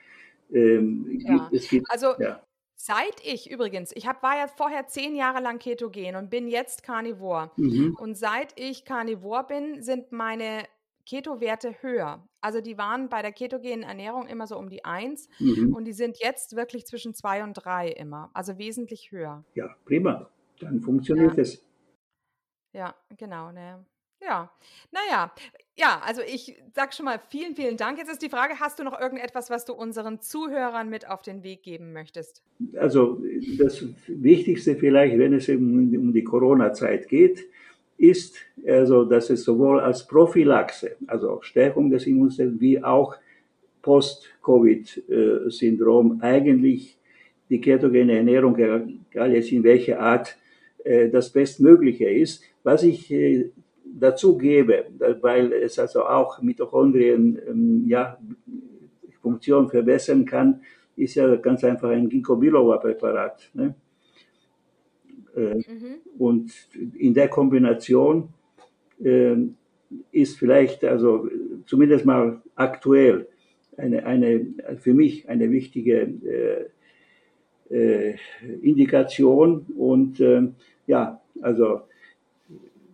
ähm, 0.52 1.20
ja. 1.26 1.50
es 1.52 1.68
gibt, 1.68 1.90
also 1.90 2.14
ja. 2.18 2.40
Seit 2.78 3.24
ich 3.24 3.50
übrigens, 3.50 3.90
ich 3.96 4.07
hab, 4.07 4.22
war 4.22 4.36
ja 4.36 4.46
vorher 4.46 4.86
zehn 4.86 5.16
Jahre 5.16 5.40
lang 5.40 5.59
ketogen 5.59 6.14
und 6.14 6.28
bin 6.28 6.46
jetzt 6.46 6.82
Carnivore. 6.82 7.50
Mhm. 7.57 7.96
Und 7.98 8.16
seit 8.16 8.52
ich 8.61 8.84
Carnivore 8.84 9.44
bin, 9.48 9.82
sind 9.82 10.12
meine 10.12 10.64
Keto-Werte 11.07 11.76
höher. 11.80 12.26
Also 12.40 12.61
die 12.61 12.76
waren 12.76 13.09
bei 13.09 13.22
der 13.22 13.32
ketogenen 13.32 13.82
Ernährung 13.82 14.26
immer 14.26 14.46
so 14.46 14.59
um 14.59 14.68
die 14.68 14.84
1 14.84 15.28
mhm. 15.38 15.74
und 15.74 15.84
die 15.84 15.92
sind 15.92 16.18
jetzt 16.18 16.57
wirklich 16.57 16.86
zwischen 16.86 17.14
2 17.14 17.44
und 17.44 17.54
3 17.54 17.88
immer, 17.90 18.30
also 18.34 18.59
wesentlich 18.59 19.11
höher. 19.12 19.44
Ja, 19.54 19.74
prima. 19.84 20.28
Dann 20.61 20.80
funktioniert 20.80 21.36
ja. 21.36 21.42
es. 21.42 21.64
Ja, 22.72 22.94
genau. 23.16 23.52
Ne. 23.52 23.84
Ja, 24.20 24.50
naja, 24.92 25.32
ja, 25.78 26.00
also 26.04 26.22
ich 26.22 26.57
sag 26.74 26.94
schon 26.94 27.04
mal 27.04 27.20
vielen, 27.28 27.54
vielen 27.54 27.76
Dank. 27.76 27.98
Jetzt 27.98 28.11
ist 28.11 28.22
die 28.22 28.30
Frage, 28.30 28.59
hast 28.59 28.78
du 28.78 28.84
noch 28.84 28.98
irgendetwas, 28.98 29.50
was 29.50 29.66
du 29.66 29.74
unseren 29.74 30.20
Zuhörern 30.20 30.88
mit 30.88 31.09
auf 31.09 31.22
den 31.22 31.42
Weg 31.42 31.62
geben 31.62 31.92
möchtest? 31.92 32.42
Also 32.78 33.22
das 33.59 33.84
Wichtigste 34.07 34.76
vielleicht, 34.76 35.18
wenn 35.18 35.34
es 35.34 35.48
um 35.48 36.12
die 36.12 36.24
Corona-Zeit 36.24 37.09
geht, 37.09 37.44
ist, 37.99 38.36
also, 38.66 39.05
dass 39.05 39.28
es 39.30 39.44
sowohl 39.44 39.80
als 39.80 40.07
Prophylaxe, 40.07 40.97
also 41.07 41.40
Stärkung 41.42 41.90
des 41.90 42.07
Immunsystems, 42.07 42.61
wie 42.61 42.82
auch 42.82 43.16
Post-Covid-Syndrom 43.82 46.20
eigentlich 46.20 46.99
die 47.49 47.61
ketogene 47.61 48.16
Ernährung, 48.16 48.59
egal 48.59 49.32
jetzt 49.32 49.53
in 49.53 49.62
welcher 49.62 50.01
Art, 50.01 50.36
äh, 50.84 51.09
das 51.09 51.30
Bestmögliche 51.30 52.09
ist. 52.09 52.42
Was 52.64 52.82
ich 52.82 53.09
äh, 53.12 53.53
dazu 53.84 54.36
gebe, 54.36 54.86
weil 55.20 55.53
es 55.53 55.78
also 55.78 56.05
auch 56.05 56.42
Mitochondrien, 56.42 57.38
ähm, 57.49 57.84
ja, 57.86 58.18
Funktion 59.20 59.68
verbessern 59.68 60.24
kann, 60.24 60.62
ist 60.97 61.14
ja 61.14 61.36
ganz 61.36 61.62
einfach 61.64 61.90
ein 61.90 62.09
Ginkgo 62.09 62.36
biloba 62.36 62.78
Präparat. 62.78 63.51
Ne? 63.55 63.74
Äh, 65.37 65.57
mhm. 65.57 65.62
Und 66.18 66.53
in 66.99 67.14
der 67.14 67.28
Kombination 67.28 68.30
äh, 69.03 69.37
ist 70.11 70.39
vielleicht, 70.39 70.84
also 70.84 71.28
zumindest 71.66 72.05
mal 72.05 72.43
aktuell, 72.55 73.28
eine, 73.76 74.07
eine, 74.07 74.47
für 74.78 74.95
mich 74.95 75.28
eine 75.28 75.51
wichtige 75.51 76.09
äh, 77.70 77.74
äh, 77.74 78.14
Indikation. 78.62 79.66
Und 79.76 80.18
äh, 80.20 80.49
ja, 80.87 81.20
also 81.43 81.82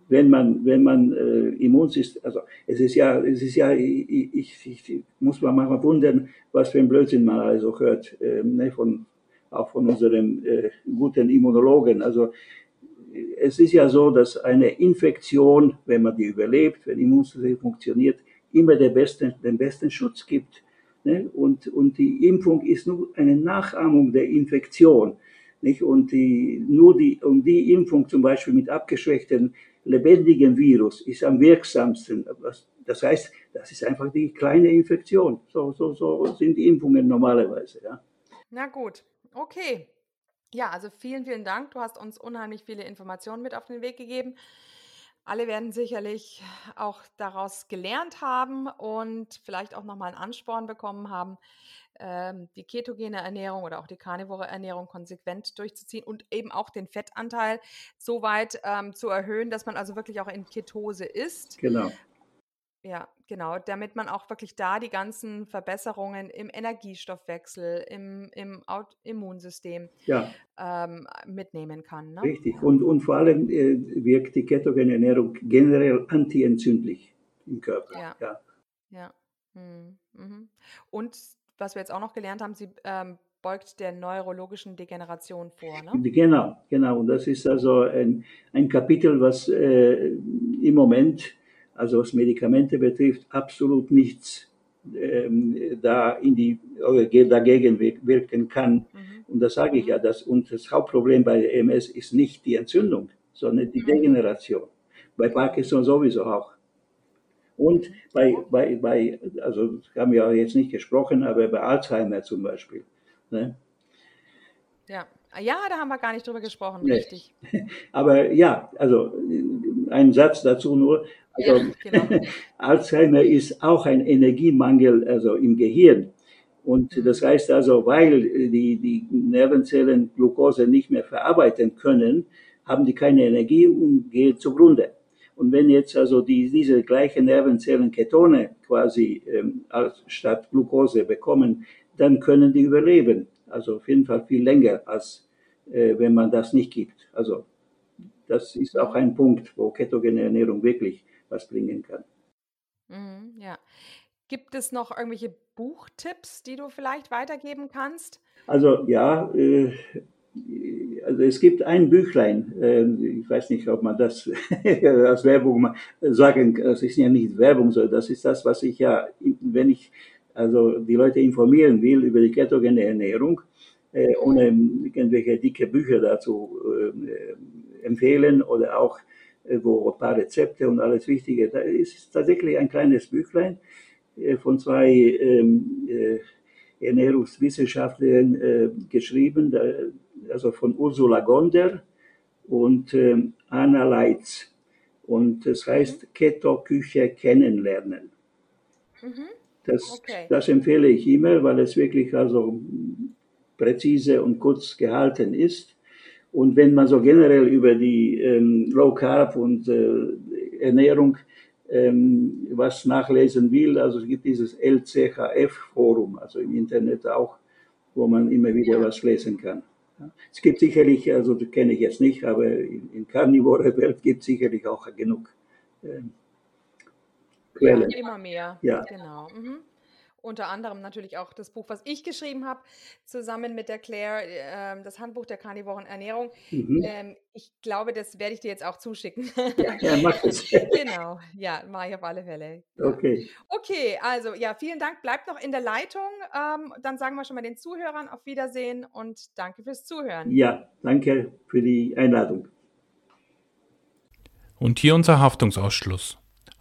wenn 0.09 0.29
man, 0.29 0.65
wenn 0.65 0.83
man 0.83 1.13
äh, 1.13 1.49
Immunsystem, 1.63 2.21
also 2.25 2.41
es 2.67 2.79
ist 2.81 2.95
ja, 2.95 3.19
es 3.21 3.41
ist 3.41 3.55
ja, 3.55 3.71
ich, 3.71 4.33
ich, 4.33 4.67
ich 4.67 5.03
muss 5.19 5.41
man 5.41 5.55
mal 5.55 5.81
wundern, 5.81 6.29
was 6.51 6.69
für 6.69 6.79
ein 6.79 6.89
Blödsinn 6.89 7.23
man 7.23 7.39
also 7.39 7.79
hört, 7.79 8.19
äh, 8.21 8.43
ne, 8.43 8.71
von, 8.71 9.05
auch 9.53 9.69
von 9.71 9.87
unserem 9.87 10.45
äh, 10.45 10.69
guten 10.85 11.29
Immunologen. 11.29 12.01
Also 12.01 12.31
es 13.37 13.59
ist 13.59 13.73
ja 13.73 13.89
so, 13.89 14.09
dass 14.09 14.37
eine 14.37 14.69
Infektion, 14.79 15.77
wenn 15.85 16.01
man 16.01 16.15
die 16.15 16.25
überlebt, 16.25 16.85
wenn 16.87 16.99
Immunsystem 16.99 17.57
funktioniert, 17.57 18.19
immer 18.51 18.75
der 18.75 18.89
besten, 18.89 19.35
den 19.43 19.57
besten 19.57 19.89
Schutz 19.89 20.25
gibt. 20.25 20.63
Ne? 21.03 21.29
Und, 21.33 21.67
und 21.67 21.97
die 21.97 22.27
Impfung 22.27 22.61
ist 22.61 22.87
nur 22.87 23.09
eine 23.15 23.35
Nachahmung 23.35 24.11
der 24.11 24.27
Infektion. 24.29 25.17
Nicht? 25.61 25.83
Und 25.83 26.11
die, 26.11 26.63
nur 26.67 26.97
die, 26.97 27.19
und 27.21 27.43
die 27.43 27.71
Impfung 27.71 28.07
zum 28.07 28.21
Beispiel 28.21 28.53
mit 28.53 28.69
abgeschwächten 28.69 29.53
lebendigen 29.85 30.57
Virus 30.57 31.01
ist 31.01 31.23
am 31.23 31.39
wirksamsten. 31.39 32.25
Das 32.85 33.03
heißt, 33.03 33.31
das 33.53 33.71
ist 33.71 33.85
einfach 33.85 34.11
die 34.11 34.33
kleine 34.33 34.69
Infektion. 34.69 35.39
So, 35.47 35.73
so, 35.73 35.93
so 35.93 36.25
sind 36.37 36.57
die 36.57 36.67
Impfungen 36.67 37.07
normalerweise. 37.07 37.81
Ja. 37.83 38.01
Na 38.49 38.67
gut, 38.67 39.03
Okay. 39.33 39.89
Ja, 40.53 40.69
also 40.69 40.89
vielen, 40.89 41.25
vielen 41.25 41.43
Dank. 41.43 41.71
Du 41.71 41.79
hast 41.79 41.97
uns 41.97 42.17
unheimlich 42.17 42.63
viele 42.63 42.83
Informationen 42.83 43.41
mit 43.41 43.55
auf 43.55 43.65
den 43.65 43.81
Weg 43.81 43.97
gegeben. 43.97 44.35
Alle 45.25 45.47
werden 45.47 45.71
sicherlich 45.71 46.43
auch 46.75 47.01
daraus 47.17 47.67
gelernt 47.69 48.21
haben 48.21 48.67
und 48.67 49.39
vielleicht 49.45 49.73
auch 49.73 49.83
nochmal 49.83 50.09
einen 50.09 50.17
Ansporn 50.17 50.67
bekommen 50.67 51.09
haben, 51.09 51.37
ähm, 51.99 52.49
die 52.55 52.65
ketogene 52.65 53.21
Ernährung 53.21 53.63
oder 53.63 53.79
auch 53.79 53.87
die 53.87 53.95
karnivore 53.95 54.47
Ernährung 54.47 54.87
konsequent 54.87 55.57
durchzuziehen 55.57 56.03
und 56.03 56.25
eben 56.29 56.51
auch 56.51 56.69
den 56.69 56.87
Fettanteil 56.87 57.61
so 57.97 58.21
weit 58.21 58.59
ähm, 58.63 58.93
zu 58.93 59.07
erhöhen, 59.07 59.49
dass 59.49 59.65
man 59.65 59.77
also 59.77 59.95
wirklich 59.95 60.19
auch 60.19 60.27
in 60.27 60.45
Ketose 60.45 61.05
ist. 61.05 61.57
Genau. 61.57 61.91
Ja, 62.85 63.07
genau, 63.27 63.59
damit 63.59 63.95
man 63.95 64.09
auch 64.09 64.29
wirklich 64.29 64.57
da 64.57 64.77
die 64.77 64.89
ganzen 64.89 65.45
Verbesserungen 65.45 66.29
im 66.29 66.49
Energiestoffwechsel, 66.53 67.85
im, 67.89 68.29
im 68.35 68.61
Immunsystem 69.03 69.87
ja. 70.05 70.29
ähm, 70.59 71.07
mitnehmen 71.25 71.83
kann. 71.83 72.13
Ne? 72.13 72.23
Richtig. 72.23 72.61
Und, 72.61 72.83
und 72.83 72.99
vor 72.99 73.15
allem 73.15 73.49
äh, 73.49 74.03
wirkt 74.03 74.35
die 74.35 74.45
ketogene 74.45 74.93
Ernährung 74.93 75.33
generell 75.43 76.05
antientzündlich 76.09 77.13
im 77.47 77.61
Körper. 77.61 77.93
Ja. 77.93 78.15
Ja. 78.19 78.39
ja. 78.91 79.13
Hm, 79.53 79.97
mhm. 80.13 80.49
Und 80.89 81.17
was 81.57 81.75
wir 81.75 81.79
jetzt 81.79 81.93
auch 81.93 82.01
noch 82.01 82.13
gelernt 82.13 82.41
haben, 82.41 82.53
sie 82.53 82.67
ähm, 82.83 83.17
beugt 83.41 83.79
der 83.79 83.91
neurologischen 83.93 84.75
Degeneration 84.75 85.51
vor. 85.51 85.81
Ne? 85.83 86.11
Genau, 86.11 86.57
genau. 86.69 86.99
Und 86.99 87.07
das 87.07 87.27
ist 87.27 87.47
also 87.47 87.81
ein, 87.81 88.25
ein 88.51 88.67
Kapitel, 88.67 89.21
was 89.21 89.47
äh, 89.47 90.07
im 90.07 90.75
Moment, 90.75 91.35
also 91.75 91.99
was 91.99 92.13
Medikamente 92.13 92.77
betrifft, 92.77 93.25
absolut 93.29 93.91
nichts 93.91 94.47
ähm, 94.95 95.79
da 95.81 96.11
in 96.11 96.35
die 96.35 96.59
dagegen 97.29 97.79
wirken 97.79 98.49
kann. 98.49 98.85
Mhm. 98.91 99.25
Und 99.27 99.39
das 99.39 99.55
sage 99.55 99.77
ich 99.77 99.87
ja, 99.87 99.97
dass, 99.97 100.23
und 100.23 100.51
das 100.51 100.69
Hauptproblem 100.71 101.23
bei 101.23 101.45
MS 101.45 101.87
ist 101.87 102.13
nicht 102.13 102.45
die 102.45 102.55
Entzündung, 102.55 103.09
sondern 103.33 103.71
die 103.71 103.81
mhm. 103.81 103.85
Degeneration. 103.85 104.63
Bei 105.15 105.29
Parkinson 105.29 105.83
sowieso 105.83 106.25
auch. 106.25 106.53
Und 107.55 107.91
bei, 108.13 108.35
bei, 108.49 108.75
bei 108.75 109.19
also 109.41 109.79
haben 109.95 110.11
wir 110.11 110.33
jetzt 110.33 110.55
nicht 110.55 110.71
gesprochen, 110.71 111.23
aber 111.23 111.47
bei 111.47 111.59
Alzheimer 111.59 112.23
zum 112.23 112.41
Beispiel. 112.41 112.83
Ne? 113.29 113.55
Ja. 114.89 115.05
ja, 115.39 115.57
da 115.69 115.77
haben 115.77 115.87
wir 115.87 115.97
gar 115.97 116.13
nicht 116.13 116.27
drüber 116.27 116.41
gesprochen, 116.41 116.81
nee. 116.83 116.93
richtig. 116.93 117.33
Aber 117.91 118.31
ja, 118.31 118.69
also 118.77 119.13
ein 119.89 120.11
Satz 120.13 120.41
dazu 120.41 120.75
nur. 120.75 121.05
Also, 121.33 121.55
ja, 121.55 121.65
genau. 122.07 122.25
Alzheimer 122.57 123.23
ist 123.23 123.61
auch 123.63 123.85
ein 123.85 124.01
Energiemangel 124.05 125.07
also 125.07 125.35
im 125.35 125.57
Gehirn. 125.57 126.11
Und 126.63 126.95
mhm. 126.95 127.03
das 127.03 127.21
heißt 127.21 127.51
also, 127.51 127.85
weil 127.85 128.21
die, 128.49 128.77
die 128.77 129.07
Nervenzellen 129.11 130.11
Glucose 130.15 130.67
nicht 130.67 130.89
mehr 130.89 131.03
verarbeiten 131.03 131.75
können, 131.75 132.25
haben 132.65 132.85
die 132.85 132.93
keine 132.93 133.25
Energie 133.25 133.67
und 133.67 134.09
gehen 134.11 134.37
zugrunde. 134.37 134.91
Und 135.35 135.51
wenn 135.51 135.69
jetzt 135.69 135.97
also 135.97 136.21
die, 136.21 136.49
diese 136.49 136.83
gleichen 136.83 137.25
Nervenzellen 137.25 137.91
Ketone 137.91 138.51
quasi 138.65 139.23
ähm, 139.27 139.65
als, 139.69 140.03
statt 140.07 140.49
Glucose 140.51 141.03
bekommen, 141.05 141.65
dann 141.97 142.19
können 142.19 142.53
die 142.53 142.61
überleben. 142.61 143.27
Also 143.47 143.77
auf 143.77 143.87
jeden 143.87 144.05
Fall 144.05 144.23
viel 144.25 144.43
länger, 144.43 144.81
als 144.85 145.27
äh, 145.71 145.95
wenn 145.97 146.13
man 146.13 146.31
das 146.31 146.53
nicht 146.53 146.71
gibt. 146.71 147.07
Also 147.13 147.45
das 148.27 148.55
ist 148.55 148.79
auch 148.79 148.95
ein 148.95 149.15
Punkt, 149.15 149.51
wo 149.57 149.71
ketogene 149.71 150.21
Ernährung 150.21 150.63
wirklich 150.63 151.03
was 151.33 151.47
bringen 151.47 151.83
kann. 151.83 152.03
Mhm, 152.87 153.33
ja. 153.39 153.57
Gibt 154.27 154.55
es 154.55 154.71
noch 154.71 154.95
irgendwelche 154.95 155.33
Buchtipps, 155.55 156.43
die 156.43 156.55
du 156.55 156.69
vielleicht 156.69 157.11
weitergeben 157.11 157.69
kannst? 157.71 158.21
Also 158.47 158.85
ja, 158.87 159.31
äh, 159.35 159.73
also 161.05 161.23
es 161.23 161.39
gibt 161.39 161.61
ein 161.61 161.89
Büchlein, 161.89 162.53
äh, 162.59 162.83
ich 162.83 163.29
weiß 163.29 163.49
nicht, 163.49 163.67
ob 163.67 163.83
man 163.83 163.97
das 163.97 164.29
als 164.63 165.23
Werbung 165.23 165.75
sagen, 166.01 166.55
das 166.55 166.81
ist 166.81 166.97
ja 166.97 167.09
nicht 167.09 167.37
Werbung, 167.37 167.71
sondern 167.71 167.91
das 167.91 168.09
ist 168.09 168.25
das, 168.25 168.45
was 168.45 168.63
ich 168.63 168.79
ja, 168.79 169.07
wenn 169.19 169.69
ich 169.69 169.91
also 170.33 170.79
die 170.79 170.95
Leute 170.95 171.19
informieren 171.19 171.81
will 171.81 172.03
über 172.03 172.19
die 172.19 172.31
ketogene 172.31 172.83
Ernährung, 172.83 173.41
äh, 173.91 174.15
ohne 174.15 174.47
irgendwelche 174.47 175.37
dicke 175.37 175.67
Bücher 175.67 175.99
dazu 175.99 176.59
äh, 176.73 177.85
empfehlen 177.85 178.41
oder 178.41 178.79
auch 178.79 178.97
wo 179.61 179.91
ein 179.91 179.97
paar 179.97 180.17
Rezepte 180.17 180.67
und 180.67 180.79
alles 180.79 181.07
Wichtige. 181.07 181.49
Da 181.49 181.59
ist 181.59 182.11
tatsächlich 182.11 182.57
ein 182.57 182.69
kleines 182.69 183.07
Büchlein 183.07 183.57
äh, 184.17 184.37
von 184.37 184.59
zwei 184.59 184.89
ähm, 184.89 185.87
äh, 185.89 186.19
Ernährungswissenschaftlern 186.85 188.35
äh, 188.35 188.69
geschrieben, 188.89 189.55
also 190.29 190.51
von 190.51 190.75
Ursula 190.77 191.21
Gonder 191.21 191.81
und 192.47 192.93
ähm, 192.93 193.33
Anna 193.49 193.83
Leitz. 193.83 194.49
Und 195.05 195.45
es 195.45 195.67
heißt 195.67 196.03
mhm. 196.03 196.07
Keto-Küche 196.13 197.09
kennenlernen. 197.09 198.11
Mhm. 199.01 199.25
Das, 199.65 199.99
okay. 199.99 200.25
das 200.29 200.49
empfehle 200.49 200.89
ich 200.89 201.07
immer, 201.07 201.41
weil 201.43 201.59
es 201.59 201.77
wirklich 201.77 202.13
also 202.13 202.59
präzise 203.57 204.21
und 204.23 204.39
kurz 204.39 204.77
gehalten 204.77 205.33
ist. 205.33 205.72
Und 206.33 206.55
wenn 206.55 206.73
man 206.73 206.87
so 206.87 206.99
generell 206.99 207.47
über 207.47 207.75
die 207.75 208.19
ähm, 208.19 208.69
Low 208.71 208.93
Carb 208.93 209.35
und 209.35 209.67
äh, 209.69 210.59
Ernährung 210.59 211.17
ähm, 211.69 212.47
was 212.51 212.85
nachlesen 212.85 213.51
will, 213.51 213.77
also 213.77 213.99
es 213.99 214.07
gibt 214.07 214.25
dieses 214.25 214.55
LCHF 214.55 215.53
Forum, 215.73 216.17
also 216.17 216.39
im 216.39 216.55
Internet 216.55 217.05
auch, 217.07 217.37
wo 217.95 218.07
man 218.07 218.31
immer 218.31 218.53
wieder 218.53 218.81
was 218.81 219.03
lesen 219.03 219.37
kann. 219.37 219.61
Es 220.31 220.41
gibt 220.41 220.59
sicherlich, 220.59 221.13
also 221.13 221.35
das 221.35 221.51
kenne 221.51 221.73
ich 221.73 221.79
jetzt 221.79 222.01
nicht, 222.01 222.23
aber 222.23 222.45
in, 222.45 222.89
in 222.91 223.07
Carnivore 223.07 223.77
Welt 223.77 224.01
gibt 224.01 224.21
es 224.21 224.25
sicherlich 224.25 224.65
auch 224.67 224.87
genug 224.95 225.29
ähm, 225.83 226.11
Quellen. 227.53 227.89
Ja, 227.91 227.97
immer 227.99 228.17
mehr. 228.17 228.59
Ja. 228.61 228.81
Genau. 228.81 229.27
Mhm. 229.29 229.59
Unter 230.23 230.47
anderem 230.47 230.79
natürlich 230.79 231.17
auch 231.17 231.33
das 231.33 231.49
Buch, 231.49 231.65
was 231.67 231.81
ich 231.83 232.05
geschrieben 232.05 232.45
habe, 232.45 232.61
zusammen 233.03 233.55
mit 233.55 233.67
der 233.67 233.77
Claire, 233.77 234.23
äh, 234.23 234.81
das 234.81 234.97
Handbuch 234.97 235.25
der 235.25 235.35
karnivoren 235.35 235.85
Ernährung. 235.85 236.31
Mhm. 236.49 236.81
Ähm, 236.81 237.17
ich 237.33 237.51
glaube, 237.61 237.91
das 237.91 238.17
werde 238.19 238.33
ich 238.33 238.39
dir 238.39 238.47
jetzt 238.47 238.63
auch 238.63 238.77
zuschicken. 238.77 239.29
Ja, 239.57 239.75
ja 239.81 239.97
mach 239.97 240.23
es. 240.23 240.49
genau, 240.71 241.19
ja, 241.37 241.63
mache 241.69 241.89
ich 241.89 241.95
auf 241.95 242.03
alle 242.03 242.23
Fälle. 242.23 242.63
Okay. 242.79 243.29
Okay, 243.49 243.99
also 244.01 244.33
ja, 244.33 244.53
vielen 244.53 244.79
Dank. 244.79 245.01
Bleibt 245.01 245.27
noch 245.27 245.41
in 245.41 245.51
der 245.51 245.59
Leitung. 245.59 246.09
Ähm, 246.33 246.73
dann 246.81 246.97
sagen 246.97 247.17
wir 247.17 247.25
schon 247.25 247.35
mal 247.35 247.41
den 247.41 247.57
Zuhörern 247.57 248.07
auf 248.07 248.25
Wiedersehen 248.25 248.85
und 248.85 249.37
danke 249.37 249.61
fürs 249.63 249.83
Zuhören. 249.83 250.31
Ja, 250.31 250.69
danke 250.83 251.33
für 251.47 251.61
die 251.61 251.97
Einladung. 251.97 252.47
Und 254.57 254.79
hier 254.79 254.95
unser 254.95 255.19
Haftungsausschluss. 255.19 256.17